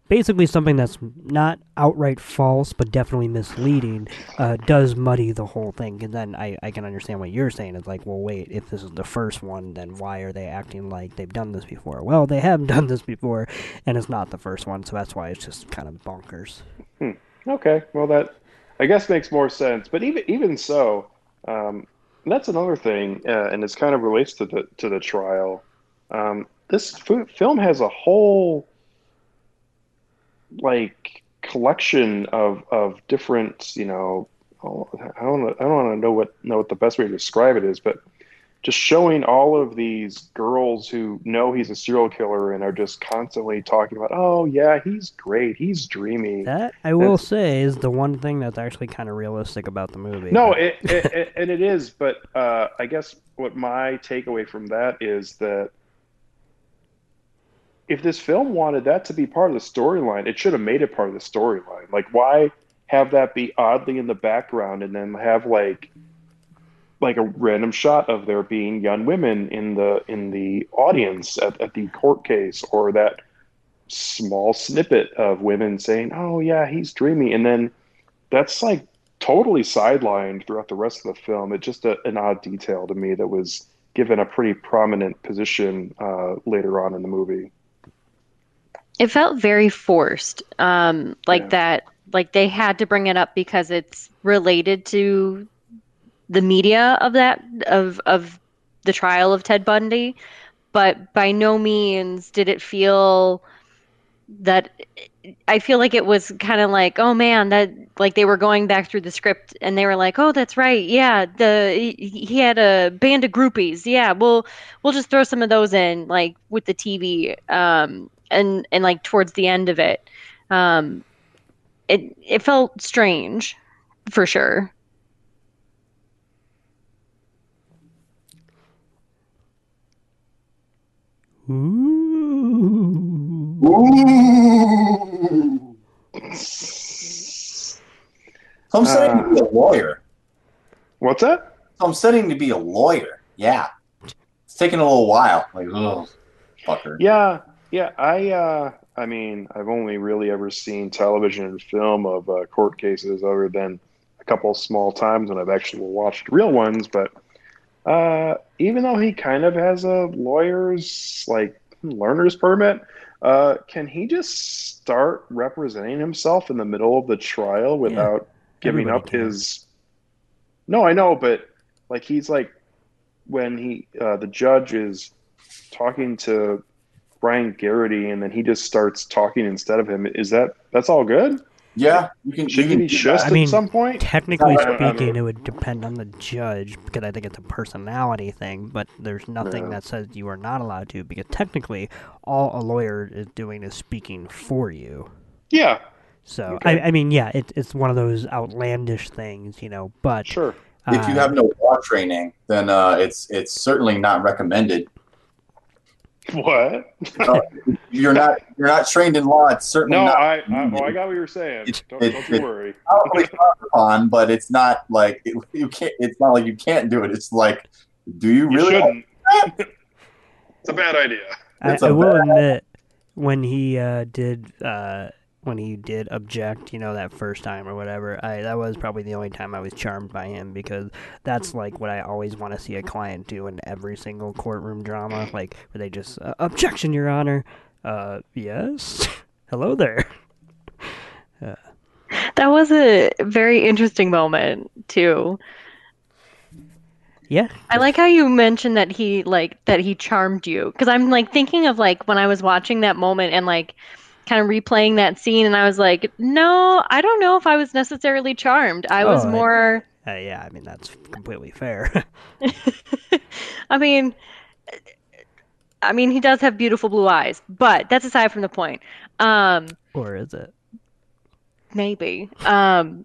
basically 0.08 0.46
something 0.46 0.76
that's 0.76 0.98
not 1.24 1.58
outright 1.76 2.20
false 2.20 2.72
but 2.72 2.90
definitely 2.90 3.28
misleading 3.28 4.08
uh, 4.38 4.56
does 4.66 4.94
muddy 4.96 5.32
the 5.32 5.46
whole 5.46 5.72
thing. 5.72 6.02
And 6.02 6.12
then 6.12 6.34
I, 6.34 6.56
I 6.62 6.70
can 6.70 6.84
understand 6.84 7.20
what 7.20 7.30
you're 7.30 7.50
saying. 7.50 7.76
It's 7.76 7.86
like 7.86 8.06
well 8.06 8.18
wait 8.18 8.48
if 8.50 8.70
this 8.70 8.82
is 8.82 8.90
the 8.92 9.04
first 9.04 9.42
one 9.42 9.74
then 9.74 9.96
why 9.98 10.20
are 10.20 10.32
they 10.32 10.46
acting 10.46 10.88
like 10.88 11.16
they've 11.16 11.32
done 11.32 11.52
this 11.52 11.64
before? 11.64 12.02
Well 12.02 12.26
they 12.26 12.40
have 12.40 12.66
done 12.66 12.86
this 12.86 13.02
before 13.02 13.48
and 13.84 13.96
it's 13.96 14.08
not 14.08 14.30
the 14.30 14.38
first 14.38 14.66
one 14.66 14.84
so 14.84 14.96
that's 14.96 15.14
why 15.14 15.30
it's 15.30 15.44
just 15.44 15.70
kind 15.70 15.88
of 15.88 16.02
bonkers. 16.02 16.62
Hmm. 16.98 17.12
okay. 17.48 17.82
Well 17.92 18.06
that 18.08 18.34
i 18.78 18.86
guess 18.86 19.08
makes 19.08 19.32
more 19.32 19.48
sense. 19.48 19.88
But 19.88 20.02
even 20.02 20.22
even 20.28 20.56
so 20.56 21.10
um, 21.48 21.86
that's 22.24 22.48
another 22.48 22.76
thing 22.76 23.22
uh, 23.26 23.50
and 23.50 23.62
it's 23.62 23.74
kind 23.74 23.94
of 23.94 24.02
relates 24.02 24.34
to 24.34 24.46
the 24.46 24.66
to 24.78 24.88
the 24.88 25.00
trial. 25.00 25.62
Um, 26.10 26.46
this 26.68 26.96
film 26.98 27.58
has 27.58 27.80
a 27.80 27.88
whole 27.88 28.66
like 30.58 31.22
collection 31.42 32.26
of 32.26 32.64
of 32.70 33.00
different 33.08 33.76
you 33.76 33.84
know 33.84 34.28
I 34.62 35.22
don't 35.22 35.48
I 35.60 35.64
don't 35.64 35.74
want 35.74 35.94
to 35.94 35.96
know 35.96 36.12
what 36.12 36.34
know 36.44 36.58
what 36.58 36.68
the 36.68 36.74
best 36.74 36.98
way 36.98 37.06
to 37.06 37.10
describe 37.10 37.56
it 37.56 37.64
is, 37.64 37.80
but 37.80 37.98
just 38.62 38.78
showing 38.78 39.22
all 39.22 39.60
of 39.60 39.76
these 39.76 40.22
girls 40.34 40.88
who 40.88 41.20
know 41.24 41.52
he's 41.52 41.70
a 41.70 41.76
serial 41.76 42.08
killer 42.08 42.52
and 42.52 42.64
are 42.64 42.72
just 42.72 43.00
constantly 43.00 43.62
talking 43.62 43.96
about, 43.96 44.10
oh 44.12 44.44
yeah, 44.44 44.80
he's 44.82 45.10
great, 45.10 45.56
he's 45.56 45.86
dreamy. 45.86 46.42
That 46.42 46.74
I 46.82 46.94
will 46.94 47.16
say 47.16 47.62
is 47.62 47.76
the 47.76 47.90
one 47.90 48.18
thing 48.18 48.40
that's 48.40 48.58
actually 48.58 48.88
kind 48.88 49.08
of 49.08 49.14
realistic 49.14 49.68
about 49.68 49.92
the 49.92 49.98
movie. 49.98 50.32
No, 50.32 50.52
it, 50.52 50.76
it, 50.82 51.04
it, 51.06 51.32
and 51.36 51.48
it 51.48 51.60
is, 51.60 51.90
but 51.90 52.22
uh, 52.34 52.68
I 52.78 52.86
guess 52.86 53.14
what 53.36 53.54
my 53.54 53.98
takeaway 53.98 54.48
from 54.48 54.66
that 54.68 54.96
is 55.00 55.34
that 55.36 55.70
if 57.88 58.02
this 58.02 58.18
film 58.18 58.52
wanted 58.52 58.84
that 58.84 59.04
to 59.06 59.12
be 59.12 59.26
part 59.26 59.50
of 59.50 59.54
the 59.54 59.60
storyline, 59.60 60.26
it 60.26 60.38
should 60.38 60.52
have 60.52 60.62
made 60.62 60.82
it 60.82 60.94
part 60.94 61.08
of 61.08 61.14
the 61.14 61.20
storyline. 61.20 61.90
Like, 61.92 62.12
why 62.12 62.50
have 62.86 63.10
that 63.12 63.34
be 63.34 63.52
oddly 63.56 63.98
in 63.98 64.06
the 64.06 64.14
background 64.14 64.82
and 64.82 64.94
then 64.94 65.14
have 65.14 65.46
like 65.46 65.90
like 67.00 67.16
a 67.18 67.22
random 67.22 67.70
shot 67.72 68.08
of 68.08 68.26
there 68.26 68.42
being 68.42 68.80
young 68.80 69.04
women 69.04 69.48
in 69.50 69.74
the 69.74 70.02
in 70.08 70.30
the 70.30 70.66
audience 70.72 71.36
at, 71.42 71.60
at 71.60 71.74
the 71.74 71.88
court 71.88 72.24
case 72.24 72.64
or 72.70 72.92
that 72.92 73.20
small 73.88 74.52
snippet 74.52 75.12
of 75.14 75.42
women 75.42 75.78
saying 75.78 76.12
oh 76.14 76.40
yeah 76.40 76.68
he's 76.68 76.92
dreamy. 76.92 77.32
And 77.32 77.44
then 77.44 77.70
that's 78.30 78.62
like 78.62 78.86
totally 79.20 79.62
sidelined 79.62 80.46
throughout 80.46 80.68
the 80.68 80.74
rest 80.74 81.04
of 81.04 81.14
the 81.14 81.20
film. 81.20 81.52
It's 81.52 81.64
just 81.64 81.84
a, 81.84 81.96
an 82.04 82.16
odd 82.16 82.42
detail 82.42 82.86
to 82.86 82.94
me 82.94 83.14
that 83.14 83.28
was 83.28 83.66
given 83.94 84.18
a 84.18 84.26
pretty 84.26 84.54
prominent 84.54 85.20
position 85.22 85.94
uh, 86.00 86.36
later 86.44 86.84
on 86.84 86.94
in 86.94 87.02
the 87.02 87.08
movie 87.08 87.50
It 88.98 89.08
felt 89.10 89.40
very 89.40 89.68
forced. 89.68 90.42
Um, 90.58 91.16
like 91.26 91.48
Yeah. 91.48 91.50
that 91.50 91.84
like 92.12 92.32
they 92.32 92.48
had 92.48 92.78
to 92.78 92.86
bring 92.86 93.06
it 93.06 93.16
up 93.16 93.34
because 93.34 93.70
it's 93.70 94.10
related 94.22 94.86
to 94.86 95.48
the 96.28 96.42
media 96.42 96.98
of 97.00 97.12
that 97.14 97.42
of 97.66 98.00
of 98.06 98.38
the 98.84 98.92
trial 98.92 99.32
of 99.32 99.42
Ted 99.42 99.64
Bundy, 99.64 100.16
but 100.72 101.12
by 101.12 101.32
no 101.32 101.58
means 101.58 102.30
did 102.30 102.48
it 102.48 102.62
feel 102.62 103.42
that 104.40 104.70
I 105.48 105.58
feel 105.58 105.78
like 105.78 105.94
it 105.94 106.04
was 106.06 106.32
kind 106.40 106.60
of 106.60 106.70
like, 106.70 106.98
oh 106.98 107.14
man, 107.14 107.48
that 107.50 107.70
like 107.98 108.14
they 108.14 108.24
were 108.24 108.36
going 108.36 108.66
back 108.66 108.88
through 108.90 109.00
the 109.02 109.10
script 109.10 109.56
and 109.60 109.76
they 109.76 109.86
were 109.86 109.96
like, 109.96 110.18
oh, 110.18 110.32
that's 110.32 110.56
right, 110.56 110.84
yeah, 110.84 111.26
the 111.26 111.72
he 111.98 112.24
he 112.26 112.38
had 112.40 112.58
a 112.58 112.90
band 112.90 113.24
of 113.24 113.30
groupies, 113.32 113.86
yeah, 113.86 114.12
we'll 114.12 114.46
we'll 114.82 114.92
just 114.92 115.10
throw 115.10 115.22
some 115.24 115.42
of 115.42 115.48
those 115.48 115.72
in 115.72 116.06
like 116.08 116.36
with 116.48 116.64
the 116.64 116.74
TV, 116.74 117.34
um, 117.48 118.10
and 118.30 118.66
and 118.72 118.82
like 118.82 119.02
towards 119.02 119.32
the 119.32 119.46
end 119.46 119.68
of 119.68 119.78
it, 119.78 120.08
um, 120.50 121.04
it 121.88 122.16
it 122.22 122.42
felt 122.42 122.80
strange, 122.80 123.56
for 124.10 124.26
sure. 124.26 124.72
Ooh. 131.48 131.96
Ooh. 133.64 134.16
I'm 138.74 138.84
studying 138.84 139.24
to 139.24 139.30
be 139.30 139.40
a 139.40 139.44
lawyer. 139.44 140.02
what's 140.98 141.22
that 141.22 141.56
I'm 141.80 141.94
studying 141.94 142.28
to 142.30 142.34
be 142.34 142.50
a 142.50 142.56
lawyer. 142.56 143.20
Yeah. 143.36 143.68
It's 144.02 144.54
taking 144.56 144.80
a 144.80 144.82
little 144.82 145.06
while. 145.06 145.46
Like, 145.54 145.68
oh, 145.72 146.08
fucker. 146.66 146.96
Yeah, 146.98 147.40
yeah. 147.76 147.90
I, 147.98 148.30
uh, 148.30 148.72
I 148.96 149.04
mean, 149.04 149.48
I've 149.54 149.68
only 149.68 149.98
really 149.98 150.30
ever 150.30 150.50
seen 150.50 150.88
television 150.88 151.44
and 151.44 151.60
film 151.60 152.06
of 152.06 152.28
uh, 152.30 152.46
court 152.46 152.78
cases, 152.78 153.22
other 153.22 153.50
than 153.52 153.78
a 154.18 154.24
couple 154.24 154.54
small 154.54 154.92
times 154.92 155.28
when 155.28 155.38
I've 155.38 155.50
actually 155.50 155.82
watched 155.82 156.30
real 156.30 156.50
ones. 156.50 156.88
But 156.88 157.12
uh, 157.84 158.36
even 158.58 158.82
though 158.82 158.96
he 158.96 159.12
kind 159.12 159.44
of 159.44 159.54
has 159.54 159.84
a 159.84 160.06
lawyer's 160.06 161.26
like 161.28 161.60
learner's 161.82 162.34
permit, 162.34 162.80
uh, 163.20 163.56
can 163.68 163.86
he 163.86 164.06
just 164.06 164.78
start 164.78 165.26
representing 165.28 166.00
himself 166.00 166.48
in 166.48 166.56
the 166.56 166.64
middle 166.64 166.98
of 166.98 167.06
the 167.06 167.16
trial 167.18 167.78
without 167.78 168.26
giving 168.60 168.88
up 168.88 169.06
can. 169.06 169.20
his? 169.20 169.66
No, 170.66 170.82
I 170.82 170.94
know, 170.94 171.14
but 171.14 171.46
like 171.90 172.04
he's 172.04 172.30
like 172.30 172.50
when 173.26 173.58
he 173.58 173.86
uh, 174.00 174.16
the 174.16 174.28
judge 174.28 174.72
is 174.72 175.10
talking 175.70 176.16
to 176.16 176.64
Brian 177.26 177.56
Geraghty 177.58 178.08
and 178.10 178.22
then 178.22 178.30
he 178.30 178.40
just 178.40 178.62
starts 178.62 179.04
talking 179.04 179.46
instead 179.46 179.80
of 179.80 179.88
him. 179.88 180.06
Is 180.14 180.30
that 180.30 180.52
that's 180.70 180.88
all 180.88 181.02
good? 181.02 181.40
Yeah, 181.74 182.10
you 182.24 182.32
can. 182.32 182.48
Should 182.48 182.66
you 182.66 182.70
he 182.70 182.76
be 182.76 182.86
do 182.86 182.96
just. 182.96 183.26
I 183.26 183.30
mean, 183.30 183.42
at 183.42 183.48
some 183.48 183.68
point? 183.68 184.00
Technically 184.00 184.52
I 184.52 184.64
don't- 184.64 184.74
I 184.76 184.78
don't 184.78 184.96
speaking, 184.96 185.16
it 185.16 185.22
would 185.22 185.42
depend 185.42 185.84
on 185.84 185.94
the 185.94 186.04
judge 186.04 186.76
because 186.84 187.02
I 187.02 187.10
think 187.10 187.26
it's 187.26 187.36
a 187.36 187.42
personality 187.42 188.30
thing. 188.30 188.68
But 188.68 188.86
there's 189.00 189.26
nothing 189.26 189.64
Yeah. 189.64 189.70
that 189.70 189.82
says 189.82 190.06
you 190.12 190.28
are 190.28 190.36
not 190.36 190.60
allowed 190.60 190.88
to 190.90 191.02
because 191.02 191.24
technically, 191.32 191.90
all 192.22 192.52
a 192.54 192.62
lawyer 192.62 193.10
is 193.12 193.26
doing 193.34 193.64
is 193.64 193.74
speaking 193.74 194.28
for 194.28 194.70
you. 194.70 195.10
Yeah, 195.50 195.78
So 196.22 196.44
Okay. 196.62 196.80
I, 196.80 196.86
I 196.86 196.90
mean, 196.92 197.10
yeah, 197.10 197.32
it, 197.34 197.50
it's 197.56 197.74
one 197.74 197.90
of 197.90 197.96
those 197.96 198.24
outlandish 198.28 199.10
things, 199.10 199.60
you 199.64 199.68
know. 199.68 199.90
But 200.02 200.28
sure. 200.28 200.54
If 200.86 201.08
you 201.08 201.14
uh, 201.14 201.16
have 201.18 201.34
no 201.34 201.50
law 201.60 201.76
training, 201.82 202.34
then 202.46 202.70
uh, 202.70 202.96
it's 203.00 203.28
it's 203.30 203.50
certainly 203.60 203.98
not 203.98 204.22
recommended. 204.22 204.86
What? 206.32 206.94
Uh, 207.20 207.40
you're 207.90 208.12
not 208.12 208.38
you're 208.58 208.66
not 208.66 208.86
trained 208.88 209.16
in 209.16 209.24
law. 209.26 209.46
It's 209.48 209.66
certainly 209.66 209.96
no, 209.98 210.06
not. 210.06 210.16
I, 210.16 210.36
I 210.38 210.70
oh, 210.74 210.84
I 210.84 210.90
got 210.92 211.06
what 211.06 211.14
you 211.14 211.20
were 211.20 211.26
saying. 211.26 211.68
It- 211.68 211.84
Don't, 211.88 212.02
it- 212.02 212.12
don't 212.12 212.28
you 212.28 212.42
worry. 212.42 212.74
probably 212.84 213.24
frowned 213.26 213.60
upon, 213.72 214.08
but 214.08 214.30
it's 214.30 214.50
not 214.50 214.84
like 214.90 215.22
it, 215.24 215.36
you 215.52 215.68
can't. 215.68 215.92
It's 216.00 216.18
not 216.20 216.32
like 216.32 216.44
you 216.46 216.56
can't 216.56 216.90
do 216.90 217.04
it. 217.04 217.12
It's 217.12 217.32
like, 217.32 217.68
do 218.18 218.28
you 218.28 218.50
You 218.50 218.56
really? 218.56 218.72
shouldn't. 218.72 219.04
it's 220.60 220.68
a 220.68 220.72
bad 220.72 220.96
idea. 220.96 221.20
I, 221.62 221.72
It's 221.72 221.82
a 221.82 221.86
I 221.86 221.90
will 221.92 222.12
bad- 222.12 222.20
admit 222.22 222.64
when 223.14 223.42
he 223.42 223.78
uh, 223.78 224.04
did 224.10 224.52
uh, 224.62 225.08
when 225.46 225.58
he 225.58 225.76
did 225.76 226.08
object, 226.10 226.72
you 226.72 226.78
know, 226.78 226.94
that 226.94 227.12
first 227.12 227.42
time 227.42 227.68
or 227.68 227.74
whatever. 227.74 228.22
I 228.24 228.42
that 228.42 228.58
was 228.58 228.76
probably 228.76 229.02
the 229.02 229.14
only 229.14 229.30
time 229.30 229.54
I 229.54 229.60
was 229.60 229.72
charmed 229.72 230.12
by 230.12 230.26
him 230.26 230.52
because 230.52 230.90
that's 231.24 231.54
like 231.54 231.80
what 231.80 231.90
I 231.90 232.00
always 232.00 232.36
want 232.36 232.54
to 232.54 232.60
see 232.60 232.74
a 232.76 232.82
client 232.82 233.26
do 233.26 233.46
in 233.46 233.60
every 233.64 233.96
single 233.96 234.32
courtroom 234.32 234.82
drama, 234.82 235.28
like 235.32 235.56
where 235.70 235.78
they 235.78 235.90
just 235.90 236.20
uh, 236.20 236.34
objection, 236.38 236.92
Your 236.92 237.08
Honor. 237.08 237.44
Uh, 237.84 238.20
yes. 238.34 239.06
Hello 239.50 239.74
there. 239.74 240.08
That 242.36 242.48
was 242.48 242.70
a 242.70 243.10
very 243.20 243.66
interesting 243.66 244.10
moment 244.10 244.70
too. 244.88 245.38
Yeah. 247.28 247.48
I 247.70 247.78
like 247.78 247.96
how 247.96 248.06
you 248.06 248.28
mentioned 248.28 248.76
that 248.76 248.92
he 248.92 249.24
like 249.24 249.62
that 249.64 249.80
he 249.80 249.94
charmed 249.94 250.46
you 250.46 250.70
because 250.72 250.86
I'm 250.86 251.10
like 251.10 251.32
thinking 251.32 251.66
of 251.66 251.78
like 251.78 252.06
when 252.06 252.18
I 252.18 252.26
was 252.26 252.42
watching 252.42 252.80
that 252.80 252.96
moment 252.96 253.32
and 253.32 253.46
like 253.46 253.74
kind 254.26 254.40
of 254.42 254.48
replaying 254.48 254.96
that 254.96 255.18
scene 255.18 255.46
and 255.46 255.56
I 255.56 255.66
was 255.66 255.78
like, 255.78 256.10
no, 256.18 256.82
I 256.90 257.00
don't 257.00 257.20
know 257.20 257.36
if 257.36 257.46
I 257.46 257.56
was 257.56 257.72
necessarily 257.74 258.34
charmed. 258.34 258.86
I 258.90 259.04
was 259.04 259.24
Oh, 259.24 259.28
I- 259.28 259.32
more 259.32 259.86
Uh, 260.06 260.12
yeah, 260.14 260.42
I 260.44 260.52
mean 260.52 260.64
that's 260.64 260.90
completely 261.12 261.50
fair. 261.50 262.04
I 263.70 263.78
mean 263.78 264.14
I 265.82 265.92
mean 265.92 266.10
he 266.10 266.20
does 266.20 266.40
have 266.40 266.56
beautiful 266.56 266.88
blue 266.88 267.06
eyes, 267.08 267.42
but 267.48 267.88
that's 267.88 268.04
aside 268.04 268.32
from 268.32 268.42
the 268.42 268.48
point. 268.48 268.82
Um 269.20 269.66
or 269.94 270.16
is 270.16 270.34
it? 270.34 270.52
maybe. 271.74 272.28
Um 272.44 273.04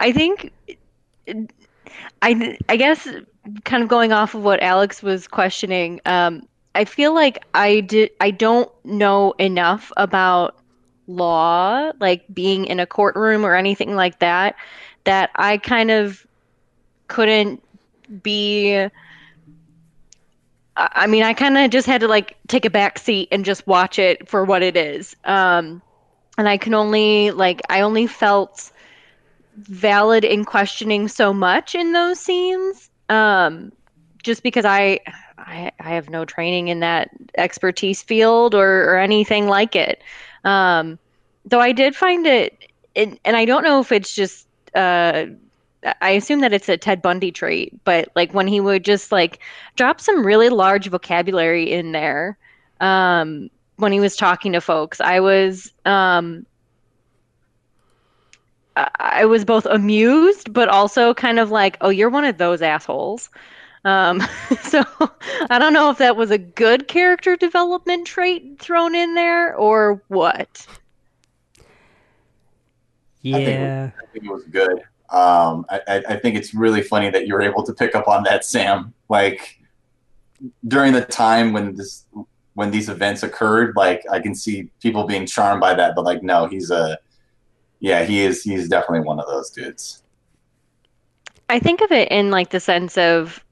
I 0.00 0.12
think 0.12 0.52
I 2.22 2.58
I 2.68 2.76
guess 2.76 3.08
kind 3.64 3.82
of 3.82 3.88
going 3.88 4.12
off 4.12 4.34
of 4.34 4.42
what 4.42 4.62
Alex 4.62 5.02
was 5.02 5.28
questioning, 5.28 6.00
um, 6.04 6.42
I 6.76 6.84
feel 6.84 7.14
like 7.14 7.44
I 7.54 7.80
did 7.80 8.10
I 8.20 8.30
don't 8.30 8.70
know 8.84 9.32
enough 9.38 9.92
about 9.96 10.56
law, 11.06 11.92
like 12.00 12.24
being 12.32 12.66
in 12.66 12.80
a 12.80 12.86
courtroom 12.86 13.44
or 13.46 13.54
anything 13.54 13.94
like 13.96 14.18
that, 14.20 14.56
that 15.04 15.30
I 15.36 15.58
kind 15.58 15.90
of 15.90 16.26
couldn't 17.08 17.62
be 18.22 18.88
I 20.76 21.06
mean, 21.06 21.22
I 21.22 21.32
kind 21.32 21.56
of 21.56 21.70
just 21.70 21.86
had 21.86 22.02
to 22.02 22.08
like 22.08 22.36
take 22.48 22.66
a 22.66 22.70
back 22.70 22.98
seat 22.98 23.28
and 23.32 23.44
just 23.44 23.66
watch 23.66 23.98
it 23.98 24.28
for 24.28 24.44
what 24.44 24.62
it 24.62 24.76
is. 24.76 25.16
Um, 25.24 25.80
and 26.36 26.48
I 26.48 26.58
can 26.58 26.74
only 26.74 27.30
like 27.30 27.62
I 27.70 27.80
only 27.80 28.06
felt 28.06 28.70
valid 29.56 30.24
in 30.24 30.44
questioning 30.44 31.08
so 31.08 31.32
much 31.32 31.74
in 31.74 31.92
those 31.92 32.20
scenes 32.20 32.90
um 33.08 33.72
just 34.22 34.42
because 34.42 34.64
I, 34.66 35.00
I 35.38 35.72
i 35.80 35.90
have 35.90 36.08
no 36.10 36.24
training 36.24 36.68
in 36.68 36.80
that 36.80 37.10
expertise 37.36 38.02
field 38.02 38.54
or 38.54 38.84
or 38.84 38.98
anything 38.98 39.48
like 39.48 39.76
it 39.76 40.02
um 40.44 40.98
though 41.44 41.60
i 41.60 41.72
did 41.72 41.94
find 41.94 42.26
it, 42.26 42.70
it 42.94 43.18
and 43.24 43.36
i 43.36 43.44
don't 43.44 43.64
know 43.64 43.80
if 43.80 43.92
it's 43.92 44.14
just 44.14 44.46
uh 44.74 45.26
I 46.00 46.10
assume 46.10 46.40
that 46.40 46.52
it's 46.52 46.68
a 46.68 46.76
Ted 46.76 47.00
Bundy 47.00 47.30
trait, 47.30 47.72
but 47.84 48.08
like 48.16 48.34
when 48.34 48.48
he 48.48 48.60
would 48.60 48.84
just 48.84 49.12
like 49.12 49.40
drop 49.76 50.00
some 50.00 50.26
really 50.26 50.48
large 50.48 50.88
vocabulary 50.88 51.70
in 51.70 51.92
there 51.92 52.36
um, 52.80 53.50
when 53.76 53.92
he 53.92 54.00
was 54.00 54.16
talking 54.16 54.52
to 54.52 54.60
folks, 54.60 55.00
I 55.00 55.20
was 55.20 55.72
um, 55.84 56.44
I 58.76 58.88
I 58.98 59.24
was 59.26 59.44
both 59.44 59.66
amused, 59.66 60.52
but 60.52 60.68
also 60.68 61.14
kind 61.14 61.38
of 61.38 61.50
like, 61.50 61.76
oh, 61.80 61.90
you're 61.90 62.10
one 62.10 62.24
of 62.24 62.38
those 62.38 62.62
assholes. 62.62 63.30
Um, 63.86 64.20
so 64.62 64.82
I 65.48 65.58
don't 65.58 65.72
know 65.72 65.90
if 65.90 65.98
that 65.98 66.16
was 66.16 66.30
a 66.30 66.38
good 66.38 66.88
character 66.88 67.36
development 67.36 68.06
trait 68.06 68.58
thrown 68.58 68.94
in 68.94 69.14
there 69.14 69.54
or 69.54 70.02
what. 70.08 70.66
I 73.24 73.32
think, 73.32 73.48
Yeah. 73.48 73.90
I 73.96 74.06
think 74.12 74.24
it 74.24 74.30
was 74.30 74.44
good. 74.44 74.82
Um, 75.10 75.64
I, 75.70 75.80
I, 75.88 76.02
I 76.10 76.16
think 76.16 76.36
it's 76.36 76.52
really 76.52 76.82
funny 76.82 77.10
that 77.10 77.26
you 77.26 77.34
were 77.34 77.42
able 77.42 77.62
to 77.62 77.72
pick 77.72 77.94
up 77.94 78.08
on 78.08 78.24
that, 78.24 78.44
Sam. 78.44 78.92
Like 79.08 79.60
during 80.66 80.92
the 80.92 81.02
time 81.02 81.52
when 81.52 81.74
this 81.74 82.04
when 82.54 82.70
these 82.70 82.88
events 82.88 83.22
occurred. 83.22 83.74
Like 83.76 84.02
I 84.10 84.18
can 84.20 84.34
see 84.34 84.70
people 84.80 85.04
being 85.04 85.26
charmed 85.26 85.60
by 85.60 85.74
that, 85.74 85.94
but 85.94 86.04
like 86.04 86.22
no, 86.22 86.46
he's 86.46 86.70
a 86.70 86.98
yeah, 87.80 88.04
he 88.04 88.22
is. 88.22 88.42
He's 88.42 88.68
definitely 88.68 89.06
one 89.06 89.20
of 89.20 89.26
those 89.26 89.50
dudes. 89.50 90.02
I 91.48 91.60
think 91.60 91.80
of 91.82 91.92
it 91.92 92.10
in 92.10 92.30
like 92.30 92.50
the 92.50 92.60
sense 92.60 92.98
of 92.98 93.44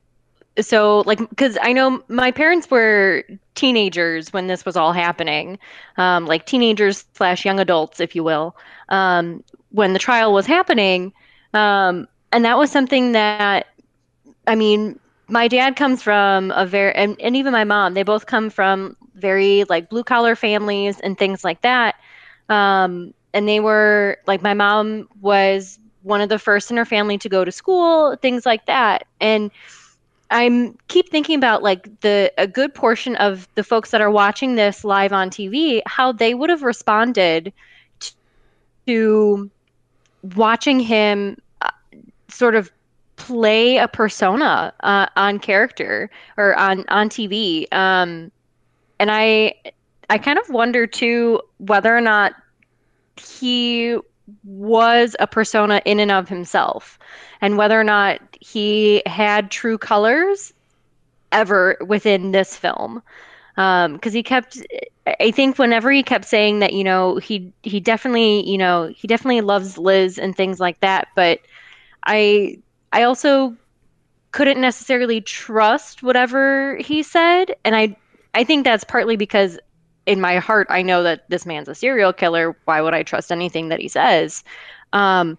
so 0.60 1.02
like 1.06 1.18
because 1.18 1.58
I 1.60 1.72
know 1.72 2.02
my 2.08 2.30
parents 2.30 2.70
were 2.70 3.24
teenagers 3.54 4.32
when 4.32 4.46
this 4.46 4.64
was 4.64 4.76
all 4.76 4.92
happening, 4.92 5.58
um, 5.96 6.26
like 6.26 6.46
teenagers 6.46 7.04
slash 7.14 7.44
young 7.44 7.58
adults, 7.58 8.00
if 8.00 8.14
you 8.14 8.22
will, 8.22 8.56
um, 8.88 9.42
when 9.70 9.92
the 9.92 9.98
trial 9.98 10.32
was 10.32 10.46
happening, 10.46 11.12
um, 11.54 12.06
and 12.32 12.44
that 12.44 12.58
was 12.58 12.70
something 12.70 13.12
that, 13.12 13.66
I 14.46 14.54
mean, 14.54 14.98
my 15.28 15.48
dad 15.48 15.76
comes 15.76 16.02
from 16.02 16.50
a 16.52 16.66
very 16.66 16.94
and, 16.94 17.20
and 17.20 17.36
even 17.36 17.52
my 17.52 17.64
mom, 17.64 17.94
they 17.94 18.02
both 18.02 18.26
come 18.26 18.50
from 18.50 18.96
very 19.14 19.64
like 19.68 19.88
blue 19.88 20.04
collar 20.04 20.36
families 20.36 21.00
and 21.00 21.18
things 21.18 21.42
like 21.42 21.62
that, 21.62 21.96
um, 22.48 23.12
and 23.32 23.48
they 23.48 23.58
were 23.58 24.18
like 24.26 24.42
my 24.42 24.54
mom 24.54 25.08
was 25.20 25.80
one 26.02 26.20
of 26.20 26.28
the 26.28 26.38
first 26.38 26.70
in 26.70 26.76
her 26.76 26.84
family 26.84 27.18
to 27.18 27.28
go 27.28 27.44
to 27.44 27.50
school, 27.50 28.14
things 28.16 28.46
like 28.46 28.66
that, 28.66 29.06
and 29.20 29.50
I'm 30.34 30.76
keep 30.88 31.10
thinking 31.10 31.36
about 31.36 31.62
like 31.62 32.00
the 32.00 32.32
a 32.36 32.48
good 32.48 32.74
portion 32.74 33.14
of 33.16 33.46
the 33.54 33.62
folks 33.62 33.92
that 33.92 34.00
are 34.00 34.10
watching 34.10 34.56
this 34.56 34.82
live 34.82 35.12
on 35.12 35.30
TV, 35.30 35.80
how 35.86 36.10
they 36.10 36.34
would 36.34 36.50
have 36.50 36.64
responded 36.64 37.52
to, 38.00 38.12
to 38.88 39.50
watching 40.34 40.80
him 40.80 41.36
uh, 41.60 41.70
sort 42.26 42.56
of 42.56 42.72
play 43.14 43.76
a 43.76 43.86
persona 43.86 44.74
uh, 44.80 45.06
on 45.16 45.38
character 45.38 46.10
or 46.36 46.56
on 46.56 46.84
on 46.88 47.08
TV. 47.08 47.72
Um, 47.72 48.32
and 48.98 49.12
I 49.12 49.54
I 50.10 50.18
kind 50.18 50.40
of 50.40 50.48
wonder 50.48 50.84
too 50.84 51.40
whether 51.58 51.96
or 51.96 52.00
not 52.00 52.34
he 53.16 53.98
was 54.44 55.16
a 55.20 55.26
persona 55.26 55.82
in 55.84 56.00
and 56.00 56.10
of 56.10 56.28
himself. 56.28 56.98
And 57.40 57.58
whether 57.58 57.78
or 57.78 57.84
not 57.84 58.20
he 58.40 59.02
had 59.06 59.50
true 59.50 59.78
colors 59.78 60.52
ever 61.32 61.76
within 61.86 62.32
this 62.32 62.56
film. 62.56 63.02
Because 63.54 63.86
um, 63.86 64.12
he 64.12 64.24
kept 64.24 64.58
i 65.20 65.30
think 65.30 65.58
whenever 65.58 65.92
he 65.92 66.02
kept 66.02 66.24
saying 66.24 66.58
that 66.58 66.72
you 66.72 66.82
know 66.82 67.18
he 67.18 67.52
he 67.62 67.78
definitely 67.78 68.48
you 68.50 68.58
know 68.58 68.92
he 68.96 69.06
definitely 69.06 69.42
loves 69.42 69.78
liz 69.78 70.18
and 70.18 70.34
things 70.34 70.58
like 70.58 70.80
that 70.80 71.06
but 71.14 71.38
i 72.04 72.58
i 72.92 73.04
also 73.04 73.54
couldn't 74.32 74.60
necessarily 74.60 75.20
trust 75.20 76.02
whatever 76.02 76.76
he 76.78 77.04
said. 77.04 77.54
And 77.64 77.76
i 77.76 77.96
i 78.34 78.42
think 78.42 78.64
that's 78.64 78.82
partly 78.82 79.16
because 79.16 79.58
in 80.06 80.20
my 80.20 80.36
heart 80.36 80.66
i 80.70 80.82
know 80.82 81.02
that 81.02 81.28
this 81.30 81.46
man's 81.46 81.68
a 81.68 81.74
serial 81.74 82.12
killer 82.12 82.56
why 82.64 82.80
would 82.80 82.94
i 82.94 83.02
trust 83.02 83.32
anything 83.32 83.68
that 83.68 83.80
he 83.80 83.88
says 83.88 84.44
um, 84.94 85.36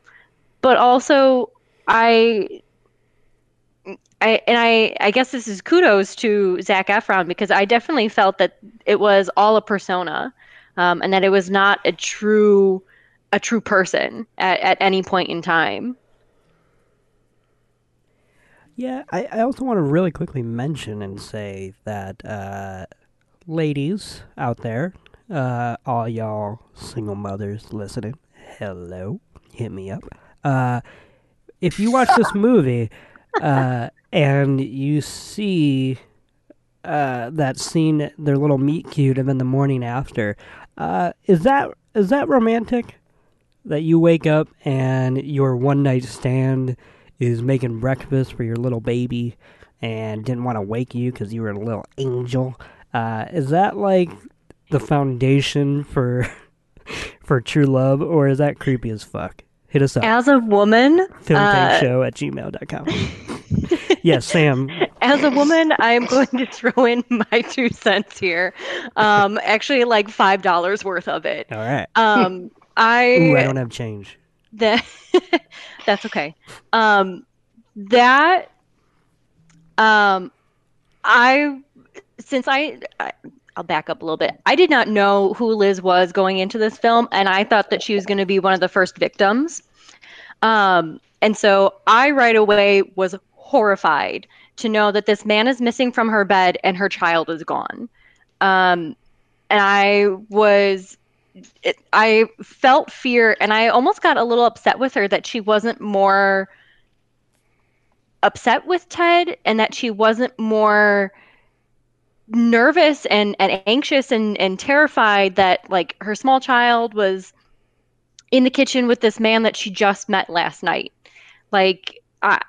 but 0.62 0.78
also 0.78 1.50
I 1.88 2.62
I 4.22 4.42
and 4.48 4.58
I 4.58 4.96
I 5.00 5.12
guess 5.12 5.32
this 5.32 5.48
is 5.48 5.62
kudos 5.62 6.16
to 6.18 6.62
Zac 6.62 6.88
Efron 6.88 7.28
because 7.28 7.52
I 7.52 7.66
definitely 7.66 8.10
felt 8.10 8.38
that 8.38 8.58
it 8.86 9.00
was 9.00 9.30
all 9.38 9.56
a 9.56 9.62
persona, 9.62 10.34
um, 10.78 11.02
and 11.02 11.14
that 11.14 11.24
it 11.24 11.30
was 11.30 11.50
not 11.50 11.80
a 11.86 11.92
true 11.92 12.84
a 13.32 13.40
true 13.40 13.62
person 13.62 14.26
at, 14.38 14.60
at 14.60 14.78
any 14.82 15.04
point 15.04 15.30
in 15.30 15.42
time. 15.42 15.96
Yeah, 18.78 19.04
I, 19.12 19.26
I 19.32 19.40
also 19.42 19.64
want 19.64 19.78
to 19.78 19.82
really 19.82 20.12
quickly 20.12 20.42
mention 20.44 21.02
and 21.02 21.22
say 21.22 21.74
that 21.86 22.26
uh, 22.26 22.88
ladies 23.48 24.22
out 24.38 24.58
there, 24.58 24.94
uh, 25.30 25.78
all 25.86 26.08
y'all 26.08 26.60
single 26.74 27.16
mothers 27.16 27.74
listening, 27.74 28.18
hello, 28.58 29.20
hit 29.54 29.72
me 29.72 29.92
up. 29.92 30.04
Uh, 30.44 30.82
if 31.62 31.80
you 31.80 31.92
watch 31.92 32.10
this 32.18 32.32
movie 32.36 32.90
uh, 33.42 33.90
and 34.12 34.62
you 34.62 35.02
see 35.02 35.98
uh, 36.84 37.30
that 37.32 37.60
scene, 37.60 38.12
their 38.18 38.38
little 38.38 38.58
meet 38.58 38.90
cute, 38.92 39.18
and 39.18 39.28
then 39.28 39.38
the 39.38 39.46
morning 39.46 39.84
after, 39.84 40.38
uh, 40.78 41.14
is 41.26 41.44
that 41.44 41.70
is 41.94 42.10
that 42.10 42.28
romantic? 42.28 42.96
That 43.64 43.82
you 43.82 44.00
wake 44.00 44.28
up 44.28 44.48
and 44.64 45.18
your 45.26 45.56
one 45.56 45.82
night 45.82 46.04
stand 46.04 46.78
is 47.18 47.42
making 47.42 47.80
breakfast 47.80 48.34
for 48.34 48.44
your 48.44 48.58
little 48.58 48.82
baby 48.82 49.38
and 49.82 50.24
didn't 50.24 50.44
want 50.44 50.58
to 50.58 50.62
wake 50.62 50.94
you 50.94 51.12
because 51.12 51.34
you 51.34 51.42
were 51.42 51.50
a 51.50 51.58
little 51.58 51.86
angel. 51.98 52.60
Uh, 52.96 53.26
is 53.34 53.50
that 53.50 53.76
like 53.76 54.10
the 54.72 54.80
foundation 54.80 55.84
for 55.84 56.26
for 57.26 57.42
true 57.42 57.66
love, 57.66 58.02
or 58.02 58.30
is 58.30 58.38
that 58.38 58.58
creepy 58.58 58.90
as 58.90 59.04
fuck? 59.04 59.44
Hit 59.68 59.82
us 59.82 59.98
up. 59.98 60.06
As 60.06 60.30
a 60.30 60.40
woman, 60.40 61.06
filmtankshow 61.26 62.00
uh, 62.00 62.04
at 62.04 62.16
gmail.com. 62.16 63.98
yes, 64.02 64.26
Sam. 64.26 64.70
As 65.02 65.22
a 65.26 65.30
woman, 65.30 65.74
I'm 65.80 66.06
going 66.06 66.28
to 66.28 66.46
throw 66.54 66.86
in 66.86 67.04
my 67.10 67.42
two 67.42 67.68
cents 67.68 68.18
here. 68.18 68.54
Um, 68.96 69.42
actually, 69.44 69.84
like 69.84 70.08
five 70.10 70.42
dollars 70.42 70.86
worth 70.86 71.10
of 71.10 71.26
it. 71.26 71.48
All 71.52 71.58
right. 71.58 71.88
Um, 71.96 72.50
I. 72.78 73.18
Ooh, 73.18 73.36
I 73.36 73.44
don't 73.44 73.58
have 73.58 73.72
change. 73.72 74.18
That 74.54 74.86
that's 75.86 76.06
okay. 76.06 76.34
Um, 76.72 77.26
that. 77.76 78.52
Um, 79.78 80.32
I 81.04 81.60
since 82.20 82.48
I, 82.48 82.80
I 83.00 83.12
I'll 83.58 83.64
back 83.64 83.90
up 83.90 84.02
a 84.02 84.06
little 84.06 84.18
bit. 84.18 84.40
I 84.46 84.56
did 84.56 84.70
not 84.70 84.88
know 84.88 85.34
who 85.34 85.54
Liz 85.54 85.82
was 85.82 86.12
going 86.12 86.40
into 86.40 86.58
this 86.58 86.78
film, 86.78 87.08
and 87.12 87.30
I 87.30 87.44
thought 87.44 87.70
that 87.70 87.82
she 87.82 87.96
was 87.96 88.06
going 88.06 88.18
to 88.18 88.26
be 88.26 88.40
one 88.40 88.54
of 88.54 88.60
the 88.60 88.68
first 88.68 88.98
victims. 88.98 89.64
Um, 90.42 91.00
and 91.22 91.38
so 91.38 91.74
I 91.88 92.12
right 92.12 92.36
away 92.36 92.84
was 92.96 93.16
horrified 93.32 94.28
to 94.58 94.70
know 94.70 94.92
that 94.92 95.06
this 95.06 95.26
man 95.26 95.48
is 95.48 95.62
missing 95.62 95.92
from 95.92 96.10
her 96.10 96.26
bed 96.26 96.58
and 96.64 96.76
her 96.76 96.90
child 96.90 97.30
is 97.30 97.44
gone. 97.44 97.90
Um, 98.42 98.96
and 99.50 99.62
I 99.62 100.08
was, 100.30 100.98
it, 101.64 101.78
I 101.94 102.26
felt 102.44 102.92
fear, 102.92 103.38
and 103.40 103.54
I 103.54 103.70
almost 103.70 104.02
got 104.02 104.18
a 104.18 104.24
little 104.24 104.46
upset 104.46 104.80
with 104.80 104.94
her 104.96 105.08
that 105.08 105.26
she 105.26 105.40
wasn't 105.40 105.80
more 105.80 106.50
upset 108.24 108.66
with 108.66 108.90
Ted 108.90 109.38
and 109.46 109.60
that 109.60 109.74
she 109.74 109.92
wasn't 109.92 110.38
more 110.38 111.14
nervous 112.28 113.06
and, 113.08 113.36
and 113.40 113.62
anxious 113.68 114.12
and, 114.12 114.38
and 114.40 114.60
terrified 114.60 115.36
that 115.36 115.70
like 115.70 115.96
her 116.02 116.16
small 116.16 116.40
child 116.40 116.94
was 116.94 117.34
in 118.32 118.44
the 118.44 118.50
kitchen 118.50 118.88
with 118.88 119.02
this 119.02 119.20
man 119.20 119.44
that 119.44 119.56
she 119.56 119.70
just 119.70 120.10
met 120.10 120.30
last 120.30 120.64
night. 120.64 120.92
Like 121.52 122.02
I 122.22 122.40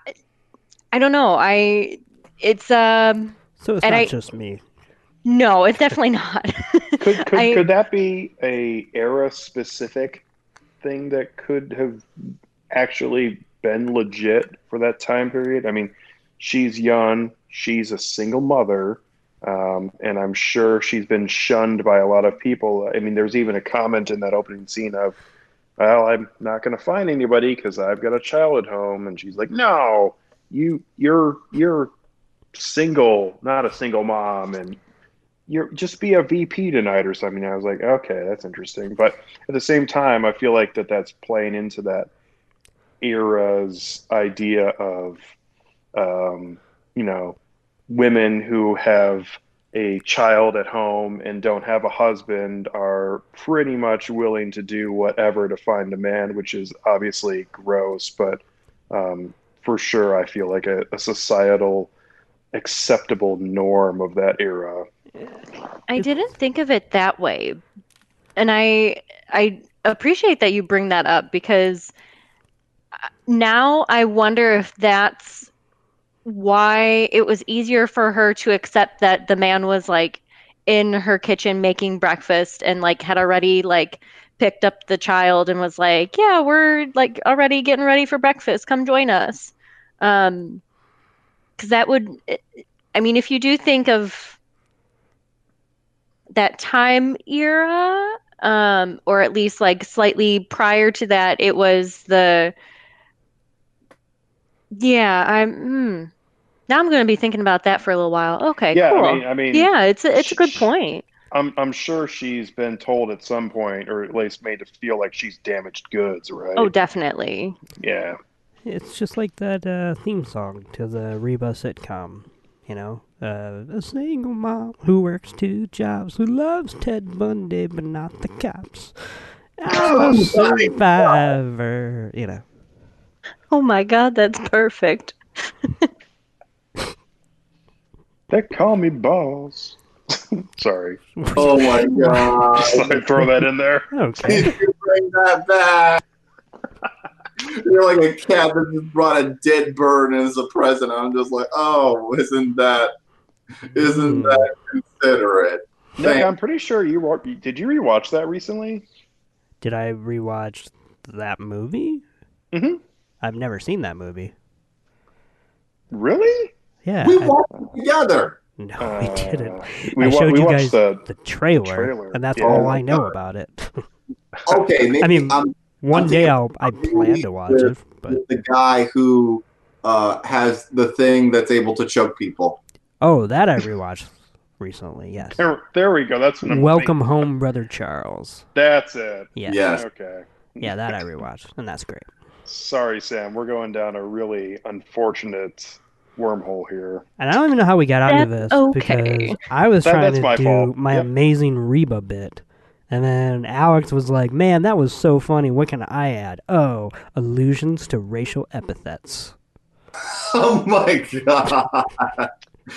I 0.92 0.98
don't 0.98 1.12
know. 1.12 1.34
I 1.34 1.98
it's 2.40 2.70
um 2.70 3.34
So 3.60 3.74
it's 3.76 3.84
not 3.84 3.92
I, 3.92 4.06
just 4.06 4.32
me. 4.32 4.60
No, 5.24 5.64
it's 5.64 5.78
definitely 5.78 6.10
not. 6.10 6.44
could 7.00 7.26
could, 7.26 7.38
I, 7.38 7.54
could 7.54 7.68
that 7.68 7.90
be 7.90 8.34
a 8.42 8.86
era 8.94 9.30
specific 9.30 10.24
thing 10.82 11.08
that 11.10 11.36
could 11.36 11.74
have 11.76 12.02
actually 12.70 13.44
been 13.62 13.92
legit 13.92 14.54
for 14.70 14.78
that 14.78 15.00
time 15.00 15.30
period? 15.30 15.66
I 15.66 15.72
mean, 15.72 15.94
she's 16.38 16.78
young, 16.78 17.32
she's 17.48 17.92
a 17.92 17.98
single 17.98 18.40
mother 18.40 19.00
um, 19.43 19.93
and 20.01 20.18
I'm 20.18 20.34
sure 20.34 20.80
she's 20.80 21.07
been 21.07 21.28
shunned 21.28 21.84
by 21.84 21.99
a 21.99 22.07
lot 22.07 22.24
of 22.24 22.39
people. 22.39 22.91
I 22.95 23.01
mean, 23.01 23.14
there's 23.14 23.37
even 23.37 23.55
a 23.57 23.61
comment 23.61 24.11
in 24.11 24.20
that 24.20 24.34
opening 24.34 24.66
scene 24.66 24.95
of, 24.95 25.14
"Well, 25.76 26.07
I'm 26.07 26.28
not 26.41 26.62
going 26.62 26.76
to 26.76 26.82
find 26.82 27.11
anybody 27.11 27.55
because 27.55 27.78
I've 27.78 28.01
got 28.01 28.14
a 28.14 28.20
child 28.20 28.64
at 28.64 28.70
home," 28.70 29.07
and 29.07 29.20
she's 29.20 29.37
like, 29.37 29.51
"No, 29.51 30.14
you, 30.51 30.82
you're, 30.97 31.37
you're 31.53 31.91
single, 32.55 33.39
not 33.43 33.66
a 33.66 33.72
single 33.72 34.05
mom, 34.05 34.55
and 34.55 34.76
you're 35.49 35.70
just 35.72 36.01
be 36.01 36.14
a 36.14 36.22
VP 36.22 36.70
tonight 36.70 37.07
or 37.07 37.14
something." 37.14 37.45
I 37.45 37.55
was 37.55 37.64
like, 37.64 37.82
"Okay, 37.82 38.24
that's 38.26 38.45
interesting," 38.47 38.95
but 38.95 39.16
at 39.49 39.55
the 39.55 39.61
same 39.61 39.87
time, 39.87 40.24
I 40.24 40.32
feel 40.32 40.55
like 40.55 40.74
that 40.74 40.89
that's 40.89 41.12
playing 41.12 41.55
into 41.55 41.82
that 41.82 42.09
era's 43.03 44.07
idea 44.11 44.68
of, 44.70 45.18
um, 45.95 46.59
you 46.95 47.03
know 47.03 47.37
women 47.89 48.41
who 48.41 48.74
have 48.74 49.28
a 49.74 50.01
child 50.01 50.57
at 50.57 50.66
home 50.66 51.20
and 51.24 51.43
don't 51.43 51.64
have 51.64 51.84
a 51.84 51.89
husband 51.89 52.68
are 52.72 53.22
pretty 53.37 53.76
much 53.76 54.09
willing 54.09 54.51
to 54.51 54.62
do 54.62 54.93
whatever 54.93 55.49
to 55.49 55.57
find 55.57 55.93
a 55.93 55.97
man, 55.97 56.34
which 56.34 56.55
is 56.55 56.72
obviously 56.87 57.47
gross, 57.53 58.09
but 58.09 58.41
um, 58.91 59.34
for 59.62 59.76
sure, 59.76 60.18
I 60.18 60.24
feel 60.26 60.49
like 60.49 60.66
a, 60.66 60.84
a, 60.93 60.99
societal 60.99 61.91
acceptable 62.55 63.37
norm 63.37 64.01
of 64.01 64.14
that 64.14 64.37
era. 64.39 64.84
I 65.89 65.99
didn't 65.99 66.34
think 66.34 66.59
of 66.59 66.70
it 66.70 66.93
that 66.93 67.18
way, 67.18 67.55
and 68.37 68.51
I 68.51 69.03
I 69.30 69.61
appreciate 69.84 70.41
that 70.41 70.53
you 70.53 70.62
bring 70.62 70.89
that 70.91 71.07
up 71.07 71.32
because 71.32 71.93
now 73.26 73.84
I 73.89 74.05
wonder 74.05 74.53
if 74.53 74.74
that's 74.76 75.51
why 76.26 77.08
it 77.12 77.24
was 77.26 77.44
easier 77.46 77.86
for 77.86 78.12
her 78.12 78.34
to 78.34 78.52
accept 78.52 79.00
that 79.00 79.28
the 79.28 79.36
man 79.36 79.66
was 79.66 79.88
like 79.88 80.22
in 80.66 80.92
her 80.92 81.18
kitchen 81.18 81.60
making 81.60 82.00
breakfast 82.00 82.62
and 82.64 82.80
like 82.80 83.00
had 83.02 83.16
already 83.18 83.62
like 83.62 84.00
picked 84.38 84.64
up 84.64 84.86
the 84.88 84.98
child 84.98 85.48
and 85.48 85.60
was 85.60 85.78
like, 85.78 86.16
"Yeah, 86.18 86.40
we're 86.42 86.88
like 86.96 87.20
already 87.26 87.62
getting 87.62 87.84
ready 87.84 88.06
for 88.06 88.18
breakfast. 88.18 88.66
Come 88.66 88.86
join 88.86 89.10
us." 89.10 89.52
Um 90.00 90.62
cuz 91.58 91.70
that 91.70 91.88
would 91.88 92.08
I 92.94 93.00
mean, 93.00 93.16
if 93.16 93.30
you 93.30 93.38
do 93.40 93.56
think 93.58 93.88
of 93.88 94.38
that 96.34 96.58
time 96.58 97.16
era 97.26 98.08
um 98.42 99.00
or 99.06 99.22
at 99.22 99.32
least 99.32 99.60
like 99.60 99.84
slightly 99.84 100.40
prior 100.40 100.90
to 100.90 101.06
that, 101.06 101.40
it 101.40 101.56
was 101.56 102.02
the 102.04 102.54
yeah, 104.70 105.24
I'm 105.26 105.52
hmm. 105.54 106.04
Now 106.68 106.78
I'm 106.78 106.88
going 106.90 107.02
to 107.02 107.06
be 107.06 107.16
thinking 107.16 107.40
about 107.40 107.64
that 107.64 107.80
for 107.80 107.90
a 107.90 107.96
little 107.96 108.10
while. 108.10 108.42
Okay, 108.50 108.74
Yeah, 108.76 108.90
cool. 108.90 109.04
I 109.04 109.12
mean, 109.14 109.26
I 109.26 109.34
mean, 109.34 109.54
yeah, 109.54 109.82
it's 109.82 110.04
a, 110.04 110.18
it's 110.18 110.32
a 110.32 110.34
good 110.34 110.52
point. 110.54 111.04
I'm 111.32 111.52
I'm 111.56 111.72
sure 111.72 112.06
she's 112.06 112.50
been 112.50 112.78
told 112.78 113.10
at 113.10 113.22
some 113.22 113.50
point, 113.50 113.88
or 113.88 114.04
at 114.04 114.14
least 114.14 114.42
made 114.42 114.60
to 114.60 114.64
feel 114.80 114.98
like 114.98 115.12
she's 115.12 115.38
damaged 115.38 115.90
goods, 115.90 116.30
right? 116.30 116.54
Oh, 116.56 116.68
definitely. 116.68 117.54
yeah. 117.80 118.16
It's 118.64 118.98
just 118.98 119.16
like 119.16 119.36
that 119.36 119.64
uh, 119.66 119.94
theme 120.02 120.24
song 120.24 120.66
to 120.72 120.86
the 120.88 121.18
Reba 121.18 121.52
sitcom. 121.52 122.24
You 122.66 122.74
know, 122.74 123.02
uh, 123.22 123.62
a 123.72 123.80
single 123.80 124.34
mom 124.34 124.74
who 124.80 125.00
works 125.00 125.32
two 125.32 125.68
jobs, 125.68 126.16
who 126.16 126.24
loves 126.26 126.74
Ted 126.74 127.16
Bundy 127.16 127.68
but 127.68 127.84
not 127.84 128.22
the 128.22 128.28
cops. 128.28 128.92
I'm 129.62 130.14
a 130.14 130.24
survivor. 130.24 132.10
You 132.12 132.26
know. 132.26 132.42
Oh 133.52 133.62
my 133.62 133.84
god, 133.84 134.14
that's 134.16 134.38
perfect. 134.48 135.14
They 138.28 138.42
call 138.42 138.76
me 138.76 138.88
boss. 138.90 139.76
Sorry. 140.58 140.98
Oh 141.36 141.56
my 141.58 141.84
god. 141.86 142.56
Just 142.60 142.76
thought 142.76 142.92
I'd 142.94 143.06
throw 143.06 143.26
that 143.26 143.44
in 143.44 143.56
there. 143.56 143.82
Okay. 143.92 144.44
You 144.44 144.74
bring 144.84 145.10
that 145.24 145.44
back. 145.46 146.04
You're 147.64 147.84
like 147.84 147.98
a 147.98 148.14
cat 148.14 148.54
that 148.54 148.70
just 148.72 148.92
brought 148.92 149.18
a 149.22 149.34
dead 149.42 149.74
bird 149.74 150.14
as 150.14 150.36
a 150.38 150.46
present. 150.46 150.90
I'm 150.90 151.12
just 151.12 151.30
like, 151.30 151.46
oh, 151.52 152.14
isn't 152.18 152.56
that, 152.56 152.92
isn't 153.74 154.22
that 154.22 154.54
considerate? 154.70 155.60
Nick, 155.98 156.06
Thank- 156.06 156.24
I'm 156.24 156.36
pretty 156.36 156.56
sure 156.58 156.82
you 156.84 156.98
wa- 157.00 157.16
did. 157.18 157.58
You 157.58 157.66
rewatch 157.68 158.10
that 158.10 158.26
recently? 158.26 158.86
Did 159.60 159.74
I 159.74 159.92
rewatch 159.92 160.70
that 161.12 161.38
movie? 161.38 162.02
Mhm. 162.52 162.80
I've 163.20 163.34
never 163.34 163.60
seen 163.60 163.82
that 163.82 163.96
movie. 163.98 164.34
Really? 165.90 166.54
Yeah. 166.87 167.07
we 167.07 167.18
I- 167.18 167.26
watched 167.26 167.53
it 167.53 167.78
together. 167.80 168.41
no, 168.57 168.74
Uh, 168.76 168.99
we 169.03 169.22
didn't. 169.22 169.62
We, 169.97 170.07
I 170.07 170.11
showed 170.11 170.32
we 170.32 170.39
you 170.41 170.47
watched 170.47 170.59
guys 170.59 170.70
the. 170.70 170.99
the 171.07 171.14
trailer, 171.24 171.74
trailer, 171.74 172.11
and 172.12 172.24
that's 172.24 172.39
yeah. 172.39 172.47
all 172.47 172.68
I 172.68 172.80
know 172.80 173.05
about 173.07 173.37
it. 173.37 173.51
Okay, 174.53 174.89
maybe 174.91 175.03
I 175.03 175.07
mean, 175.07 175.30
I'm 175.32 175.55
One 175.80 176.03
I'm 176.05 176.09
day 176.11 176.28
I'll 176.28 176.51
I 176.61 176.70
plan 176.70 177.20
to 177.22 177.32
watch 177.32 177.53
it, 177.53 177.78
but 178.03 178.28
the 178.28 178.37
guy 178.37 178.84
who 178.93 179.43
uh, 179.82 180.20
has 180.26 180.68
the 180.68 180.89
thing 180.89 181.30
that's 181.30 181.51
able 181.51 181.74
to 181.76 181.87
choke 181.87 182.18
people. 182.18 182.62
oh, 183.01 183.26
that 183.28 183.49
I 183.49 183.57
rewatched 183.59 184.09
recently. 184.59 185.11
Yes. 185.11 185.37
There, 185.37 185.62
there 185.74 185.91
we 185.91 186.05
go. 186.05 186.18
That's 186.18 186.43
what 186.43 186.59
Welcome 186.59 186.99
thinking. 186.99 187.07
home, 187.07 187.39
brother 187.39 187.64
Charles. 187.64 188.45
That's 188.53 188.95
it. 188.95 189.26
Yeah. 189.34 189.53
Yes. 189.55 189.84
Okay. 189.87 190.24
Yeah, 190.55 190.76
that 190.76 190.93
I 190.93 191.03
rewatched, 191.03 191.47
and 191.57 191.66
that's 191.66 191.84
great. 191.84 192.03
Sorry, 192.45 193.01
Sam. 193.01 193.32
We're 193.32 193.47
going 193.47 193.72
down 193.72 193.97
a 193.97 194.05
really 194.05 194.59
unfortunate 194.66 195.78
wormhole 196.18 196.64
here. 196.70 197.04
And 197.18 197.28
I 197.30 197.34
don't 197.34 197.46
even 197.46 197.58
know 197.58 197.64
how 197.64 197.76
we 197.76 197.86
got 197.86 198.02
out 198.02 198.20
of 198.22 198.30
this 198.30 198.52
okay. 198.52 199.16
because 199.18 199.36
I 199.50 199.68
was 199.68 199.84
That- 199.84 199.92
trying 199.92 200.14
to 200.14 200.20
my 200.20 200.36
do 200.36 200.44
fault. 200.44 200.76
my 200.76 200.94
Yep. 200.94 201.04
amazing 201.04 201.58
Reba 201.58 202.00
bit. 202.00 202.42
And 202.90 203.02
then 203.04 203.44
Alex 203.44 203.92
was 203.92 204.10
like, 204.10 204.32
"Man, 204.32 204.62
that 204.62 204.78
was 204.78 204.92
so 204.92 205.18
funny. 205.18 205.50
What 205.50 205.66
can 205.68 205.82
I 205.82 206.12
add? 206.12 206.40
Oh, 206.48 206.90
allusions 207.16 207.86
to 207.88 207.98
racial 207.98 208.46
epithets." 208.52 209.34
Oh 210.34 210.62
my 210.66 210.98
god! 211.24 211.68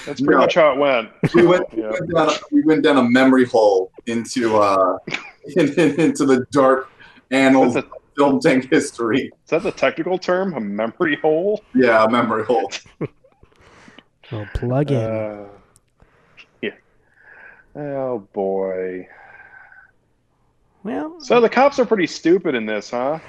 That's 0.06 0.22
pretty 0.22 0.24
No. 0.26 0.38
much 0.40 0.56
how 0.56 0.72
it 0.72 0.78
went. 0.80 1.10
We 1.36 1.46
went, 1.46 1.66
Yeah. 1.74 1.92
we 1.92 2.00
went 2.00 2.14
down 2.16 2.30
a, 2.30 2.34
we 2.52 2.62
went 2.64 2.84
down 2.84 2.98
a 2.98 3.04
memory 3.04 3.46
hole 3.46 3.92
into 4.08 4.58
uh 4.58 4.98
in, 5.58 5.68
in- 5.80 6.00
into 6.00 6.26
the 6.26 6.46
dark 6.52 6.90
annals 7.32 7.74
That's 7.76 7.86
of 7.88 7.94
film 8.16 8.40
tank 8.40 8.70
history. 8.72 9.32
Is 9.44 9.50
that 9.50 9.64
the 9.64 9.72
technical 9.72 10.18
term? 10.18 10.54
A 10.54 10.60
memory 10.60 11.18
hole? 11.22 11.62
Yeah, 11.76 12.04
a 12.06 12.10
memory 12.10 12.46
hole. 12.46 12.72
Well, 14.32 14.48
plug 14.54 14.92
in. 14.92 14.98
Uh, 14.98 15.46
yeah. 16.62 16.72
Oh 17.76 18.20
boy. 18.34 19.08
well, 20.84 21.20
So 21.22 21.42
the 21.42 21.50
cops 21.50 21.80
are 21.80 21.86
pretty 21.86 22.08
stupid 22.08 22.56
in 22.56 22.66
this, 22.66 22.92
huh? 22.92 23.20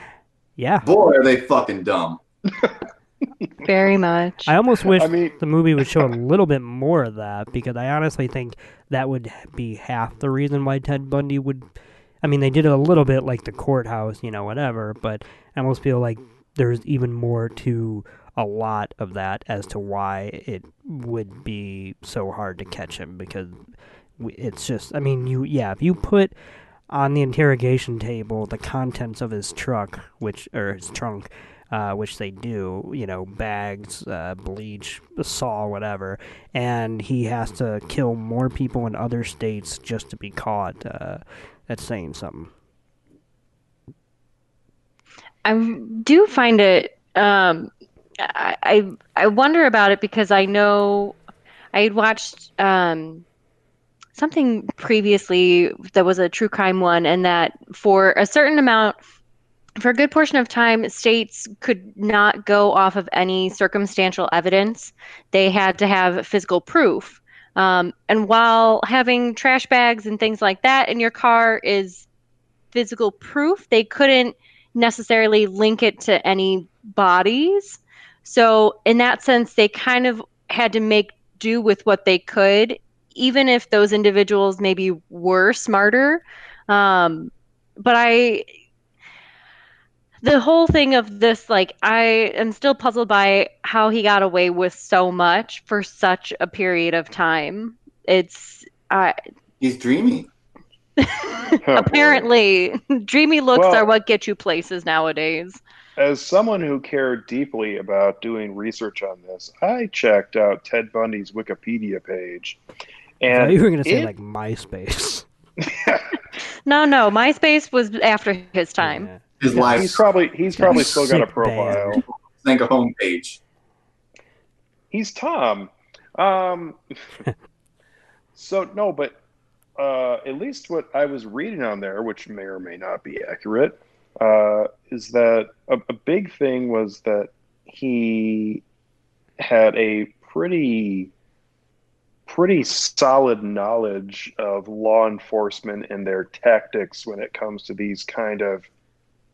yeah. 0.57 0.79
Boy, 0.81 1.13
are 1.17 1.25
they 1.25 1.41
fucking 1.41 1.85
dumb. 1.85 2.21
Very 3.67 3.97
much. 3.97 4.49
I 4.49 4.57
almost 4.57 4.85
wish 4.85 5.03
I 5.03 5.07
mean- 5.07 5.33
the 5.41 5.47
movie 5.47 5.75
would 5.75 5.87
show 5.87 6.05
a 6.05 6.09
little 6.09 6.47
bit 6.47 6.63
more 6.63 7.03
of 7.05 7.17
that 7.17 7.53
because 7.53 7.77
I 7.77 7.89
honestly 7.91 8.29
think 8.29 8.55
that 8.91 9.09
would 9.09 9.31
be 9.55 9.75
half 9.77 10.19
the 10.19 10.31
reason 10.31 10.65
why 10.65 10.79
Ted 10.79 11.11
Bundy 11.11 11.39
would. 11.39 11.63
I 12.23 12.27
mean, 12.27 12.41
they 12.41 12.51
did 12.51 12.67
it 12.67 12.73
a 12.73 12.77
little 12.77 13.05
bit 13.05 13.23
like 13.25 13.45
the 13.45 13.53
courthouse, 13.53 14.23
you 14.23 14.31
know, 14.31 14.45
whatever, 14.45 14.95
but 14.95 15.25
I 15.57 15.61
almost 15.61 15.83
feel 15.83 16.01
like 16.01 16.19
there's 16.57 16.85
even 16.85 17.13
more 17.13 17.49
to 17.49 18.05
a 18.41 18.45
lot 18.45 18.95
of 18.99 19.13
that 19.13 19.45
as 19.49 19.67
to 19.67 19.79
why 19.79 20.31
it 20.47 20.65
would 20.87 21.45
be 21.45 21.95
so 22.01 22.33
hard 22.33 22.59
to 22.59 22.65
catch 22.65 22.97
him 22.97 23.19
because 23.19 23.49
it's 24.29 24.67
just, 24.67 24.95
I 24.95 24.99
mean, 24.99 25.27
you, 25.27 25.45
yeah, 25.45 25.73
if 25.73 25.83
you 25.83 25.95
put 25.95 26.33
on 26.89 27.13
the 27.13 27.21
interrogation 27.21 27.99
table 27.99 28.47
the 28.47 28.57
contents 28.57 29.21
of 29.21 29.31
his 29.31 29.53
truck, 29.53 30.01
which, 30.21 30.49
or 30.55 30.73
his 30.73 30.89
trunk, 30.89 31.29
uh, 31.71 31.93
which 31.93 32.17
they 32.17 32.31
do, 32.31 32.91
you 32.95 33.07
know, 33.07 33.27
bags, 33.27 34.07
uh, 34.07 34.35
bleach, 34.37 35.03
saw, 35.21 35.67
whatever, 35.67 36.19
and 36.55 37.03
he 37.03 37.25
has 37.25 37.51
to 37.53 37.79
kill 37.91 38.15
more 38.15 38.49
people 38.49 38.87
in 38.87 38.97
other 38.97 39.23
states 39.23 39.77
just 39.77 40.09
to 40.09 40.17
be 40.17 40.31
caught. 40.31 40.87
Uh, 40.87 41.19
that's 41.67 41.85
saying 41.85 42.15
something. 42.15 42.49
I 45.45 45.79
do 46.03 46.27
find 46.27 46.59
it. 46.59 46.99
Um, 47.15 47.71
I, 48.29 48.91
I 49.17 49.27
wonder 49.27 49.65
about 49.65 49.93
it 49.93 50.01
because 50.01 50.31
I 50.31 50.45
know 50.45 51.15
I 51.73 51.81
had 51.81 51.95
watched 51.95 52.53
um, 52.59 53.25
something 54.13 54.67
previously 54.77 55.73
that 55.93 56.05
was 56.05 56.19
a 56.19 56.29
true 56.29 56.49
crime 56.49 56.81
one, 56.81 57.07
and 57.07 57.25
that 57.25 57.59
for 57.73 58.13
a 58.17 58.27
certain 58.27 58.59
amount, 58.59 58.97
for 59.79 59.91
a 59.91 59.95
good 59.95 60.11
portion 60.11 60.37
of 60.37 60.49
time, 60.49 60.89
states 60.89 61.47
could 61.61 61.97
not 61.97 62.45
go 62.45 62.73
off 62.73 62.97
of 62.97 63.09
any 63.13 63.49
circumstantial 63.51 64.29
evidence. 64.33 64.93
They 65.31 65.51
had 65.51 65.79
to 65.79 65.87
have 65.87 66.27
physical 66.27 66.61
proof. 66.61 67.21
Um, 67.57 67.93
and 68.09 68.29
while 68.29 68.81
having 68.85 69.35
trash 69.35 69.67
bags 69.67 70.07
and 70.07 70.19
things 70.19 70.41
like 70.41 70.63
that 70.63 70.89
in 70.89 71.01
your 71.01 71.11
car 71.11 71.59
is 71.59 72.07
physical 72.71 73.11
proof, 73.11 73.69
they 73.71 73.85
couldn't 73.85 74.37
necessarily 74.75 75.47
link 75.47 75.83
it 75.83 76.01
to 76.03 76.25
any 76.27 76.69
bodies. 76.85 77.79
So, 78.31 78.79
in 78.85 78.99
that 78.99 79.25
sense, 79.25 79.55
they 79.55 79.67
kind 79.67 80.07
of 80.07 80.23
had 80.51 80.73
to 80.75 80.79
make 80.79 81.11
do 81.41 81.61
with 81.61 81.85
what 81.85 82.05
they 82.05 82.17
could, 82.17 82.79
even 83.17 83.49
if 83.49 83.71
those 83.71 83.93
individuals 83.93 84.61
maybe 84.61 84.93
were 85.09 85.53
smarter. 85.53 86.25
Um, 86.69 87.33
but 87.77 87.97
I, 87.97 88.45
the 90.23 90.39
whole 90.39 90.69
thing 90.69 90.95
of 90.95 91.19
this, 91.19 91.51
like, 91.51 91.73
I 91.83 92.03
am 92.37 92.53
still 92.53 92.73
puzzled 92.73 93.09
by 93.09 93.49
how 93.65 93.89
he 93.89 94.01
got 94.01 94.23
away 94.23 94.51
with 94.51 94.75
so 94.75 95.11
much 95.11 95.65
for 95.65 95.83
such 95.83 96.33
a 96.39 96.47
period 96.47 96.95
of 96.95 97.11
time. 97.11 97.77
It's, 98.05 98.65
I, 98.93 99.13
He's 99.59 99.77
dreamy. 99.77 100.29
Oh, 101.67 101.79
apparently, 101.79 102.81
dreamy 103.05 103.41
looks 103.41 103.65
Well- 103.65 103.75
are 103.75 103.85
what 103.85 104.07
get 104.07 104.29
you 104.29 104.37
places 104.37 104.85
nowadays. 104.87 105.61
As 105.97 106.25
someone 106.25 106.61
who 106.61 106.81
cared 106.81 107.27
deeply 107.27 107.77
about 107.77 108.23
doing 108.23 108.55
research 108.55 109.03
on 109.03 109.21
this, 109.27 109.53
I 109.61 109.87
checked 109.93 110.37
out 110.37 110.65
Ted 110.65 110.93
Bundy's 110.93 111.33
Wikipedia 111.33 112.03
page. 112.03 112.59
And 113.21 113.53
you 113.53 113.63
were 113.63 113.71
going 113.71 113.83
to 113.83 113.89
say 113.89 114.03
it- 114.03 114.05
like 114.05 114.19
MySpace. 114.19 115.25
No, 116.67 116.85
no, 116.85 117.11
MySpace 117.11 117.73
was 117.73 117.95
after 117.97 118.35
his 118.53 118.73
time. 118.73 119.07
Yeah. 119.07 119.19
His 119.41 119.53
he's 119.53 119.61
life 119.61 119.95
probably 119.95 120.29
he's 120.35 120.57
probably 120.57 120.85
still 120.85 121.09
got 121.09 121.23
a 121.23 121.27
profile. 121.27 122.03
think 122.45 122.61
a 122.61 122.69
homepage. 122.69 123.41
He's 124.91 125.13
Tom. 125.13 125.71
Um, 126.17 126.75
so 128.35 128.65
no, 128.75 128.93
but 128.93 129.21
uh, 129.79 130.17
at 130.27 130.37
least 130.39 130.69
what 130.69 130.95
I 130.95 131.07
was 131.07 131.25
reading 131.25 131.63
on 131.63 131.81
there, 131.81 132.03
which 132.03 132.29
may 132.29 132.43
or 132.43 132.59
may 132.61 132.77
not 132.77 133.03
be 133.03 133.19
accurate, 133.23 133.81
uh, 134.21 134.65
is 134.91 135.11
that 135.11 135.49
a, 135.69 135.79
a 135.89 135.93
big 135.93 136.33
thing 136.33 136.69
was 136.69 137.01
that 137.01 137.29
he 137.65 138.63
had 139.39 139.77
a 139.77 140.07
pretty 140.21 141.11
pretty 142.27 142.63
solid 142.63 143.43
knowledge 143.43 144.33
of 144.39 144.69
law 144.69 145.09
enforcement 145.09 145.87
and 145.91 146.07
their 146.07 146.25
tactics 146.25 147.05
when 147.05 147.19
it 147.19 147.35
comes 147.35 147.65
to 147.65 147.75
these 147.75 148.05
kind 148.05 148.41
of 148.41 148.65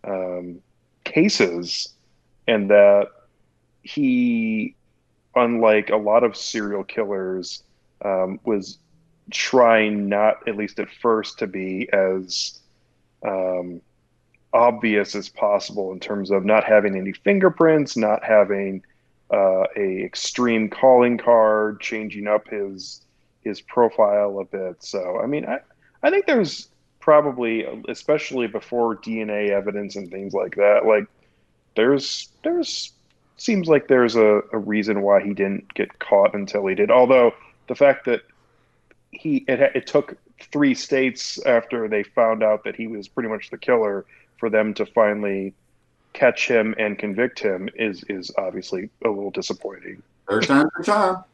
um, 0.05 0.63
cases, 1.05 1.93
and 2.49 2.71
that 2.71 3.09
he, 3.83 4.75
unlike 5.35 5.91
a 5.91 5.97
lot 5.97 6.25
of 6.25 6.35
serial 6.35 6.85
killers, 6.85 7.63
um, 8.03 8.41
was 8.45 8.79
trying 9.31 10.09
not, 10.09 10.49
at 10.49 10.57
least 10.57 10.81
at 10.81 10.91
first, 10.91 11.39
to 11.39 11.47
be 11.47 11.89
as 11.93 12.61
um, 13.27 13.83
obvious 14.57 15.15
as 15.15 15.29
possible 15.29 15.93
in 15.93 16.01
terms 16.01 16.31
of 16.31 16.45
not 16.45 16.65
having 16.65 16.97
any 16.97 17.13
fingerprints, 17.13 17.97
not 17.97 18.25
having 18.25 18.83
uh, 19.31 19.65
a 19.77 20.03
extreme 20.03 20.71
calling 20.71 21.19
card, 21.19 21.81
changing 21.81 22.27
up 22.27 22.49
his 22.49 23.03
his 23.43 23.61
profile 23.61 24.41
a 24.41 24.45
bit. 24.45 24.83
So, 24.83 25.21
I 25.23 25.27
mean, 25.27 25.45
I 25.45 25.59
I 26.03 26.11
think 26.11 26.27
there's 26.27 26.69
probably, 27.01 27.67
especially 27.89 28.47
before 28.47 28.97
DNA 28.97 29.51
evidence 29.51 29.95
and 29.95 30.11
things 30.11 30.33
like 30.33 30.57
that, 30.57 30.87
like 30.87 31.05
there's 31.77 32.31
there's 32.43 32.93
seems 33.37 33.69
like 33.69 33.89
there's 33.89 34.17
a, 34.17 34.41
a 34.53 34.59
reason 34.59 35.03
why 35.03 35.23
he 35.23 35.35
didn't 35.35 35.73
get 35.75 35.99
caught 35.99 36.35
until 36.35 36.67
he 36.67 36.75
did. 36.75 36.91
Although 36.91 37.35
the 37.69 37.75
fact 37.75 38.07
that 38.07 38.23
he 39.11 39.45
it, 39.49 39.61
it 39.75 39.87
took 39.87 40.17
three 40.51 40.75
states 40.75 41.39
after 41.45 41.89
they 41.89 42.03
found 42.03 42.43
out 42.43 42.65
that 42.65 42.75
he 42.75 42.87
was 42.87 43.07
pretty 43.07 43.29
much 43.29 43.51
the 43.51 43.59
killer 43.59 44.07
for 44.39 44.51
them 44.51 44.75
to 44.75 44.87
finally 44.87 45.55
catch 46.13 46.49
him 46.49 46.75
and 46.79 46.99
convict 46.99 47.39
him 47.39 47.69
is 47.75 48.05
is 48.09 48.31
obviously 48.39 48.89
a 49.05 49.09
little 49.09 49.31
disappointing. 49.31 50.03
Third 50.29 50.45
time 50.45 50.69
for 50.77 50.83
charm. 50.83 51.25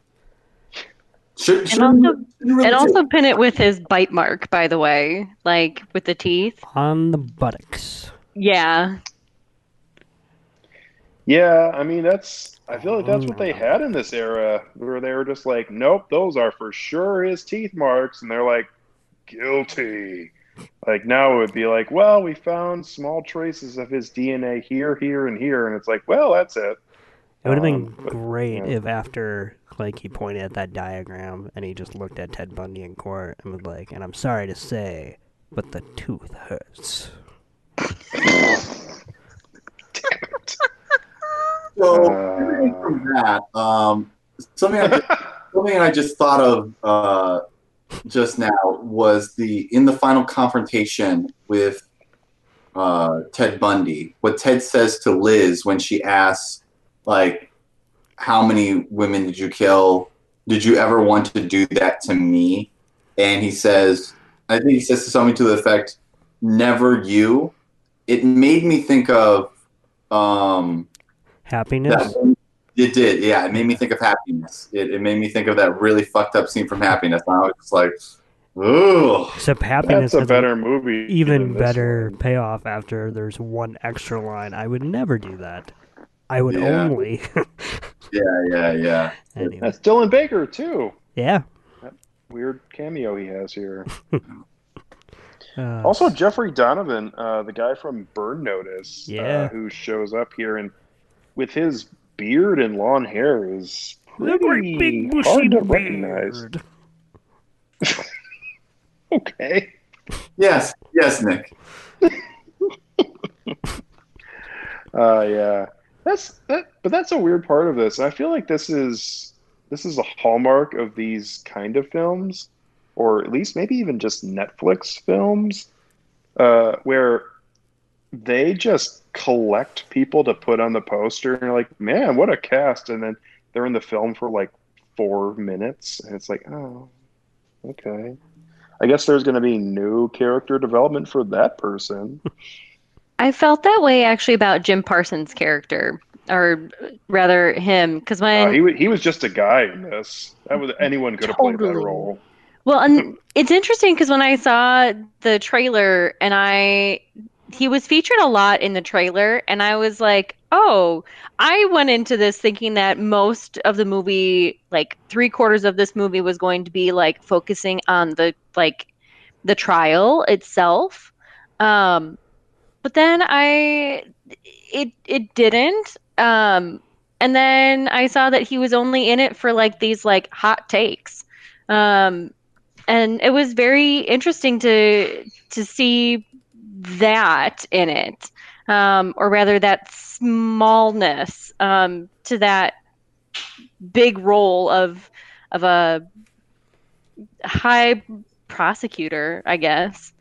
Should, 1.35 1.73
And 1.73 1.81
also, 1.81 2.25
and 2.41 2.75
also 2.75 3.05
pin 3.05 3.25
it 3.25 3.39
with 3.39 3.57
his 3.57 3.79
bite 3.79 4.11
mark, 4.11 4.49
by 4.51 4.67
the 4.67 4.77
way, 4.77 5.27
like 5.43 5.81
with 5.93 6.05
the 6.05 6.13
teeth. 6.13 6.63
On 6.75 7.09
the 7.09 7.17
buttocks. 7.17 8.11
Yeah. 8.35 8.99
Yeah, 11.25 11.71
I 11.73 11.83
mean 11.83 12.03
that's 12.03 12.59
I 12.67 12.77
feel 12.77 12.97
like 12.97 13.05
that's 13.05 13.25
what 13.25 13.37
they 13.37 13.53
oh. 13.53 13.55
had 13.55 13.81
in 13.81 13.91
this 13.91 14.13
era 14.13 14.63
where 14.75 14.99
they 14.99 15.11
were 15.11 15.25
just 15.25 15.45
like, 15.45 15.71
nope, 15.71 16.09
those 16.09 16.37
are 16.37 16.51
for 16.51 16.71
sure 16.71 17.23
his 17.23 17.43
teeth 17.43 17.73
marks, 17.73 18.21
and 18.21 18.29
they're 18.29 18.43
like, 18.43 18.67
guilty. 19.25 20.31
Like 20.85 21.05
now 21.05 21.33
it 21.33 21.37
would 21.37 21.53
be 21.53 21.65
like, 21.65 21.91
well, 21.91 22.21
we 22.21 22.33
found 22.33 22.85
small 22.85 23.21
traces 23.23 23.77
of 23.77 23.89
his 23.89 24.09
DNA 24.09 24.63
here, 24.63 24.95
here, 24.95 25.27
and 25.27 25.37
here, 25.37 25.67
and 25.67 25.75
it's 25.75 25.87
like, 25.87 26.03
well, 26.07 26.33
that's 26.33 26.57
it. 26.57 26.77
It 27.43 27.49
would 27.49 27.57
have 27.57 27.63
been 27.63 27.75
Um, 27.75 27.95
but, 28.03 28.13
great 28.13 28.65
yeah. 28.65 28.77
if 28.77 28.85
after 28.85 29.57
like 29.77 29.99
he 29.99 30.07
pointed 30.07 30.43
at 30.43 30.53
that 30.53 30.71
diagram 30.71 31.51
and 31.55 31.65
he 31.65 31.73
just 31.73 31.95
looked 31.95 32.19
at 32.19 32.31
Ted 32.31 32.55
Bundy 32.55 32.83
in 32.83 32.95
court 32.95 33.39
and 33.43 33.53
was 33.53 33.65
like, 33.65 33.91
"And 33.91 34.03
I'm 34.03 34.13
sorry 34.13 34.47
to 34.47 34.55
say, 34.55 35.17
but 35.51 35.71
the 35.71 35.81
tooth 35.95 36.33
hurts." 36.33 37.09
So 41.77 42.05
Uh, 42.05 42.81
from 42.81 43.03
that, 43.15 43.41
um, 43.55 44.11
something 44.55 44.79
I 44.79 44.87
just, 44.87 45.03
something 45.53 45.77
I 45.79 45.91
just 45.91 46.17
thought 46.17 46.39
of 46.39 46.73
uh, 46.83 47.39
just 48.07 48.37
now 48.39 48.51
was 48.81 49.35
the 49.35 49.67
in 49.71 49.85
the 49.85 49.93
final 49.93 50.23
confrontation 50.23 51.29
with 51.47 51.87
uh, 52.75 53.21
Ted 53.31 53.59
Bundy. 53.59 54.15
What 54.21 54.37
Ted 54.37 54.61
says 54.61 54.99
to 54.99 55.11
Liz 55.11 55.65
when 55.65 55.79
she 55.79 56.03
asks, 56.03 56.63
like, 57.05 57.51
"How 58.15 58.45
many 58.45 58.85
women 58.89 59.25
did 59.25 59.37
you 59.37 59.49
kill? 59.49 60.09
Did 60.47 60.63
you 60.63 60.75
ever 60.77 61.01
want 61.01 61.33
to 61.33 61.45
do 61.45 61.65
that 61.67 62.01
to 62.01 62.15
me?" 62.15 62.71
And 63.17 63.43
he 63.43 63.51
says, 63.51 64.13
I 64.49 64.57
think 64.57 64.71
he 64.71 64.79
says 64.79 65.05
something 65.05 65.35
to 65.35 65.43
the 65.43 65.53
effect, 65.53 65.97
"Never 66.41 67.01
you." 67.01 67.53
It 68.07 68.25
made 68.25 68.63
me 68.63 68.81
think 68.81 69.09
of. 69.09 69.51
Um, 70.11 70.87
Happiness. 71.43 72.13
that, 72.13 72.32
it 72.75 72.93
did, 72.93 73.23
yeah. 73.23 73.45
It 73.45 73.51
made 73.53 73.65
me 73.65 73.75
think 73.75 73.91
of 73.91 73.99
happiness. 73.99 74.69
It, 74.71 74.91
it 74.91 75.01
made 75.01 75.19
me 75.19 75.29
think 75.29 75.47
of 75.47 75.57
that 75.57 75.79
really 75.79 76.03
fucked 76.03 76.35
up 76.35 76.49
scene 76.49 76.67
from 76.67 76.81
Happiness. 76.81 77.21
And 77.27 77.35
I 77.35 77.39
was 77.39 77.53
just 77.57 77.71
like, 77.73 77.91
ooh. 78.57 79.27
Except 79.35 79.61
happiness 79.61 80.11
That's 80.13 80.23
a 80.23 80.27
better 80.27 80.55
movie. 80.55 81.05
even 81.13 81.53
better 81.53 82.09
one. 82.09 82.17
payoff 82.19 82.65
after 82.65 83.11
there's 83.11 83.39
one 83.39 83.77
extra 83.83 84.19
line. 84.21 84.53
I 84.53 84.67
would 84.67 84.83
never 84.83 85.17
do 85.17 85.37
that. 85.37 85.71
I 86.29 86.41
would 86.41 86.55
Yeah. 86.55 86.83
only. 86.83 87.21
Yeah, 88.11 88.21
yeah, 88.51 88.71
yeah. 88.73 89.11
anyway, 89.35 89.57
That's 89.59 89.79
Dylan 89.79 90.11
Baker 90.11 90.45
too. 90.45 90.93
yeah. 91.15 91.41
Weird 92.29 92.59
cameo 92.71 93.15
he 93.15 93.25
has 93.27 93.51
here. 93.53 93.87
Uh, 95.57 95.81
Also, 95.83 96.09
Jeffrey 96.09 96.51
Donovan, 96.51 97.11
uh, 97.17 97.43
the 97.43 97.53
guy 97.53 97.75
from 97.75 98.07
Burn 98.15 98.41
Notice, 98.43 99.07
Yeah. 99.07 99.21
uh, 99.43 99.47
who 99.49 99.69
shows 99.69 100.13
up 100.13 100.31
here 100.35 100.57
and 100.57 100.71
with 101.35 101.51
his 101.51 101.89
beard 102.17 102.59
and 102.59 102.77
long 102.77 103.05
hair 103.05 103.53
is 103.53 103.95
the 104.19 104.37
pretty 104.37 104.77
big 104.77 105.11
bushy 105.11 105.29
hard 105.29 105.51
to 105.51 105.61
recognize. 105.61 106.45
Okay. 109.11 109.71
Yes, 110.37 110.73
yes, 110.93 111.21
Nick. 111.21 111.53
Uh, 114.93 115.21
yeah, 115.21 115.65
that's 116.03 116.39
that. 116.47 116.71
But 116.83 116.91
that's 116.91 117.11
a 117.11 117.17
weird 117.17 117.47
part 117.47 117.67
of 117.67 117.75
this. 117.75 117.99
I 117.99 118.11
feel 118.11 118.29
like 118.29 118.47
this 118.47 118.69
is 118.69 119.33
this 119.69 119.85
is 119.85 119.97
a 119.97 120.03
hallmark 120.03 120.75
of 120.75 120.93
these 120.93 121.39
kind 121.45 121.77
of 121.77 121.89
films, 121.89 122.49
or 122.95 123.23
at 123.23 123.31
least 123.31 123.55
maybe 123.55 123.75
even 123.75 123.97
just 123.97 124.23
Netflix 124.23 124.99
films, 125.01 125.69
uh, 126.37 126.75
where 126.83 127.23
they 128.11 128.53
just 128.53 129.02
collect 129.13 129.89
people 129.89 130.23
to 130.23 130.33
put 130.33 130.59
on 130.59 130.73
the 130.73 130.81
poster, 130.81 131.33
and 131.33 131.43
you're 131.43 131.53
like, 131.53 131.79
man, 131.79 132.15
what 132.15 132.29
a 132.29 132.37
cast! 132.37 132.89
And 132.89 133.01
then 133.01 133.15
they're 133.53 133.65
in 133.65 133.73
the 133.73 133.81
film 133.81 134.15
for 134.15 134.29
like 134.29 134.49
four 134.97 135.35
minutes, 135.35 135.99
and 136.01 136.15
it's 136.15 136.29
like, 136.29 136.49
oh, 136.51 136.89
okay. 137.65 138.15
I 138.81 138.87
guess 138.87 139.05
there's 139.05 139.23
going 139.23 139.35
to 139.35 139.41
be 139.41 139.57
new 139.57 140.09
character 140.09 140.59
development 140.59 141.07
for 141.07 141.23
that 141.25 141.57
person. 141.57 142.19
I 143.19 143.31
felt 143.31 143.63
that 143.63 143.79
way 143.81 144.03
actually 144.03 144.33
about 144.33 144.63
Jim 144.63 144.83
Parsons' 144.83 145.33
character, 145.33 146.01
or 146.27 146.69
rather 147.07 147.53
him, 147.53 147.99
because 147.99 148.19
when 148.19 148.47
Uh, 148.47 148.51
he 148.51 148.61
wa- 148.61 148.73
he 148.73 148.87
was 148.87 148.99
just 148.99 149.23
a 149.23 149.29
guy 149.29 149.63
in 149.63 149.83
this. 149.83 150.35
That 150.47 150.59
was 150.59 150.71
anyone 150.79 151.15
could 151.15 151.27
have 151.29 151.37
played 151.37 151.59
that 151.59 151.73
role. 151.73 152.19
Well, 152.65 152.79
and 152.79 153.17
it's 153.35 153.51
interesting 153.51 153.93
because 153.93 154.09
when 154.09 154.21
I 154.21 154.35
saw 154.35 154.93
the 155.21 155.37
trailer 155.39 156.13
and 156.19 156.33
I 156.33 157.01
he 157.53 157.67
was 157.67 157.87
featured 157.87 158.19
a 158.19 158.27
lot 158.27 158.61
in 158.61 158.73
the 158.73 158.81
trailer 158.81 159.41
and 159.47 159.61
I 159.63 159.75
was 159.77 160.01
like, 160.01 160.35
"Oh, 160.51 161.03
I 161.39 161.65
went 161.71 161.89
into 161.89 162.17
this 162.17 162.37
thinking 162.37 162.73
that 162.75 162.99
most 162.99 163.57
of 163.59 163.77
the 163.77 163.85
movie, 163.85 164.59
like 164.71 164.97
3 165.09 165.29
quarters 165.29 165.63
of 165.63 165.77
this 165.77 165.95
movie 165.95 166.21
was 166.21 166.37
going 166.37 166.65
to 166.65 166.71
be 166.71 166.91
like 166.91 167.23
focusing 167.23 167.81
on 167.87 168.11
the 168.11 168.33
like 168.55 168.87
the 169.43 169.55
trial 169.55 170.23
itself." 170.23 171.13
Um 171.59 172.17
but 172.81 172.93
then 172.93 173.21
I 173.23 174.03
it 174.71 174.91
it 175.05 175.33
didn't 175.35 175.97
um 176.17 176.81
and 177.19 177.35
then 177.35 177.87
I 177.87 178.07
saw 178.07 178.29
that 178.29 178.41
he 178.41 178.57
was 178.57 178.73
only 178.73 179.09
in 179.09 179.19
it 179.19 179.35
for 179.37 179.53
like 179.53 179.79
these 179.79 180.03
like 180.05 180.29
hot 180.33 180.69
takes. 180.69 181.23
Um 181.69 182.33
and 182.87 183.21
it 183.21 183.31
was 183.31 183.53
very 183.53 183.99
interesting 183.99 184.59
to 184.59 185.25
to 185.51 185.65
see 185.65 186.25
that 186.83 187.65
in 187.71 187.89
it 187.89 188.31
um, 188.67 189.13
or 189.17 189.29
rather 189.29 189.59
that 189.59 189.91
smallness 189.91 191.51
um, 191.59 192.09
to 192.23 192.37
that 192.39 192.73
big 193.91 194.17
role 194.19 194.69
of 194.69 195.09
of 195.51 195.63
a 195.63 196.01
high 197.45 198.01
prosecutor 198.47 199.41
i 199.45 199.57
guess 199.57 200.13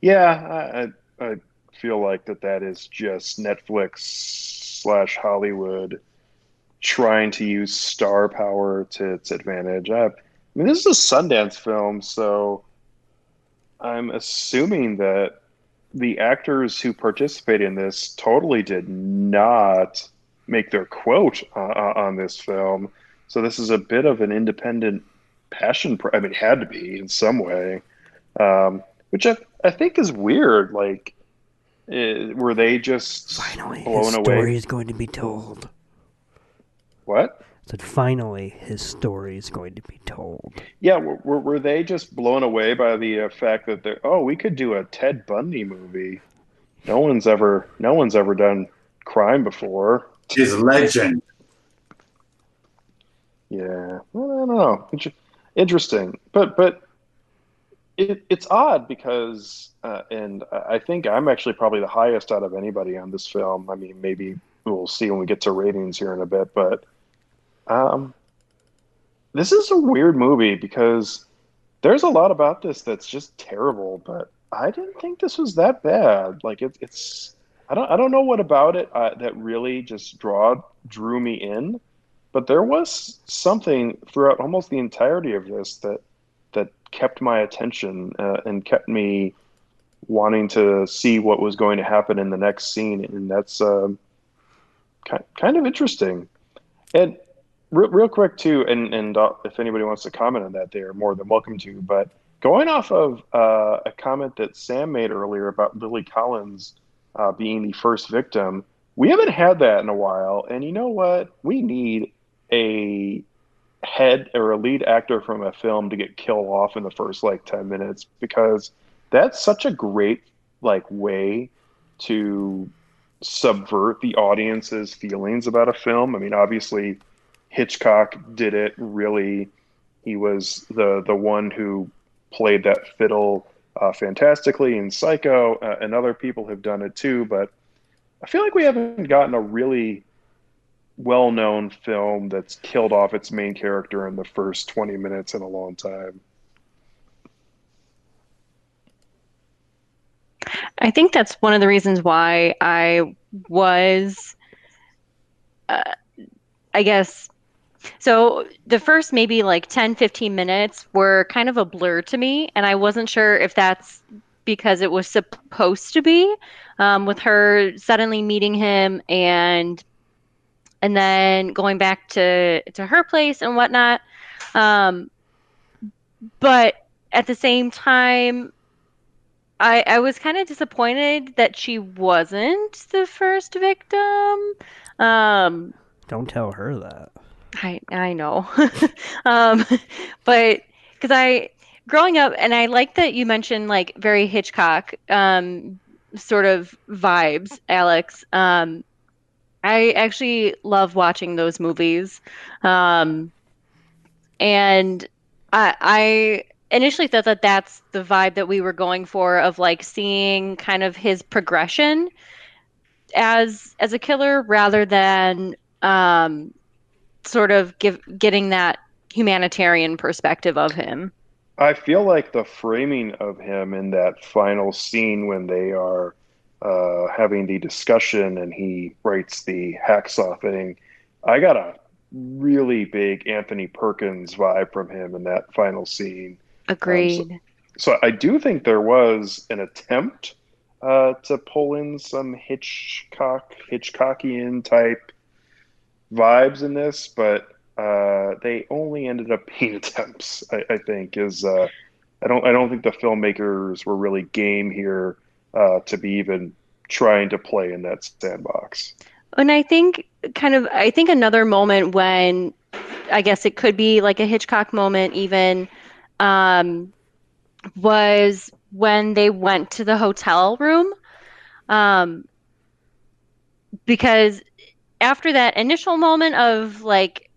Yeah, 0.00 0.90
I, 1.20 1.24
I 1.24 1.34
feel 1.72 2.00
like 2.02 2.26
that 2.26 2.42
that 2.42 2.62
is 2.62 2.86
just 2.88 3.38
Netflix 3.38 4.00
slash 4.82 5.16
Hollywood 5.16 6.00
trying 6.82 7.30
to 7.32 7.44
use 7.44 7.74
star 7.74 8.28
power 8.28 8.86
to 8.90 9.14
its 9.14 9.30
advantage. 9.30 9.90
I, 9.90 10.06
I 10.06 10.10
mean, 10.56 10.66
this 10.66 10.84
is 10.84 10.86
a 10.86 11.14
Sundance 11.14 11.54
film, 11.54 12.02
so 12.02 12.64
I'm 13.82 14.10
assuming 14.10 14.96
that 14.98 15.40
the 15.92 16.18
actors 16.18 16.80
who 16.80 16.92
participate 16.92 17.60
in 17.60 17.74
this 17.74 18.14
totally 18.14 18.62
did 18.62 18.88
not 18.88 20.08
make 20.46 20.70
their 20.70 20.86
quote 20.86 21.42
uh, 21.54 21.60
uh, 21.60 21.92
on 21.96 22.16
this 22.16 22.38
film. 22.38 22.90
So 23.28 23.42
this 23.42 23.58
is 23.58 23.70
a 23.70 23.78
bit 23.78 24.04
of 24.04 24.20
an 24.20 24.32
independent 24.32 25.02
passion. 25.50 25.98
Pro- 25.98 26.12
I 26.14 26.20
mean, 26.20 26.32
it 26.32 26.36
had 26.36 26.60
to 26.60 26.66
be 26.66 26.98
in 26.98 27.08
some 27.08 27.38
way, 27.38 27.82
um, 28.38 28.82
which 29.10 29.26
I, 29.26 29.36
I 29.64 29.70
think 29.70 29.98
is 29.98 30.12
weird. 30.12 30.72
Like, 30.72 31.14
uh, 31.90 32.34
were 32.34 32.54
they 32.54 32.78
just 32.78 33.32
Finally, 33.34 33.82
blown 33.82 34.04
his 34.04 34.14
away? 34.14 34.24
story 34.24 34.56
is 34.56 34.66
going 34.66 34.86
to 34.88 34.94
be 34.94 35.06
told. 35.06 35.68
What? 37.04 37.42
Said 37.66 37.82
finally 37.82 38.50
his 38.58 38.82
story 38.82 39.36
is 39.36 39.50
going 39.50 39.74
to 39.74 39.82
be 39.82 40.00
told. 40.04 40.52
Yeah, 40.80 40.96
were, 40.96 41.38
were 41.38 41.58
they 41.58 41.82
just 41.84 42.14
blown 42.14 42.42
away 42.42 42.74
by 42.74 42.96
the 42.96 43.22
uh, 43.22 43.28
fact 43.28 43.66
that 43.66 43.82
they're 43.82 44.00
oh 44.04 44.22
we 44.22 44.36
could 44.36 44.56
do 44.56 44.74
a 44.74 44.84
Ted 44.84 45.26
Bundy 45.26 45.64
movie? 45.64 46.20
No 46.86 46.98
one's 46.98 47.26
ever 47.26 47.68
no 47.78 47.94
one's 47.94 48.16
ever 48.16 48.34
done 48.34 48.66
crime 49.04 49.44
before. 49.44 50.08
His 50.30 50.56
legend. 50.58 51.22
Yeah, 53.50 53.98
well, 54.12 54.32
I 54.32 54.46
don't 54.46 54.48
know. 54.48 54.88
Interesting, 55.54 56.18
but 56.32 56.56
but 56.56 56.82
it, 57.96 58.24
it's 58.30 58.46
odd 58.50 58.88
because, 58.88 59.70
uh, 59.82 60.02
and 60.10 60.44
I 60.50 60.78
think 60.78 61.06
I'm 61.06 61.28
actually 61.28 61.52
probably 61.54 61.80
the 61.80 61.86
highest 61.86 62.32
out 62.32 62.42
of 62.42 62.54
anybody 62.54 62.96
on 62.96 63.10
this 63.10 63.26
film. 63.26 63.68
I 63.68 63.74
mean, 63.74 64.00
maybe 64.00 64.38
we'll 64.64 64.86
see 64.86 65.10
when 65.10 65.20
we 65.20 65.26
get 65.26 65.42
to 65.42 65.52
ratings 65.52 65.98
here 65.98 66.14
in 66.14 66.20
a 66.20 66.26
bit, 66.26 66.54
but 66.54 66.84
um, 67.66 68.14
this 69.32 69.52
is 69.52 69.70
a 69.70 69.76
weird 69.76 70.16
movie 70.16 70.54
because 70.54 71.24
there's 71.82 72.02
a 72.02 72.08
lot 72.08 72.30
about 72.30 72.62
this 72.62 72.82
that's 72.82 73.06
just 73.06 73.36
terrible, 73.38 74.02
but 74.04 74.30
I 74.52 74.70
didn't 74.70 75.00
think 75.00 75.18
this 75.18 75.38
was 75.38 75.54
that 75.56 75.82
bad. 75.82 76.44
Like 76.44 76.62
it, 76.62 76.76
it's 76.80 77.34
I 77.68 77.74
don't 77.74 77.90
I 77.90 77.96
don't 77.96 78.10
know 78.10 78.22
what 78.22 78.40
about 78.40 78.76
it 78.76 78.90
uh, 78.94 79.14
that 79.16 79.36
really 79.36 79.82
just 79.82 80.18
draw 80.18 80.62
drew 80.86 81.20
me 81.20 81.34
in, 81.34 81.80
but 82.32 82.46
there 82.46 82.62
was 82.62 83.20
something 83.26 83.96
throughout 84.12 84.40
almost 84.40 84.70
the 84.70 84.78
entirety 84.78 85.32
of 85.32 85.46
this 85.46 85.76
that 85.78 86.00
that 86.52 86.68
kept 86.90 87.20
my 87.20 87.40
attention 87.40 88.12
uh, 88.18 88.38
and 88.44 88.64
kept 88.64 88.88
me 88.88 89.34
wanting 90.08 90.48
to 90.48 90.86
see 90.86 91.18
what 91.18 91.40
was 91.40 91.56
going 91.56 91.78
to 91.78 91.84
happen 91.84 92.18
in 92.18 92.30
the 92.30 92.36
next 92.36 92.74
scene, 92.74 93.04
and 93.04 93.30
that's 93.30 93.60
um, 93.60 93.98
kind 95.06 95.24
kind 95.36 95.56
of 95.56 95.64
interesting. 95.64 96.28
And 96.94 97.16
real, 97.72 97.88
real 97.88 98.08
quick 98.08 98.36
too, 98.36 98.64
and 98.68 98.94
and 98.94 99.16
uh, 99.16 99.32
if 99.44 99.58
anybody 99.58 99.82
wants 99.82 100.02
to 100.04 100.10
comment 100.10 100.44
on 100.44 100.52
that, 100.52 100.70
they 100.70 100.80
are 100.80 100.94
more 100.94 101.16
than 101.16 101.26
welcome 101.26 101.58
to. 101.58 101.82
But 101.82 102.08
going 102.40 102.68
off 102.68 102.92
of 102.92 103.22
uh, 103.32 103.80
a 103.84 103.92
comment 103.96 104.36
that 104.36 104.56
Sam 104.56 104.92
made 104.92 105.10
earlier 105.10 105.48
about 105.48 105.76
Lily 105.76 106.04
Collins 106.04 106.74
uh, 107.16 107.32
being 107.32 107.62
the 107.62 107.72
first 107.72 108.08
victim, 108.08 108.64
we 108.94 109.10
haven't 109.10 109.30
had 109.30 109.58
that 109.60 109.80
in 109.80 109.88
a 109.88 109.94
while. 109.94 110.46
And 110.48 110.62
you 110.62 110.72
know 110.72 110.88
what? 110.88 111.30
We 111.42 111.62
need 111.62 112.12
a 112.52 113.22
head 113.82 114.30
or 114.34 114.52
a 114.52 114.56
lead 114.56 114.82
actor 114.84 115.20
from 115.20 115.42
a 115.42 115.52
film 115.52 115.90
to 115.90 115.96
get 115.96 116.16
killed 116.16 116.46
off 116.46 116.76
in 116.76 116.84
the 116.84 116.90
first 116.90 117.24
like 117.24 117.44
10 117.46 117.68
minutes 117.68 118.06
because 118.20 118.70
that's 119.10 119.40
such 119.40 119.64
a 119.64 119.72
great 119.72 120.22
like 120.60 120.84
way 120.88 121.50
to 121.98 122.70
subvert 123.22 124.00
the 124.00 124.14
audience's 124.14 124.94
feelings 124.94 125.46
about 125.46 125.68
a 125.68 125.72
film. 125.72 126.14
I 126.14 126.18
mean, 126.18 126.32
obviously 126.32 126.98
Hitchcock 127.52 128.16
did 128.34 128.54
it 128.54 128.72
really. 128.78 129.50
He 130.04 130.16
was 130.16 130.64
the 130.70 131.02
the 131.06 131.14
one 131.14 131.50
who 131.50 131.90
played 132.32 132.64
that 132.64 132.96
fiddle 132.96 133.46
uh, 133.78 133.92
fantastically 133.92 134.78
in 134.78 134.90
Psycho, 134.90 135.56
uh, 135.56 135.76
and 135.82 135.94
other 135.94 136.14
people 136.14 136.48
have 136.48 136.62
done 136.62 136.80
it 136.80 136.96
too. 136.96 137.26
But 137.26 137.52
I 138.22 138.26
feel 138.26 138.42
like 138.42 138.54
we 138.54 138.64
haven't 138.64 139.04
gotten 139.04 139.34
a 139.34 139.40
really 139.40 140.02
well-known 140.96 141.68
film 141.68 142.30
that's 142.30 142.54
killed 142.56 142.92
off 142.92 143.12
its 143.12 143.30
main 143.30 143.52
character 143.52 144.08
in 144.08 144.16
the 144.16 144.24
first 144.24 144.70
20 144.70 144.96
minutes 144.96 145.34
in 145.34 145.42
a 145.42 145.46
long 145.46 145.76
time. 145.76 146.20
I 150.78 150.90
think 150.90 151.12
that's 151.12 151.34
one 151.40 151.52
of 151.52 151.60
the 151.60 151.68
reasons 151.68 152.02
why 152.02 152.54
I 152.62 153.14
was, 153.48 154.36
uh, 155.68 155.82
I 156.72 156.82
guess, 156.82 157.28
so 157.98 158.46
the 158.66 158.78
first 158.78 159.12
maybe 159.12 159.42
like 159.42 159.66
10, 159.66 159.94
15 159.94 160.34
minutes 160.34 160.86
were 160.92 161.26
kind 161.30 161.48
of 161.48 161.56
a 161.56 161.64
blur 161.64 162.02
to 162.02 162.16
me. 162.16 162.48
And 162.54 162.66
I 162.66 162.74
wasn't 162.74 163.08
sure 163.08 163.36
if 163.36 163.54
that's 163.54 164.02
because 164.44 164.80
it 164.80 164.90
was 164.90 165.06
supposed 165.06 165.92
to 165.92 166.02
be 166.02 166.34
um, 166.78 167.06
with 167.06 167.18
her 167.20 167.76
suddenly 167.76 168.22
meeting 168.22 168.54
him 168.54 169.00
and 169.08 169.82
and 170.80 170.96
then 170.96 171.52
going 171.52 171.78
back 171.78 172.08
to 172.08 172.60
to 172.72 172.86
her 172.86 173.04
place 173.04 173.40
and 173.40 173.54
whatnot 173.54 174.00
um, 174.54 175.08
but 176.40 176.74
at 177.12 177.28
the 177.28 177.36
same 177.36 177.70
time 177.70 178.52
I, 179.60 179.84
I 179.86 180.00
was 180.00 180.18
kind 180.18 180.36
of 180.38 180.48
disappointed 180.48 181.36
that 181.36 181.56
she 181.56 181.78
wasn't 181.78 182.72
the 182.90 183.06
first 183.06 183.54
victim. 183.54 184.54
Um, 184.98 185.72
Don't 186.08 186.28
tell 186.28 186.50
her 186.50 186.76
that. 186.80 187.12
I 187.54 187.80
I 187.90 188.12
know, 188.12 188.46
um, 189.24 189.64
but 190.24 190.62
because 190.94 191.10
I 191.10 191.50
growing 191.88 192.18
up, 192.18 192.32
and 192.38 192.54
I 192.54 192.66
like 192.66 192.94
that 192.94 193.14
you 193.14 193.26
mentioned 193.26 193.68
like 193.68 193.96
very 193.96 194.26
Hitchcock 194.26 194.94
um, 195.08 195.78
sort 196.14 196.44
of 196.44 196.76
vibes, 196.88 197.58
Alex. 197.68 198.24
Um, 198.32 198.84
I 199.64 199.90
actually 199.92 200.54
love 200.62 200.94
watching 200.94 201.36
those 201.36 201.60
movies, 201.60 202.20
um, 202.62 203.30
and 204.40 205.06
I, 205.52 205.76
I 205.80 206.44
initially 206.70 207.06
thought 207.06 207.24
that 207.24 207.42
that's 207.42 207.82
the 207.92 208.02
vibe 208.02 208.34
that 208.34 208.48
we 208.48 208.60
were 208.60 208.72
going 208.72 209.04
for 209.04 209.38
of 209.38 209.58
like 209.58 209.82
seeing 209.82 210.56
kind 210.56 210.82
of 210.82 210.96
his 210.96 211.22
progression 211.22 212.08
as 213.14 213.76
as 213.78 213.92
a 213.92 213.98
killer 213.98 214.42
rather 214.42 214.86
than 214.86 215.54
um 215.82 216.52
sort 217.24 217.50
of 217.50 217.78
give 217.78 218.00
getting 218.18 218.50
that 218.50 218.78
humanitarian 219.12 219.96
perspective 219.96 220.56
of 220.56 220.72
him 220.72 221.12
I 221.58 221.74
feel 221.74 222.02
like 222.02 222.32
the 222.32 222.44
framing 222.44 223.12
of 223.14 223.38
him 223.38 223.74
in 223.74 223.90
that 223.90 224.24
final 224.24 224.72
scene 224.72 225.26
when 225.26 225.46
they 225.46 225.72
are 225.72 226.14
uh, 226.62 227.06
having 227.16 227.46
the 227.46 227.58
discussion 227.58 228.38
and 228.38 228.52
he 228.52 228.94
writes 229.02 229.44
the 229.44 229.76
hacksaw 229.86 230.40
thing, 230.40 230.76
I 231.24 231.40
got 231.40 231.56
a 231.56 231.74
really 232.12 232.84
big 232.84 233.28
Anthony 233.28 233.66
Perkins 233.66 234.34
vibe 234.34 234.72
from 234.72 234.88
him 234.90 235.14
in 235.14 235.24
that 235.24 235.52
final 235.54 235.86
scene. 235.86 236.38
agreed 236.68 237.30
Um, 237.32 237.40
So 237.78 237.98
I 238.02 238.10
do 238.10 238.38
think 238.38 238.64
there 238.64 238.80
was 238.80 239.46
an 239.50 239.60
attempt 239.60 240.34
uh, 240.82 241.14
to 241.24 241.38
pull 241.38 241.74
in 241.74 241.98
some 241.98 242.34
Hitchcock, 242.34 243.54
Hitchcockian 243.70 244.64
type 244.64 245.11
vibes 246.12 246.62
in 246.62 246.74
this, 246.74 247.08
but 247.08 247.48
uh, 247.78 248.34
they 248.42 248.66
only 248.70 249.06
ended 249.06 249.30
up 249.30 249.40
being 249.58 249.76
attempts. 249.76 250.44
I, 250.52 250.64
I 250.70 250.78
think 250.78 251.16
is 251.16 251.44
uh, 251.44 251.68
I 252.22 252.28
don't 252.28 252.46
I 252.46 252.52
don't 252.52 252.68
think 252.68 252.82
the 252.82 252.90
filmmakers 252.90 253.84
were 253.84 253.96
really 253.96 254.22
game 254.22 254.70
here 254.70 255.16
uh, 255.54 255.80
to 255.80 255.96
be 255.96 256.12
even 256.12 256.54
trying 256.88 257.30
to 257.30 257.38
play 257.38 257.72
in 257.72 257.82
that 257.82 258.04
sandbox. 258.04 258.94
And 259.36 259.50
I 259.50 259.62
think 259.62 260.06
kind 260.34 260.54
of 260.54 260.66
I 260.72 260.90
think 260.90 261.08
another 261.08 261.44
moment 261.44 261.94
when 261.94 262.52
I 263.10 263.22
guess 263.22 263.44
it 263.44 263.56
could 263.56 263.76
be 263.76 264.00
like 264.00 264.20
a 264.20 264.26
Hitchcock 264.26 264.72
moment 264.72 265.14
even 265.14 265.68
um, 266.20 266.92
was 267.80 268.50
when 268.70 269.14
they 269.14 269.30
went 269.30 269.70
to 269.72 269.84
the 269.84 269.96
hotel 269.96 270.56
room. 270.58 270.92
Um, 271.68 272.24
because 273.86 274.42
after 275.02 275.32
that 275.32 275.56
initial 275.56 275.98
moment 275.98 276.36
of 276.36 276.82
like 276.82 277.28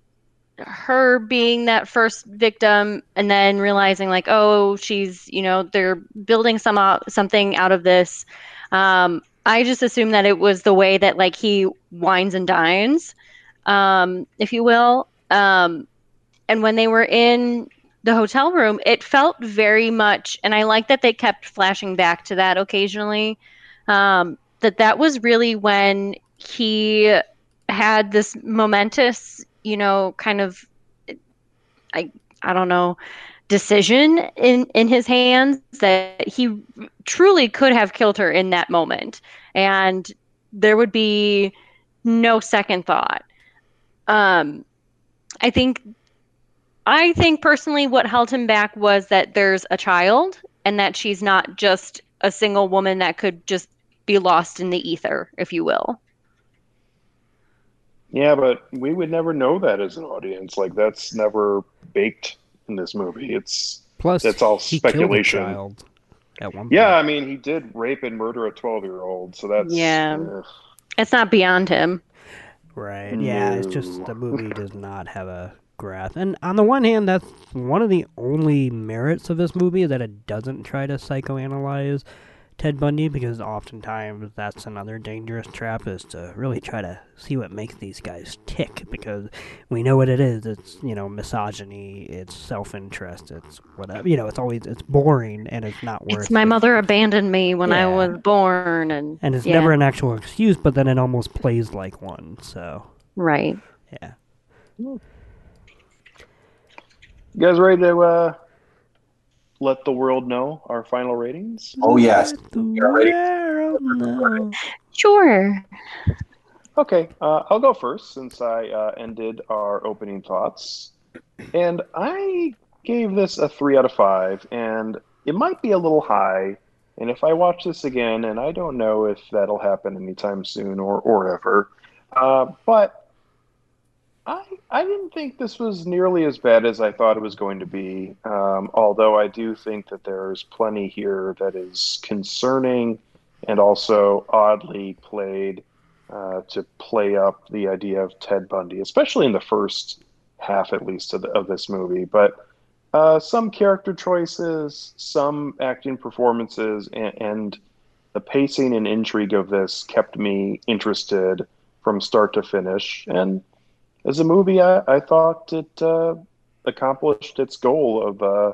her 0.59 1.19
being 1.19 1.65
that 1.65 1.87
first 1.87 2.25
victim 2.27 3.01
and 3.15 3.29
then 3.29 3.59
realizing 3.59 4.07
like 4.07 4.25
oh 4.29 4.77
she's 4.77 5.27
you 5.27 5.41
know 5.41 5.63
they're 5.63 5.95
building 6.23 6.57
some 6.57 6.77
out, 6.77 7.11
something 7.11 7.57
out 7.57 7.73
of 7.73 7.83
this 7.83 8.25
um, 8.71 9.21
i 9.45 9.63
just 9.63 9.83
assumed 9.83 10.13
that 10.13 10.25
it 10.25 10.39
was 10.39 10.61
the 10.61 10.73
way 10.73 10.97
that 10.97 11.17
like 11.17 11.35
he 11.35 11.67
wines 11.91 12.33
and 12.33 12.47
dines 12.47 13.15
um, 13.65 14.25
if 14.39 14.53
you 14.53 14.63
will 14.63 15.07
um, 15.31 15.85
and 16.47 16.61
when 16.63 16.75
they 16.75 16.87
were 16.87 17.03
in 17.05 17.67
the 18.03 18.15
hotel 18.15 18.51
room 18.51 18.79
it 18.85 19.03
felt 19.03 19.35
very 19.41 19.89
much 19.91 20.37
and 20.43 20.55
i 20.55 20.63
like 20.63 20.87
that 20.87 21.01
they 21.01 21.11
kept 21.11 21.45
flashing 21.45 21.95
back 21.97 22.23
to 22.23 22.35
that 22.35 22.57
occasionally 22.57 23.37
um, 23.89 24.37
that 24.61 24.77
that 24.77 24.97
was 24.99 25.21
really 25.21 25.55
when 25.55 26.15
he 26.37 27.19
had 27.69 28.11
this 28.11 28.35
momentous 28.43 29.43
you 29.63 29.75
know 29.75 30.13
kind 30.17 30.41
of 30.41 30.65
i 31.93 32.09
i 32.43 32.53
don't 32.53 32.67
know 32.69 32.97
decision 33.47 34.19
in 34.35 34.65
in 34.73 34.87
his 34.87 35.05
hands 35.05 35.59
that 35.79 36.27
he 36.27 36.57
truly 37.05 37.47
could 37.47 37.73
have 37.73 37.93
killed 37.93 38.17
her 38.17 38.31
in 38.31 38.49
that 38.49 38.69
moment. 38.69 39.21
And 39.53 40.09
there 40.51 40.77
would 40.77 40.91
be 40.91 41.53
no 42.03 42.39
second 42.39 42.85
thought. 42.85 43.23
Um 44.07 44.65
i 45.41 45.49
think 45.49 45.81
i 46.85 47.11
think 47.13 47.41
personally 47.41 47.87
what 47.87 48.05
held 48.07 48.29
him 48.29 48.47
back 48.47 48.73
was 48.77 49.07
that 49.07 49.33
there's 49.33 49.65
a 49.69 49.77
child 49.77 50.39
and 50.63 50.79
that 50.79 50.95
she's 50.95 51.21
not 51.21 51.57
just 51.57 51.99
a 52.21 52.31
single 52.31 52.69
woman 52.69 52.99
that 52.99 53.17
could 53.17 53.45
just 53.47 53.67
be 54.05 54.17
lost 54.17 54.61
in 54.61 54.69
the 54.69 54.89
ether 54.89 55.29
if 55.37 55.51
you 55.51 55.65
will 55.65 55.99
Yeah, 58.15 58.33
but 58.35 58.65
we 58.71 58.93
would 58.93 59.11
never 59.11 59.33
know 59.33 59.59
that 59.59 59.81
as 59.81 59.97
an 59.97 60.05
audience. 60.05 60.57
Like 60.57 60.73
that's 60.73 61.13
never 61.13 61.63
baked 61.93 62.37
in 62.69 62.75
this 62.77 62.95
movie. 62.95 63.35
It's 63.35 63.81
Plus, 63.97 64.23
That's 64.23 64.41
all 64.41 64.57
he 64.59 64.79
killed 64.79 64.93
a 64.93 64.97
speculation. 64.97 65.39
child 65.43 65.83
at 66.41 66.53
one 66.53 66.65
point. 66.65 66.73
yeah. 66.73 66.95
I 66.95 67.03
mean, 67.03 67.27
he 67.27 67.35
did 67.37 67.69
rape 67.73 68.03
and 68.03 68.17
murder 68.17 68.45
a 68.45 68.51
twelve-year-old, 68.51 69.35
so 69.35 69.47
that's 69.47 69.73
Yeah. 69.73 70.17
ugh. 70.17 70.45
It's 70.97 71.11
not 71.11 71.29
beyond 71.31 71.69
him. 71.69 72.01
Right. 72.75 73.17
Yeah, 73.19 73.53
it's 73.53 73.67
just 73.67 74.05
the 74.05 74.15
movie 74.15 74.49
does 74.49 74.73
not 74.73 75.07
have 75.07 75.27
a 75.27 75.53
grasp. 75.77 76.15
And 76.17 76.37
on 76.43 76.55
the 76.57 76.63
one 76.63 76.83
hand, 76.83 77.07
that's 77.07 77.25
one 77.53 77.81
of 77.81 77.89
the 77.89 78.05
only 78.17 78.69
merits 78.69 79.29
of 79.29 79.37
this 79.37 79.55
movie 79.55 79.85
that 79.85 80.01
it 80.01 80.25
doesn't 80.27 80.63
try 80.63 80.85
to 80.87 80.93
psychoanalyze 80.95 82.03
Ted 82.57 82.79
Bundy 82.79 83.09
because 83.09 83.41
oftentimes 83.41 84.31
that's 84.35 84.65
another 84.65 84.97
dangerous 84.97 85.45
trap 85.47 85.87
is 85.87 86.03
to 86.05 86.33
really 86.35 86.61
try 86.61 86.81
to 86.81 86.99
see 87.17 87.35
what 87.35 87.51
makes 87.51 87.75
these 87.75 87.99
guys 87.99 88.37
tick 88.45 88.83
because 88.89 89.27
we 89.69 89.83
know 89.83 89.97
what 89.97 90.07
it 90.07 90.19
is. 90.21 90.45
It's, 90.45 90.77
you 90.81 90.95
know, 90.95 91.09
misogyny, 91.09 92.03
it's 92.03 92.33
self-interest, 92.35 93.29
it's 93.31 93.57
whatever. 93.75 94.07
You 94.07 94.15
know, 94.17 94.27
it's 94.27 94.39
always 94.39 94.65
it's 94.65 94.81
boring 94.81 95.47
and 95.47 95.65
it's 95.65 95.83
not 95.83 96.05
worth 96.07 96.21
It's 96.21 96.31
my 96.31 96.43
it. 96.43 96.45
mother 96.45 96.77
abandoned 96.77 97.29
me 97.31 97.55
when 97.55 97.73
I 97.73 97.85
was 97.87 98.17
born, 98.19 98.89
and 98.89 99.19
And 99.21 99.35
it's 99.35 99.45
yeah, 99.45 99.53
never 99.53 99.71
an 99.71 99.81
actual 99.81 100.15
excuse, 100.15 100.55
but 100.55 100.75
then 100.75 100.87
it 100.87 100.97
almost 100.97 101.33
plays 101.33 101.73
like 101.73 102.01
one. 102.01 102.37
So, 102.41 102.85
right. 103.17 103.57
yeah. 104.01 104.13
You 104.77 105.01
guys 107.37 107.59
ready 107.59 107.81
to 107.81 107.99
uh, 107.99 108.33
let 109.65 109.83
the 109.83 109.91
world 109.91 110.27
know 110.27 110.61
our 110.67 110.85
final 110.85 111.15
ratings? 111.15 111.75
Oh 111.81 111.97
yes, 111.97 112.33
The 112.51 112.61
You're 112.61 112.93
ready. 112.93 113.11
world 113.11 113.81
know. 113.81 114.51
Sure. 114.91 115.65
Okay, 116.77 117.09
uh, 117.21 117.43
I'll 117.49 117.59
go 117.59 117.73
first 117.73 118.13
since 118.13 118.41
I 118.41 118.67
uh, 118.67 118.91
ended 118.97 119.41
our 119.49 119.85
opening 119.85 120.21
thoughts. 120.21 120.91
And 121.53 121.81
I 121.95 122.53
gave 122.83 123.15
this 123.15 123.37
a 123.37 123.49
three 123.49 123.77
out 123.77 123.85
of 123.85 123.91
five, 123.91 124.45
and 124.51 124.97
it 125.25 125.35
might 125.35 125.61
be 125.61 125.71
a 125.71 125.77
little 125.77 126.01
high. 126.01 126.57
And 126.97 127.09
if 127.09 127.23
I 127.23 127.33
watch 127.33 127.63
this 127.65 127.83
again, 127.83 128.23
and 128.25 128.39
I 128.39 128.51
don't 128.51 128.77
know 128.77 129.05
if 129.05 129.19
that'll 129.31 129.59
happen 129.59 129.97
anytime 129.97 130.45
soon 130.45 130.79
or, 130.79 130.99
or 131.01 131.35
ever, 131.35 131.69
uh, 132.15 132.47
but 132.65 133.04
I, 134.27 134.43
I 134.71 134.83
didn't 134.83 135.13
think 135.13 135.37
this 135.37 135.59
was 135.59 135.85
nearly 135.85 136.25
as 136.25 136.37
bad 136.37 136.65
as 136.65 136.81
I 136.81 136.91
thought 136.91 137.17
it 137.17 137.21
was 137.21 137.35
going 137.35 137.59
to 137.59 137.65
be. 137.65 138.15
Um, 138.23 138.71
although 138.73 139.17
I 139.17 139.27
do 139.27 139.55
think 139.55 139.89
that 139.89 140.03
there's 140.03 140.43
plenty 140.43 140.87
here 140.87 141.35
that 141.39 141.55
is 141.55 141.99
concerning 142.01 142.99
and 143.47 143.59
also 143.59 144.25
oddly 144.29 144.97
played 145.01 145.63
uh, 146.09 146.41
to 146.49 146.63
play 146.79 147.15
up 147.15 147.47
the 147.49 147.67
idea 147.67 148.03
of 148.03 148.19
Ted 148.19 148.47
Bundy, 148.47 148.79
especially 148.79 149.25
in 149.25 149.31
the 149.31 149.39
first 149.39 150.03
half, 150.39 150.73
at 150.73 150.85
least, 150.85 151.13
of, 151.13 151.21
the, 151.21 151.29
of 151.29 151.47
this 151.47 151.69
movie. 151.69 152.05
But 152.05 152.33
uh, 152.93 153.19
some 153.19 153.51
character 153.51 153.93
choices, 153.93 154.93
some 154.97 155.55
acting 155.59 155.97
performances, 155.97 156.89
and, 156.93 157.21
and 157.21 157.59
the 158.13 158.21
pacing 158.21 158.75
and 158.75 158.87
intrigue 158.87 159.33
of 159.33 159.49
this 159.49 159.83
kept 159.83 160.17
me 160.17 160.61
interested 160.67 161.45
from 161.83 162.01
start 162.01 162.33
to 162.33 162.41
finish. 162.41 163.05
And 163.07 163.43
as 164.05 164.19
a 164.19 164.23
movie, 164.23 164.61
I, 164.61 164.81
I 164.87 164.99
thought 164.99 165.51
it 165.51 165.81
uh, 165.81 166.15
accomplished 166.65 167.39
its 167.39 167.57
goal 167.57 168.07
of 168.07 168.21
uh, 168.21 168.53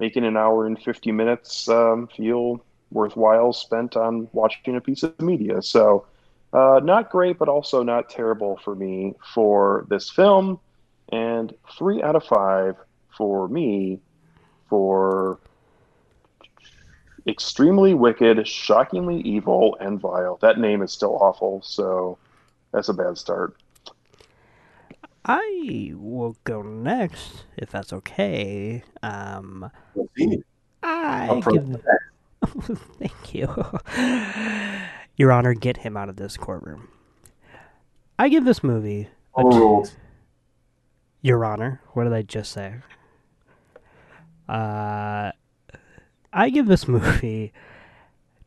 making 0.00 0.24
an 0.24 0.36
hour 0.36 0.66
and 0.66 0.80
50 0.80 1.12
minutes 1.12 1.68
um, 1.68 2.08
feel 2.08 2.64
worthwhile 2.90 3.52
spent 3.52 3.96
on 3.96 4.28
watching 4.32 4.76
a 4.76 4.80
piece 4.80 5.02
of 5.02 5.20
media. 5.20 5.60
So, 5.62 6.06
uh, 6.52 6.80
not 6.82 7.10
great, 7.10 7.38
but 7.38 7.48
also 7.48 7.82
not 7.82 8.08
terrible 8.08 8.58
for 8.64 8.74
me 8.74 9.14
for 9.34 9.86
this 9.90 10.08
film. 10.08 10.58
And 11.10 11.54
three 11.76 12.02
out 12.02 12.16
of 12.16 12.24
five 12.24 12.76
for 13.16 13.48
me 13.48 14.00
for 14.68 15.38
extremely 17.26 17.94
wicked, 17.94 18.46
shockingly 18.46 19.20
evil, 19.20 19.76
and 19.80 20.00
vile. 20.00 20.38
That 20.40 20.58
name 20.58 20.82
is 20.82 20.92
still 20.92 21.16
awful, 21.16 21.60
so 21.62 22.18
that's 22.72 22.88
a 22.88 22.94
bad 22.94 23.18
start. 23.18 23.54
I 25.28 25.92
will 25.94 26.36
go 26.44 26.62
next, 26.62 27.44
if 27.58 27.70
that's 27.70 27.92
okay. 27.92 28.82
Um, 29.02 29.70
I 30.82 31.42
give. 31.52 31.76
Thank 32.98 33.34
you, 33.34 33.54
Your 35.16 35.30
Honor. 35.30 35.52
Get 35.52 35.78
him 35.78 35.96
out 35.98 36.08
of 36.08 36.16
this 36.16 36.38
courtroom. 36.38 36.88
I 38.18 38.28
give 38.30 38.46
this 38.46 38.64
movie. 38.64 39.08
a 39.36 39.40
Overruled. 39.40 39.92
Your 41.20 41.44
Honor, 41.44 41.82
what 41.92 42.04
did 42.04 42.14
I 42.14 42.22
just 42.22 42.50
say? 42.52 42.76
Uh, 44.48 45.32
I 46.32 46.48
give 46.50 46.66
this 46.66 46.88
movie 46.88 47.52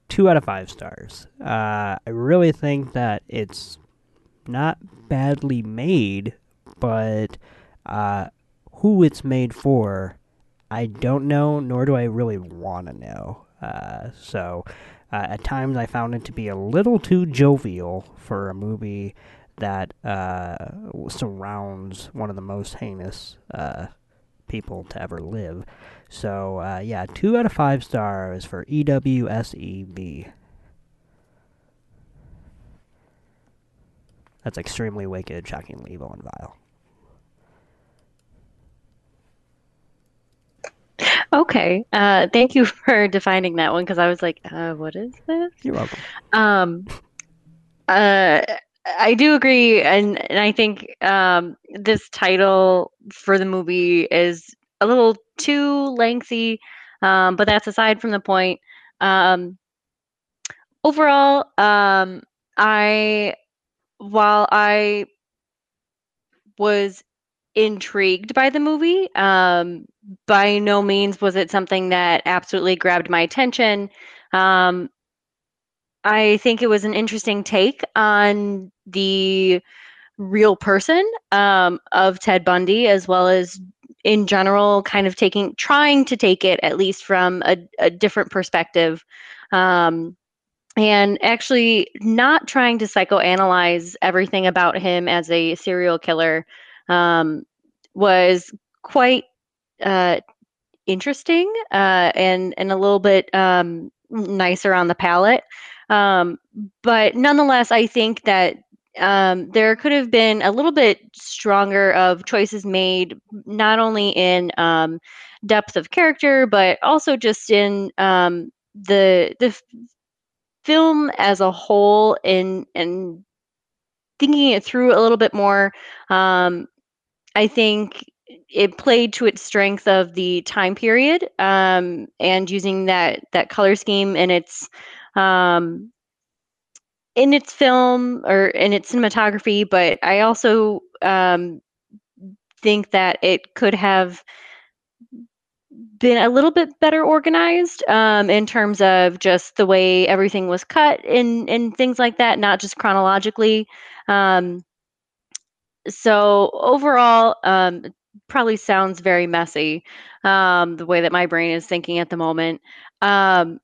two 0.09 0.27
out 0.29 0.35
of 0.37 0.43
five 0.43 0.69
stars. 0.69 1.27
Uh, 1.39 1.97
I 2.05 2.09
really 2.09 2.51
think 2.51 2.93
that 2.93 3.21
it's 3.27 3.77
not 4.47 4.77
badly 5.07 5.61
made, 5.61 6.33
but 6.81 7.37
uh, 7.85 8.27
who 8.73 9.03
it's 9.03 9.23
made 9.23 9.55
for, 9.55 10.17
I 10.69 10.87
don't 10.87 11.29
know, 11.29 11.61
nor 11.61 11.85
do 11.85 11.95
I 11.95 12.03
really 12.03 12.37
want 12.37 12.87
to 12.87 12.93
know. 12.93 13.45
Uh, 13.61 14.09
so 14.19 14.65
uh, 15.13 15.27
at 15.29 15.43
times 15.45 15.77
I 15.77 15.85
found 15.85 16.13
it 16.15 16.25
to 16.25 16.33
be 16.33 16.49
a 16.49 16.55
little 16.55 16.99
too 16.99 17.25
jovial 17.25 18.13
for 18.17 18.49
a 18.49 18.53
movie 18.53 19.15
that 19.57 19.93
uh, 20.03 20.57
surrounds 21.07 22.07
one 22.13 22.29
of 22.29 22.35
the 22.35 22.41
most 22.41 22.75
heinous 22.75 23.37
uh, 23.53 23.87
people 24.47 24.83
to 24.85 25.01
ever 25.01 25.19
live. 25.19 25.63
So 26.09 26.59
uh, 26.59 26.81
yeah, 26.83 27.05
two 27.05 27.37
out 27.37 27.45
of 27.45 27.53
five 27.53 27.83
stars 27.83 28.43
for 28.43 28.65
EWSEB. 28.65 30.31
That's 34.43 34.57
extremely 34.57 35.05
wicked, 35.05 35.47
shockingly 35.47 35.93
evil, 35.93 36.11
and 36.11 36.23
vile. 36.23 36.57
Okay. 41.33 41.85
Uh, 41.93 42.27
thank 42.31 42.55
you 42.55 42.65
for 42.85 43.07
defining 43.07 43.55
that 43.55 43.73
one 43.73 43.83
because 43.83 43.97
I 43.97 44.09
was 44.09 44.21
like, 44.21 44.39
uh, 44.49 44.73
what 44.73 44.95
is 44.95 45.13
this? 45.27 45.51
You're 45.63 45.75
welcome. 45.75 45.99
Um, 46.33 46.85
uh, 47.87 48.41
I 48.85 49.13
do 49.13 49.35
agree, 49.35 49.81
and, 49.81 50.17
and 50.31 50.39
I 50.39 50.51
think 50.51 50.87
um, 51.01 51.55
this 51.73 52.09
title 52.09 52.91
for 53.13 53.37
the 53.37 53.45
movie 53.45 54.03
is 54.03 54.55
a 54.79 54.87
little 54.87 55.15
too 55.37 55.89
lengthy, 55.89 56.59
um, 57.01 57.35
but 57.35 57.47
that's 57.47 57.67
aside 57.67 58.01
from 58.01 58.11
the 58.11 58.19
point. 58.19 58.59
Um, 58.99 59.57
overall, 60.83 61.45
um, 61.57 62.23
I 62.57 63.35
while 63.99 64.47
I 64.51 65.05
was 66.57 67.03
intrigued 67.55 68.33
by 68.33 68.49
the 68.49 68.59
movie, 68.59 69.13
um, 69.15 69.85
by 70.27 70.59
no 70.59 70.81
means 70.81 71.21
was 71.21 71.35
it 71.35 71.51
something 71.51 71.89
that 71.89 72.21
absolutely 72.25 72.75
grabbed 72.75 73.09
my 73.09 73.21
attention. 73.21 73.89
Um, 74.33 74.89
I 76.03 76.37
think 76.37 76.61
it 76.61 76.69
was 76.69 76.83
an 76.83 76.93
interesting 76.93 77.43
take 77.43 77.83
on 77.95 78.71
the 78.87 79.61
real 80.17 80.55
person 80.55 81.03
um, 81.31 81.79
of 81.91 82.19
Ted 82.19 82.43
Bundy, 82.45 82.87
as 82.87 83.07
well 83.07 83.27
as 83.27 83.59
in 84.03 84.25
general, 84.25 84.81
kind 84.83 85.05
of 85.05 85.15
taking, 85.15 85.53
trying 85.55 86.05
to 86.05 86.17
take 86.17 86.43
it 86.43 86.59
at 86.63 86.77
least 86.77 87.03
from 87.03 87.43
a, 87.45 87.57
a 87.79 87.89
different 87.89 88.31
perspective. 88.31 89.05
Um, 89.51 90.15
and 90.77 91.21
actually 91.21 91.87
not 91.99 92.47
trying 92.47 92.79
to 92.79 92.85
psychoanalyze 92.85 93.95
everything 94.01 94.47
about 94.47 94.77
him 94.77 95.07
as 95.09 95.29
a 95.29 95.55
serial 95.55 95.99
killer 95.99 96.45
um, 96.91 97.43
was 97.93 98.51
quite 98.83 99.23
uh, 99.83 100.19
interesting 100.87 101.51
uh, 101.71 102.11
and 102.15 102.53
and 102.57 102.71
a 102.71 102.75
little 102.75 102.99
bit 102.99 103.33
um, 103.33 103.91
nicer 104.09 104.73
on 104.73 104.87
the 104.87 104.95
palate. 104.95 105.43
Um, 105.89 106.37
but 106.83 107.15
nonetheless, 107.15 107.71
I 107.71 107.87
think 107.87 108.23
that 108.23 108.57
um, 108.99 109.49
there 109.51 109.75
could 109.75 109.91
have 109.91 110.11
been 110.11 110.41
a 110.41 110.51
little 110.51 110.71
bit 110.71 110.99
stronger 111.13 111.93
of 111.93 112.25
choices 112.25 112.65
made, 112.65 113.17
not 113.45 113.79
only 113.79 114.09
in 114.09 114.51
um, 114.57 114.99
depth 115.45 115.77
of 115.77 115.91
character, 115.91 116.45
but 116.45 116.77
also 116.83 117.15
just 117.17 117.49
in 117.49 117.91
um, 117.97 118.51
the 118.75 119.33
the 119.39 119.57
film 120.63 121.11
as 121.17 121.39
a 121.41 121.51
whole. 121.51 122.17
In 122.23 122.65
and 122.75 123.23
thinking 124.19 124.51
it 124.51 124.63
through 124.63 124.93
a 124.93 125.01
little 125.01 125.17
bit 125.17 125.33
more, 125.33 125.73
um, 126.09 126.67
I 127.35 127.47
think 127.47 128.05
it 128.49 128.77
played 128.77 129.13
to 129.13 129.25
its 129.25 129.41
strength 129.41 129.87
of 129.87 130.13
the 130.13 130.41
time 130.43 130.75
period 130.75 131.29
um, 131.39 132.07
and 132.19 132.49
using 132.49 132.85
that 132.85 133.21
that 133.31 133.49
color 133.49 133.75
scheme 133.75 134.15
and 134.15 134.31
its 134.31 134.69
um, 135.15 135.91
in 137.15 137.33
its 137.33 137.53
film 137.53 138.23
or 138.25 138.47
in 138.47 138.73
its 138.73 138.91
cinematography, 138.91 139.69
but 139.69 139.99
I 140.03 140.21
also 140.21 140.81
um, 141.01 141.61
think 142.61 142.91
that 142.91 143.19
it 143.21 143.53
could 143.55 143.73
have 143.75 144.23
been 145.97 146.17
a 146.17 146.29
little 146.29 146.51
bit 146.51 146.69
better 146.79 147.03
organized 147.03 147.83
um, 147.87 148.29
in 148.29 148.45
terms 148.45 148.81
of 148.81 149.19
just 149.19 149.55
the 149.55 149.65
way 149.65 150.07
everything 150.07 150.47
was 150.47 150.63
cut 150.63 151.03
and 151.05 151.49
and 151.49 151.75
things 151.77 151.99
like 151.99 152.17
that, 152.17 152.39
not 152.39 152.59
just 152.59 152.77
chronologically. 152.77 153.67
Um, 154.07 154.63
so 155.87 156.49
overall, 156.53 157.35
um, 157.43 157.85
probably 158.27 158.57
sounds 158.57 158.99
very 158.99 159.27
messy 159.27 159.83
um, 160.23 160.77
the 160.77 160.85
way 160.85 161.01
that 161.01 161.11
my 161.11 161.25
brain 161.25 161.51
is 161.51 161.65
thinking 161.65 161.99
at 161.99 162.09
the 162.09 162.17
moment. 162.17 162.61
Um, 163.01 163.59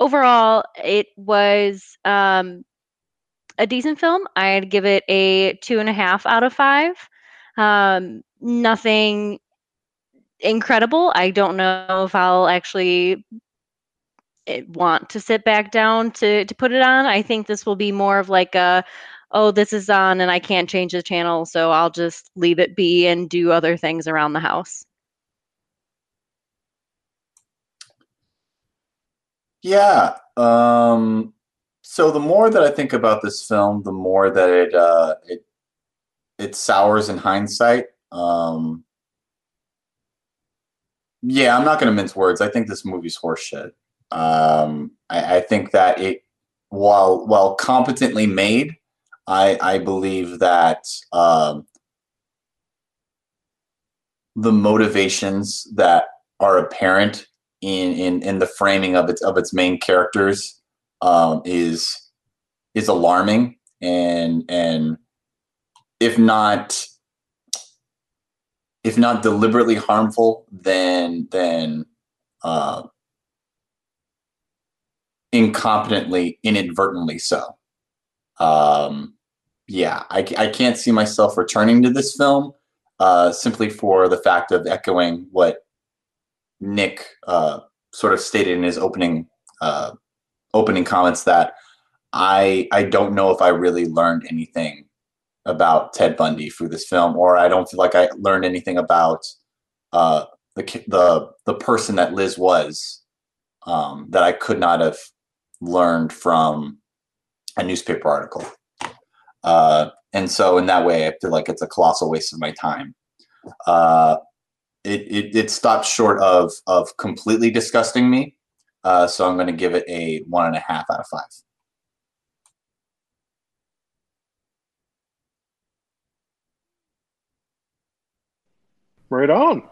overall, 0.00 0.64
it 0.82 1.08
was 1.16 1.96
um, 2.04 2.64
a 3.58 3.66
decent 3.66 3.98
film. 3.98 4.26
I'd 4.36 4.70
give 4.70 4.84
it 4.84 5.04
a 5.08 5.54
two 5.62 5.78
and 5.78 5.88
a 5.88 5.92
half 5.92 6.26
out 6.26 6.42
of 6.42 6.52
five. 6.52 6.96
Um, 7.56 8.22
nothing 8.40 9.38
incredible. 10.40 11.12
I 11.14 11.30
don't 11.30 11.56
know 11.56 12.04
if 12.04 12.14
I'll 12.14 12.48
actually 12.48 13.24
eh, 14.46 14.62
want 14.68 15.10
to 15.10 15.20
sit 15.20 15.44
back 15.44 15.70
down 15.70 16.10
to 16.12 16.44
to 16.44 16.54
put 16.54 16.72
it 16.72 16.82
on. 16.82 17.06
I 17.06 17.22
think 17.22 17.46
this 17.46 17.64
will 17.64 17.76
be 17.76 17.92
more 17.92 18.18
of 18.18 18.28
like 18.28 18.54
a 18.54 18.84
oh, 19.30 19.50
this 19.50 19.72
is 19.72 19.90
on 19.90 20.20
and 20.20 20.30
I 20.30 20.38
can't 20.38 20.68
change 20.68 20.92
the 20.92 21.02
channel, 21.02 21.46
so 21.46 21.70
I'll 21.70 21.90
just 21.90 22.30
leave 22.36 22.58
it 22.58 22.76
be 22.76 23.06
and 23.06 23.28
do 23.28 23.50
other 23.50 23.76
things 23.76 24.06
around 24.06 24.32
the 24.32 24.40
house. 24.40 24.84
Yeah. 29.62 30.16
Um, 30.36 31.34
so 31.82 32.10
the 32.10 32.20
more 32.20 32.50
that 32.50 32.62
I 32.62 32.70
think 32.70 32.92
about 32.92 33.22
this 33.22 33.44
film, 33.46 33.82
the 33.82 33.92
more 33.92 34.30
that 34.30 34.50
it 34.50 34.74
uh, 34.74 35.16
it 35.26 35.44
it 36.38 36.54
sours 36.54 37.08
in 37.08 37.18
hindsight. 37.18 37.86
Um, 38.12 38.84
yeah, 41.22 41.56
I'm 41.56 41.64
not 41.64 41.80
going 41.80 41.90
to 41.90 41.96
mince 41.96 42.14
words. 42.14 42.40
I 42.40 42.48
think 42.48 42.68
this 42.68 42.84
movie's 42.84 43.18
horseshit. 43.18 43.72
Um, 44.12 44.92
I, 45.10 45.36
I 45.36 45.40
think 45.40 45.72
that 45.72 46.00
it, 46.00 46.24
while 46.68 47.26
while 47.26 47.54
competently 47.54 48.26
made, 48.26 48.76
I 49.26 49.58
I 49.60 49.78
believe 49.78 50.38
that 50.38 50.84
um, 51.12 51.66
the 54.34 54.52
motivations 54.52 55.66
that 55.74 56.06
are 56.40 56.58
apparent 56.58 57.26
in 57.62 57.92
in 57.92 58.22
in 58.22 58.38
the 58.38 58.46
framing 58.46 58.96
of 58.96 59.08
its 59.08 59.22
of 59.22 59.36
its 59.38 59.52
main 59.52 59.78
characters 59.80 60.60
um, 61.02 61.42
is 61.44 61.88
is 62.74 62.88
alarming 62.88 63.56
and 63.80 64.44
and 64.48 64.96
if 66.00 66.18
not 66.18 66.86
if 68.84 68.96
not 68.96 69.22
deliberately 69.22 69.74
harmful 69.74 70.46
then 70.52 71.26
then 71.32 71.84
uh, 72.44 72.82
incompetently 75.34 76.38
inadvertently 76.42 77.18
so. 77.18 77.56
Um, 78.38 79.15
yeah 79.68 80.04
I, 80.10 80.26
I 80.38 80.48
can't 80.48 80.76
see 80.76 80.92
myself 80.92 81.36
returning 81.36 81.82
to 81.82 81.90
this 81.90 82.16
film 82.16 82.52
uh, 82.98 83.32
simply 83.32 83.68
for 83.68 84.08
the 84.08 84.18
fact 84.18 84.52
of 84.52 84.66
echoing 84.66 85.26
what 85.30 85.58
Nick 86.60 87.06
uh, 87.26 87.60
sort 87.92 88.12
of 88.12 88.20
stated 88.20 88.56
in 88.56 88.62
his 88.62 88.78
opening 88.78 89.26
uh, 89.60 89.92
opening 90.54 90.84
comments 90.84 91.24
that 91.24 91.54
I 92.12 92.68
I 92.72 92.84
don't 92.84 93.14
know 93.14 93.30
if 93.30 93.42
I 93.42 93.48
really 93.48 93.86
learned 93.86 94.26
anything 94.28 94.86
about 95.44 95.92
Ted 95.92 96.16
Bundy 96.16 96.50
through 96.50 96.68
this 96.68 96.86
film, 96.86 97.16
or 97.16 97.36
I 97.36 97.48
don't 97.48 97.68
feel 97.68 97.78
like 97.78 97.94
I 97.94 98.08
learned 98.16 98.44
anything 98.44 98.78
about 98.78 99.24
uh, 99.92 100.24
the 100.54 100.62
the 100.88 101.30
the 101.44 101.54
person 101.54 101.96
that 101.96 102.14
Liz 102.14 102.38
was 102.38 103.02
um, 103.66 104.06
that 104.10 104.22
I 104.22 104.32
could 104.32 104.58
not 104.58 104.80
have 104.80 104.98
learned 105.60 106.12
from 106.12 106.78
a 107.56 107.62
newspaper 107.62 108.08
article. 108.08 108.44
Uh, 109.46 109.90
and 110.12 110.30
so, 110.30 110.58
in 110.58 110.66
that 110.66 110.84
way, 110.84 111.06
I 111.06 111.12
feel 111.20 111.30
like 111.30 111.48
it's 111.48 111.62
a 111.62 111.66
colossal 111.66 112.10
waste 112.10 112.32
of 112.32 112.40
my 112.40 112.50
time. 112.50 112.94
Uh, 113.66 114.16
it, 114.84 115.02
it, 115.02 115.36
it 115.36 115.50
stopped 115.50 115.86
short 115.86 116.20
of 116.20 116.52
of 116.66 116.96
completely 116.96 117.50
disgusting 117.50 118.10
me. 118.10 118.36
Uh, 118.84 119.06
so 119.06 119.28
I'm 119.28 119.34
going 119.34 119.48
to 119.48 119.52
give 119.52 119.74
it 119.74 119.84
a 119.88 120.22
one 120.28 120.46
and 120.46 120.56
a 120.56 120.60
half 120.60 120.84
out 120.90 121.00
of 121.00 121.06
five. 121.10 121.22
Right 129.10 129.30
on. 129.30 129.62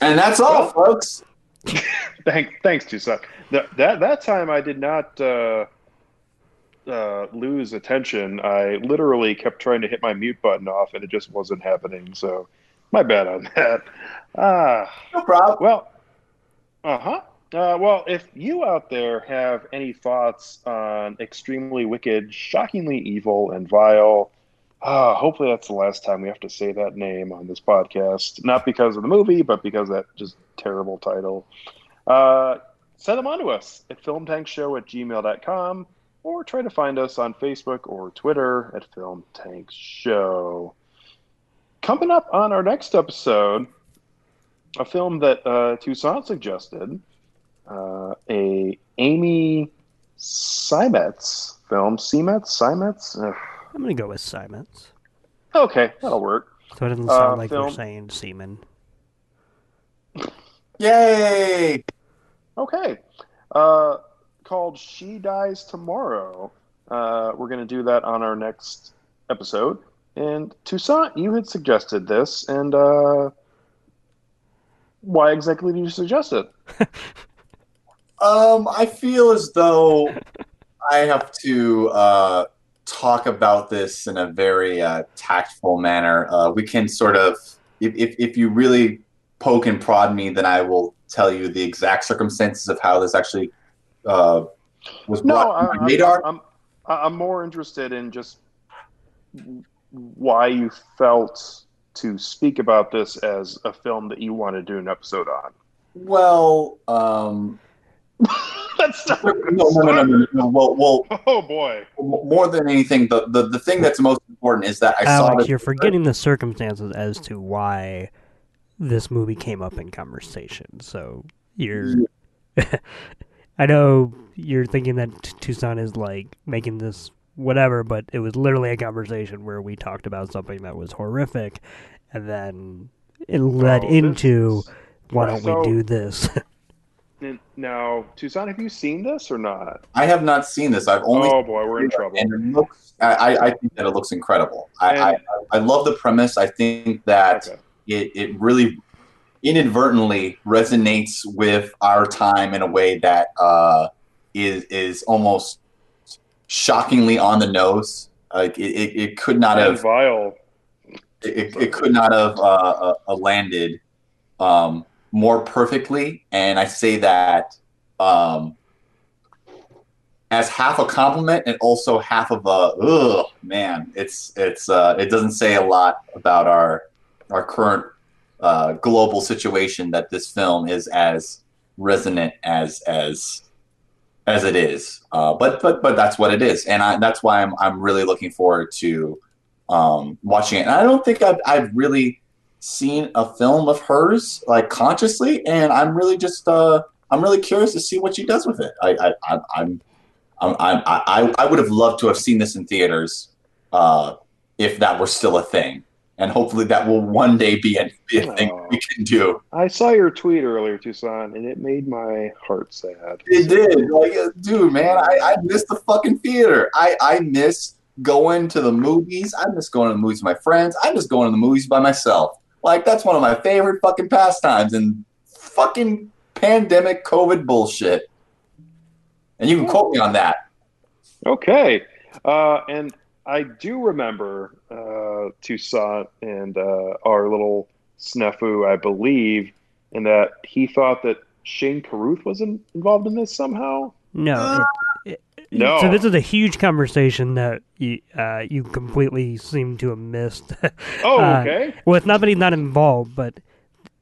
And 0.00 0.18
that's 0.18 0.40
all, 0.40 0.72
well, 0.74 0.86
folks. 0.86 1.22
thank, 2.24 2.60
thanks, 2.62 2.84
Toussaint. 2.84 3.20
That, 3.50 3.74
that 3.76 4.00
that 4.00 4.20
time 4.20 4.50
I 4.50 4.60
did 4.60 4.78
not 4.78 5.18
uh, 5.20 5.66
uh, 6.86 7.26
lose 7.32 7.72
attention. 7.72 8.40
I 8.40 8.76
literally 8.76 9.34
kept 9.34 9.60
trying 9.60 9.80
to 9.82 9.88
hit 9.88 10.02
my 10.02 10.14
mute 10.14 10.40
button 10.42 10.68
off, 10.68 10.94
and 10.94 11.02
it 11.02 11.10
just 11.10 11.30
wasn't 11.30 11.62
happening. 11.62 12.14
So, 12.14 12.48
my 12.92 13.02
bad 13.02 13.26
on 13.26 13.48
that. 13.56 13.82
Ah, 14.36 14.92
no 15.14 15.22
problem. 15.22 15.58
Well, 15.60 15.88
uh-huh. 16.84 17.20
Uh, 17.52 17.78
well, 17.78 18.04
if 18.06 18.26
you 18.34 18.64
out 18.64 18.90
there 18.90 19.20
have 19.20 19.66
any 19.72 19.92
thoughts 19.92 20.58
on 20.66 21.16
extremely 21.20 21.84
wicked, 21.84 22.34
shockingly 22.34 22.98
evil, 22.98 23.52
and 23.52 23.68
vile, 23.68 24.30
uh, 24.82 25.14
hopefully 25.14 25.50
that's 25.50 25.68
the 25.68 25.74
last 25.74 26.04
time 26.04 26.22
we 26.22 26.28
have 26.28 26.40
to 26.40 26.50
say 26.50 26.72
that 26.72 26.96
name 26.96 27.32
on 27.32 27.46
this 27.46 27.60
podcast. 27.60 28.44
Not 28.44 28.64
because 28.64 28.96
of 28.96 29.02
the 29.02 29.08
movie, 29.08 29.42
but 29.42 29.62
because 29.62 29.88
that 29.88 30.06
just 30.16 30.36
terrible 30.56 30.98
title. 30.98 31.46
Uh, 32.06 32.58
send 32.96 33.18
them 33.18 33.26
on 33.26 33.38
to 33.38 33.50
us 33.50 33.84
at 33.90 34.02
filmtankshow 34.02 34.76
at 34.78 34.86
gmail.com 34.86 35.86
or 36.26 36.42
try 36.42 36.60
to 36.60 36.68
find 36.68 36.98
us 36.98 37.20
on 37.20 37.32
Facebook 37.34 37.80
or 37.84 38.10
Twitter 38.10 38.72
at 38.74 38.84
Film 38.92 39.22
Tank 39.32 39.68
Show. 39.70 40.74
Coming 41.82 42.10
up 42.10 42.28
on 42.32 42.52
our 42.52 42.64
next 42.64 42.96
episode, 42.96 43.68
a 44.76 44.84
film 44.84 45.20
that 45.20 45.46
uh, 45.46 45.76
Toussaint 45.76 46.26
suggested, 46.26 47.00
uh, 47.68 48.14
a 48.28 48.76
Amy 48.98 49.70
Seimetz 50.18 51.58
film. 51.68 51.96
Seimetz? 51.96 52.48
Seimetz? 52.48 53.16
Ugh. 53.16 53.34
I'm 53.72 53.82
going 53.82 53.96
to 53.96 54.02
go 54.02 54.08
with 54.08 54.20
Seimetz. 54.20 54.88
Okay, 55.54 55.92
that'll 56.02 56.20
work. 56.20 56.56
So 56.76 56.86
it 56.86 56.88
doesn't 56.88 57.06
sound 57.06 57.34
uh, 57.34 57.36
like 57.36 57.50
film. 57.50 57.66
you're 57.66 57.72
saying 57.72 58.10
semen. 58.10 58.58
Yay! 60.80 61.84
Okay. 62.58 62.98
Uh, 63.52 63.98
called 64.46 64.78
She 64.78 65.18
Dies 65.18 65.64
Tomorrow. 65.64 66.52
Uh, 66.88 67.32
we're 67.36 67.48
going 67.48 67.60
to 67.60 67.66
do 67.66 67.82
that 67.82 68.04
on 68.04 68.22
our 68.22 68.36
next 68.36 68.92
episode. 69.28 69.78
And 70.14 70.54
Toussaint, 70.64 71.16
you 71.16 71.34
had 71.34 71.46
suggested 71.46 72.06
this, 72.06 72.48
and 72.48 72.74
uh, 72.74 73.30
why 75.02 75.32
exactly 75.32 75.72
did 75.72 75.80
you 75.80 75.90
suggest 75.90 76.32
it? 76.32 76.50
um, 78.22 78.68
I 78.68 78.86
feel 78.86 79.32
as 79.32 79.52
though 79.52 80.14
I 80.90 80.98
have 80.98 81.32
to 81.42 81.88
uh, 81.90 82.44
talk 82.86 83.26
about 83.26 83.68
this 83.68 84.06
in 84.06 84.16
a 84.16 84.28
very 84.28 84.80
uh, 84.80 85.02
tactful 85.16 85.78
manner. 85.78 86.28
Uh, 86.30 86.50
we 86.50 86.62
can 86.62 86.88
sort 86.88 87.16
of, 87.16 87.36
if, 87.80 87.94
if, 87.96 88.14
if 88.18 88.36
you 88.36 88.48
really 88.48 89.00
poke 89.38 89.66
and 89.66 89.80
prod 89.80 90.14
me, 90.14 90.30
then 90.30 90.46
I 90.46 90.62
will 90.62 90.94
tell 91.08 91.32
you 91.32 91.48
the 91.48 91.62
exact 91.62 92.04
circumstances 92.04 92.68
of 92.68 92.78
how 92.80 93.00
this 93.00 93.14
actually 93.14 93.50
uh, 94.06 94.44
was 95.06 95.24
no, 95.24 95.34
brought 95.34 95.80
I, 95.80 95.84
radar. 95.84 96.24
I'm, 96.24 96.40
I'm, 96.86 97.06
I'm 97.06 97.16
more 97.16 97.44
interested 97.44 97.92
in 97.92 98.10
just 98.10 98.38
why 99.90 100.46
you 100.48 100.70
felt 100.98 101.64
to 101.96 102.18
speak 102.18 102.58
about 102.58 102.90
this 102.90 103.16
as 103.18 103.58
a 103.64 103.72
film 103.72 104.08
that 104.08 104.20
you 104.20 104.32
want 104.32 104.54
to 104.56 104.62
do 104.62 104.78
an 104.78 104.88
episode 104.88 105.28
on? 105.28 105.52
Well, 105.94 106.78
um, 106.88 107.58
that's 108.78 109.08
not 109.08 109.24
no, 109.24 109.32
no, 109.50 109.68
no, 109.68 109.92
no, 109.92 110.02
no, 110.04 110.26
no. 110.32 110.46
Well, 110.46 110.76
well, 110.76 111.06
oh 111.26 111.42
boy. 111.42 111.86
More 111.98 112.48
than 112.48 112.68
anything, 112.68 113.08
the, 113.08 113.26
the, 113.28 113.48
the 113.48 113.58
thing 113.58 113.80
that's 113.80 113.98
most 113.98 114.20
important 114.28 114.66
is 114.66 114.78
that 114.80 114.96
I 115.00 115.04
Alex, 115.04 115.32
saw. 115.32 115.38
That 115.38 115.48
you're 115.48 115.58
forgetting 115.58 116.02
the 116.02 116.14
circumstances 116.14 116.92
as 116.94 117.18
to 117.20 117.40
why 117.40 118.10
this 118.78 119.10
movie 119.10 119.34
came 119.34 119.62
up 119.62 119.78
in 119.78 119.90
conversation. 119.90 120.80
So 120.80 121.24
you're. 121.56 121.96
I 123.58 123.66
know 123.66 124.12
you're 124.34 124.66
thinking 124.66 124.96
that 124.96 125.10
Toussaint 125.40 125.78
is 125.80 125.96
like 125.96 126.36
making 126.46 126.78
this 126.78 127.10
whatever, 127.36 127.82
but 127.84 128.04
it 128.12 128.18
was 128.18 128.36
literally 128.36 128.70
a 128.70 128.76
conversation 128.76 129.44
where 129.44 129.62
we 129.62 129.76
talked 129.76 130.06
about 130.06 130.32
something 130.32 130.62
that 130.62 130.76
was 130.76 130.92
horrific, 130.92 131.60
and 132.12 132.28
then 132.28 132.88
it 133.28 133.40
led 133.40 133.84
oh, 133.84 133.88
into 133.88 134.62
why 135.10 135.26
don't 135.26 135.42
so, 135.42 135.60
we 135.60 135.66
do 135.66 135.82
this? 135.82 136.28
Now, 137.56 138.04
Toussaint, 138.16 138.48
have 138.48 138.60
you 138.60 138.68
seen 138.68 139.02
this 139.02 139.30
or 139.30 139.38
not? 139.38 139.86
I 139.94 140.04
have 140.04 140.22
not 140.22 140.46
seen 140.46 140.70
this. 140.70 140.86
I've 140.86 141.02
only 141.04 141.30
oh 141.32 141.42
boy, 141.42 141.66
we're 141.66 141.84
in 141.84 141.90
trouble. 141.90 142.18
and 142.18 142.30
it 142.30 142.54
looks. 142.54 142.92
I, 143.00 143.14
I- 143.14 143.46
I 143.46 143.50
think 143.52 143.74
that 143.74 143.86
it 143.86 143.90
looks 143.90 144.12
incredible. 144.12 144.68
I, 144.82 145.12
I, 145.12 145.16
I 145.52 145.58
love 145.58 145.86
the 145.86 145.92
premise. 145.92 146.36
I 146.36 146.46
think 146.46 147.04
that 147.06 147.48
Okay. 147.48 147.58
it, 147.86 148.12
it 148.14 148.40
really 148.40 148.78
inadvertently 149.46 150.38
resonates 150.44 151.22
with 151.24 151.72
our 151.80 152.04
time 152.04 152.52
in 152.52 152.62
a 152.62 152.66
way 152.66 152.98
that 152.98 153.28
uh, 153.38 153.88
is 154.34 154.64
is 154.64 155.04
almost 155.04 155.60
shockingly 156.48 157.16
on 157.16 157.38
the 157.38 157.46
nose. 157.46 158.10
Like 158.34 158.58
it, 158.58 158.72
it, 158.72 158.96
it 158.96 159.16
could 159.16 159.38
not 159.38 159.56
have 159.58 159.80
vile. 159.80 160.34
it, 161.22 161.56
it 161.56 161.72
could 161.72 161.92
not 161.92 162.12
have 162.12 162.38
uh, 162.38 162.42
uh, 162.42 162.94
uh, 163.06 163.14
landed 163.14 163.80
um, 164.40 164.84
more 165.12 165.42
perfectly. 165.44 166.26
And 166.32 166.58
I 166.58 166.64
say 166.64 166.96
that 166.96 167.56
um, 168.00 168.56
as 170.32 170.48
half 170.48 170.80
a 170.80 170.84
compliment 170.84 171.44
and 171.46 171.56
also 171.60 172.00
half 172.00 172.32
of 172.32 172.44
a 172.46 172.74
ugh 172.82 173.26
man. 173.44 173.92
It's 173.94 174.32
it's 174.36 174.68
uh, 174.68 174.96
it 174.98 175.06
doesn't 175.06 175.32
say 175.32 175.54
a 175.54 175.62
lot 175.62 175.98
about 176.16 176.48
our 176.48 176.82
our 177.30 177.44
current 177.44 177.86
uh, 178.40 178.72
global 178.74 179.20
situation 179.20 179.90
that 179.92 180.10
this 180.10 180.30
film 180.30 180.68
is 180.68 180.86
as 180.88 181.40
resonant 181.78 182.34
as 182.42 182.80
as 182.82 183.42
as 184.26 184.44
it 184.44 184.56
is. 184.56 185.02
Uh, 185.12 185.34
but 185.34 185.62
but 185.62 185.82
but 185.82 185.96
that's 185.96 186.18
what 186.18 186.32
it 186.32 186.42
is, 186.42 186.66
and 186.66 186.82
I, 186.82 186.98
that's 186.98 187.22
why 187.22 187.42
I'm 187.42 187.54
I'm 187.58 187.80
really 187.80 188.04
looking 188.04 188.30
forward 188.30 188.72
to 188.72 189.18
um, 189.68 190.18
watching 190.22 190.58
it. 190.58 190.62
And 190.62 190.70
I 190.70 190.82
don't 190.82 191.04
think 191.04 191.22
I've 191.22 191.38
I've 191.46 191.70
really 191.74 192.20
seen 192.60 193.10
a 193.14 193.32
film 193.34 193.68
of 193.68 193.80
hers 193.80 194.42
like 194.46 194.68
consciously, 194.68 195.46
and 195.46 195.72
I'm 195.72 195.96
really 195.96 196.16
just 196.16 196.48
uh, 196.48 196.82
I'm 197.10 197.22
really 197.22 197.40
curious 197.40 197.72
to 197.72 197.80
see 197.80 197.98
what 197.98 198.16
she 198.16 198.24
does 198.24 198.46
with 198.46 198.60
it. 198.60 198.72
I, 198.82 198.96
I, 199.00 199.14
I 199.22 199.40
I'm 199.56 199.80
I'm, 200.40 200.56
I'm, 200.58 200.82
I 200.86 201.34
I 201.38 201.46
would 201.46 201.58
have 201.58 201.70
loved 201.70 202.00
to 202.00 202.08
have 202.08 202.18
seen 202.18 202.38
this 202.38 202.56
in 202.56 202.66
theaters 202.66 203.28
uh, 203.72 204.16
if 204.58 204.78
that 204.78 204.98
were 204.98 205.06
still 205.06 205.38
a 205.38 205.42
thing, 205.42 205.84
and 206.18 206.30
hopefully 206.30 206.64
that 206.64 206.86
will 206.86 207.02
one 207.02 207.36
day 207.36 207.60
be 207.60 207.76
a, 207.76 207.90
be 208.06 208.18
a 208.18 208.32
thing 208.34 208.50
we 208.70 208.80
can 208.80 209.04
do. 209.04 209.42
I 209.52 209.68
saw 209.68 209.90
your 209.90 210.10
tweet 210.10 210.44
earlier, 210.44 210.78
Toussaint, 210.78 211.36
and 211.36 211.46
it 211.46 211.58
made 211.58 211.86
my 211.86 212.32
heart 212.40 212.72
sad. 212.72 213.22
It 213.26 213.48
did. 213.48 213.90
Like, 213.90 214.16
uh, 214.16 214.30
dude, 214.40 214.72
man, 214.72 214.96
I, 214.96 215.18
I 215.22 215.36
miss 215.42 215.64
the 215.64 215.76
fucking 215.76 216.20
theater. 216.20 216.70
I, 216.74 216.96
I 217.00 217.20
miss 217.20 217.74
going 218.02 218.48
to 218.48 218.60
the 218.60 218.72
movies. 218.72 219.34
I 219.38 219.48
miss 219.50 219.68
going 219.68 219.88
to 219.88 219.94
the 219.94 220.00
movies 220.00 220.22
with 220.22 220.34
my 220.34 220.40
friends. 220.42 220.76
I 220.82 220.92
miss 220.92 221.06
going 221.06 221.26
to 221.26 221.30
the 221.30 221.36
movies 221.36 221.66
by 221.66 221.80
myself. 221.80 222.38
Like, 222.62 222.84
that's 222.84 223.04
one 223.04 223.14
of 223.14 223.22
my 223.22 223.34
favorite 223.34 223.80
fucking 223.82 224.08
pastimes 224.08 224.72
and 224.72 225.04
fucking 225.26 226.10
pandemic 226.34 227.04
COVID 227.04 227.46
bullshit. 227.46 228.10
And 229.38 229.50
you 229.50 229.56
can 229.58 229.66
quote 229.66 229.92
me 229.92 229.98
on 229.98 230.14
that. 230.14 230.48
Okay. 231.26 231.82
Uh, 232.24 232.60
and 232.68 232.94
I 233.26 233.42
do 233.42 233.82
remember 233.82 234.54
uh, 234.70 235.30
Toussaint 235.42 236.08
and 236.22 236.56
uh, 236.56 236.94
our 237.04 237.28
little 237.28 237.68
snafu, 237.98 238.66
I 238.66 238.76
believe, 238.76 239.52
in 239.92 240.04
that 240.04 240.32
he 240.44 240.66
thought 240.66 241.02
that 241.02 241.18
Shane 241.42 241.82
Carruth 241.82 242.24
was 242.24 242.40
in, 242.40 242.60
involved 242.74 243.06
in 243.06 243.14
this 243.14 243.34
somehow. 243.34 243.92
No. 244.14 244.64
It, 245.04 245.20
it, 245.36 245.58
No. 245.58 245.80
So 245.80 245.90
this 245.90 246.04
is 246.04 246.14
a 246.14 246.20
huge 246.20 246.58
conversation 246.58 247.34
that 247.34 247.62
you 247.78 248.00
uh, 248.16 248.44
you 248.50 248.62
completely 248.62 249.36
seem 249.36 249.76
to 249.78 249.90
have 249.90 249.98
missed. 249.98 250.52
Oh, 251.04 251.20
Uh, 251.20 251.40
okay. 251.40 251.74
well, 251.84 251.96
it's 251.96 252.06
not 252.06 252.20
that 252.20 252.28
he's 252.28 252.38
not 252.38 252.52
involved, 252.52 253.14
but 253.14 253.34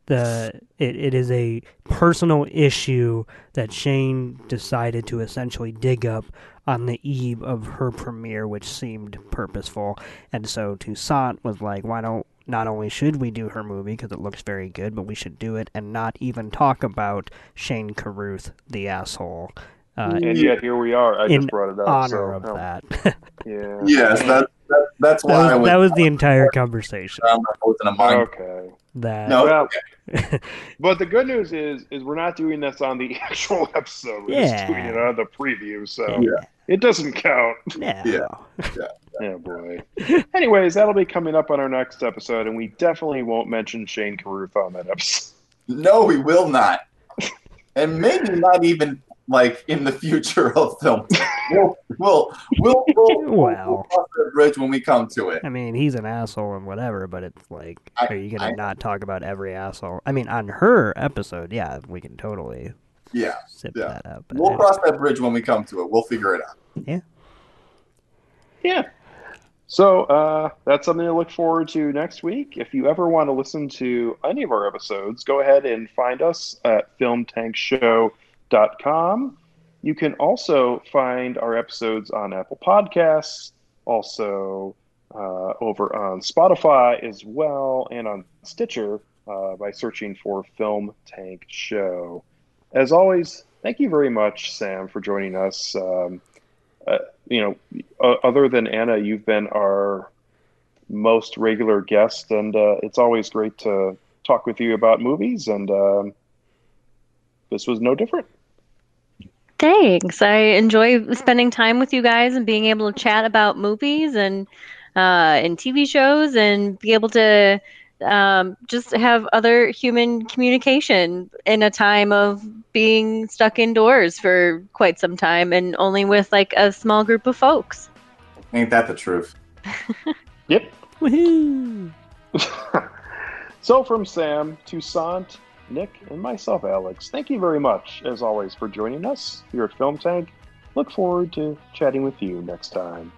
the 0.06 0.52
it, 0.78 0.96
it 0.96 1.14
is 1.14 1.30
a 1.30 1.62
personal 1.84 2.46
issue 2.50 3.24
that 3.54 3.72
Shane 3.72 4.38
decided 4.48 5.06
to 5.08 5.20
essentially 5.20 5.72
dig 5.72 6.04
up 6.06 6.24
on 6.66 6.86
the 6.86 7.00
eve 7.02 7.42
of 7.42 7.66
her 7.66 7.90
premiere, 7.90 8.46
which 8.48 8.64
seemed 8.64 9.18
purposeful. 9.30 9.98
And 10.32 10.48
so 10.48 10.76
Toussaint 10.76 11.42
was 11.44 11.60
like, 11.60 11.84
"Why 11.84 12.00
don't 12.00 12.26
not 12.46 12.66
only 12.66 12.88
should 12.88 13.16
we 13.16 13.30
do 13.30 13.48
her 13.50 13.62
movie 13.64 13.92
because 13.92 14.12
it 14.12 14.20
looks 14.20 14.42
very 14.42 14.68
good, 14.68 14.94
but 14.94 15.02
we 15.02 15.14
should 15.14 15.38
do 15.38 15.56
it 15.56 15.70
and 15.74 15.92
not 15.92 16.16
even 16.20 16.50
talk 16.50 16.82
about 16.82 17.30
Shane 17.54 17.90
Carruth, 17.90 18.52
the 18.68 18.88
asshole." 18.88 19.50
Uh, 19.96 20.18
and 20.22 20.36
yet 20.36 20.60
here 20.60 20.76
we 20.76 20.92
are. 20.92 21.20
I 21.20 21.26
in 21.26 21.42
just 21.42 21.48
brought 21.48 21.72
it 21.72 21.78
up. 21.78 21.86
honor 21.86 22.08
so, 22.08 22.36
of 22.36 22.44
oh, 22.46 22.54
that. 22.56 23.16
Yeah. 23.46 23.78
Yes, 23.84 24.20
that, 24.22 24.48
that, 24.68 24.86
that's 24.98 25.22
that, 25.22 25.28
why 25.28 25.42
was, 25.44 25.52
I 25.52 25.56
was, 25.56 25.66
that 25.68 25.76
was 25.76 25.92
the 25.92 26.06
entire 26.06 26.48
conversation. 26.48 27.22
I 27.28 27.36
was 27.62 27.76
in 27.82 27.88
a 27.88 27.92
mind. 27.92 28.20
Okay. 28.20 28.70
That 28.96 29.28
No, 29.28 29.44
Well, 29.44 29.68
okay. 30.14 30.40
but 30.80 30.98
the 30.98 31.04
good 31.06 31.26
news 31.26 31.52
is, 31.52 31.84
is 31.90 32.02
we're 32.02 32.14
not 32.14 32.36
doing 32.36 32.60
this 32.60 32.80
on 32.80 32.96
the 32.96 33.16
actual 33.20 33.68
episode. 33.74 34.24
We're 34.24 34.40
Yeah. 34.40 34.56
just 34.56 34.66
doing 34.66 34.84
it 34.86 34.96
on 34.96 35.16
the 35.16 35.24
preview, 35.24 35.86
so 35.86 36.06
Yeah. 36.20 36.44
It 36.68 36.80
doesn't 36.80 37.12
count. 37.12 37.56
no. 37.76 38.02
Yeah. 38.04 38.26
Oh 39.22 39.38
boy. 39.38 39.80
Anyways, 40.34 40.74
that'll 40.74 40.94
be 40.94 41.04
coming 41.04 41.34
up 41.34 41.50
on 41.50 41.60
our 41.60 41.68
next 41.68 42.02
episode, 42.02 42.46
and 42.46 42.56
we 42.56 42.68
definitely 42.78 43.22
won't 43.22 43.48
mention 43.48 43.86
Shane 43.86 44.16
Carruth 44.16 44.56
on 44.56 44.72
that 44.72 44.88
episode. 44.88 45.32
No, 45.68 46.04
we 46.04 46.18
will 46.18 46.48
not. 46.48 46.80
And 47.76 48.00
maybe 48.00 48.30
not 48.36 48.64
even 48.64 49.00
like 49.28 49.64
in 49.68 49.84
the 49.84 49.92
future 49.92 50.56
of 50.58 50.76
film. 50.80 51.06
We'll 51.50 51.76
we'll 51.98 52.32
we'll, 52.58 52.84
we'll, 52.94 53.20
we'll, 53.22 53.30
Well. 53.32 53.86
cross 53.90 54.06
that 54.16 54.32
bridge 54.34 54.58
when 54.58 54.70
we 54.70 54.80
come 54.80 55.08
to 55.08 55.30
it. 55.30 55.42
I 55.44 55.48
mean, 55.48 55.74
he's 55.74 55.94
an 55.94 56.06
asshole 56.06 56.56
and 56.56 56.66
whatever, 56.66 57.06
but 57.06 57.22
it's 57.22 57.50
like, 57.50 57.78
I- 57.96 58.06
are 58.08 58.16
you 58.16 58.36
gonna 58.36 58.50
I- 58.52 58.54
not 58.56 58.80
talk 58.80 59.02
about 59.02 59.22
every 59.22 59.54
asshole? 59.54 60.00
I 60.06 60.12
mean, 60.12 60.28
on 60.28 60.48
her 60.48 60.92
episode, 60.96 61.52
yeah, 61.52 61.78
we 61.88 62.00
can 62.00 62.16
totally 62.16 62.72
Yeah. 63.14 63.34
zip 63.50 63.72
Yeah. 63.76 64.00
that 64.02 64.06
up. 64.06 64.24
but 64.28 64.36
We'll 64.38 64.52
it- 64.52 64.58
cross 64.58 64.76
that 64.84 64.98
bridge 64.98 65.20
when 65.20 65.32
we 65.32 65.40
come 65.40 65.64
to 65.66 65.80
it. 65.82 65.90
We'll 65.90 66.02
figure 66.02 66.34
it 66.34 66.42
out. 66.48 66.56
Yeah. 66.86 67.00
Yeah. 68.62 68.82
So 69.66 70.02
uh, 70.04 70.50
that's 70.66 70.84
something 70.86 71.06
to 71.06 71.12
look 71.12 71.30
forward 71.30 71.68
to 71.68 71.90
next 71.92 72.22
week. 72.22 72.56
If 72.58 72.74
you 72.74 72.86
ever 72.88 73.08
want 73.08 73.28
to 73.28 73.32
listen 73.32 73.68
to 73.70 74.16
any 74.24 74.42
of 74.42 74.50
our 74.52 74.66
episodes, 74.68 75.24
go 75.24 75.40
ahead 75.40 75.64
and 75.66 75.88
find 75.90 76.20
us 76.22 76.60
at 76.64 76.96
filmtankshow.com. 76.98 79.38
You 79.82 79.94
can 79.94 80.14
also 80.14 80.82
find 80.92 81.38
our 81.38 81.56
episodes 81.56 82.10
on 82.10 82.32
Apple 82.32 82.58
Podcasts, 82.64 83.52
also 83.84 84.74
uh, 85.14 85.52
over 85.60 85.94
on 85.94 86.20
Spotify 86.20 87.02
as 87.06 87.22
well, 87.24 87.86
and 87.90 88.08
on 88.08 88.24
Stitcher 88.42 89.00
uh, 89.28 89.56
by 89.56 89.70
searching 89.70 90.14
for 90.14 90.44
Film 90.56 90.94
Tank 91.06 91.44
Show. 91.48 92.24
As 92.74 92.90
always, 92.90 93.44
thank 93.62 93.78
you 93.78 93.88
very 93.88 94.10
much, 94.10 94.52
Sam, 94.52 94.88
for 94.88 95.00
joining 95.00 95.36
us. 95.36 95.74
Um, 95.76 96.20
uh, 96.86 96.98
you 97.28 97.40
know, 97.40 97.82
uh, 98.00 98.16
other 98.26 98.48
than 98.48 98.66
Anna, 98.66 98.98
you've 98.98 99.24
been 99.24 99.46
our 99.46 100.10
most 100.88 101.36
regular 101.36 101.80
guest, 101.80 102.30
and 102.30 102.54
uh, 102.54 102.76
it's 102.82 102.98
always 102.98 103.30
great 103.30 103.56
to 103.58 103.96
talk 104.24 104.44
with 104.44 104.60
you 104.60 104.74
about 104.74 105.00
movies. 105.00 105.46
And 105.48 105.70
um, 105.70 106.14
this 107.50 107.66
was 107.66 107.80
no 107.80 107.94
different. 107.94 108.26
Thanks. 109.58 110.20
I 110.20 110.36
enjoy 110.36 111.12
spending 111.14 111.50
time 111.50 111.78
with 111.78 111.92
you 111.92 112.02
guys 112.02 112.34
and 112.34 112.44
being 112.44 112.66
able 112.66 112.92
to 112.92 112.98
chat 112.98 113.24
about 113.24 113.56
movies 113.56 114.14
and 114.16 114.48
uh, 114.96 115.40
and 115.40 115.56
TV 115.56 115.88
shows 115.88 116.36
and 116.36 116.78
be 116.78 116.92
able 116.92 117.08
to 117.10 117.60
um, 118.02 118.56
just 118.66 118.90
have 118.92 119.26
other 119.32 119.68
human 119.68 120.26
communication 120.26 121.30
in 121.46 121.62
a 121.62 121.70
time 121.70 122.12
of 122.12 122.42
being 122.72 123.28
stuck 123.28 123.58
indoors 123.58 124.18
for 124.18 124.62
quite 124.72 124.98
some 124.98 125.16
time 125.16 125.52
and 125.52 125.76
only 125.78 126.04
with 126.04 126.32
like 126.32 126.52
a 126.56 126.72
small 126.72 127.04
group 127.04 127.26
of 127.26 127.36
folks. 127.36 127.88
Ain't 128.52 128.70
that 128.70 128.86
the 128.86 128.94
truth? 128.94 129.34
Yep. 130.48 130.72
Woohoo! 131.00 131.90
so, 133.62 133.82
from 133.82 134.04
Sam, 134.04 134.58
Toussaint, 134.66 135.38
Nick, 135.70 135.90
and 136.10 136.20
myself, 136.20 136.64
Alex, 136.64 137.10
thank 137.10 137.30
you 137.30 137.40
very 137.40 137.60
much, 137.60 138.02
as 138.04 138.22
always, 138.22 138.54
for 138.54 138.68
joining 138.68 139.04
us 139.04 139.42
here 139.52 139.64
at 139.64 139.72
Film 139.74 139.96
Tank. 139.98 140.32
Look 140.74 140.90
forward 140.90 141.32
to 141.34 141.56
chatting 141.72 142.02
with 142.02 142.20
you 142.20 142.42
next 142.42 142.70
time. 142.70 143.12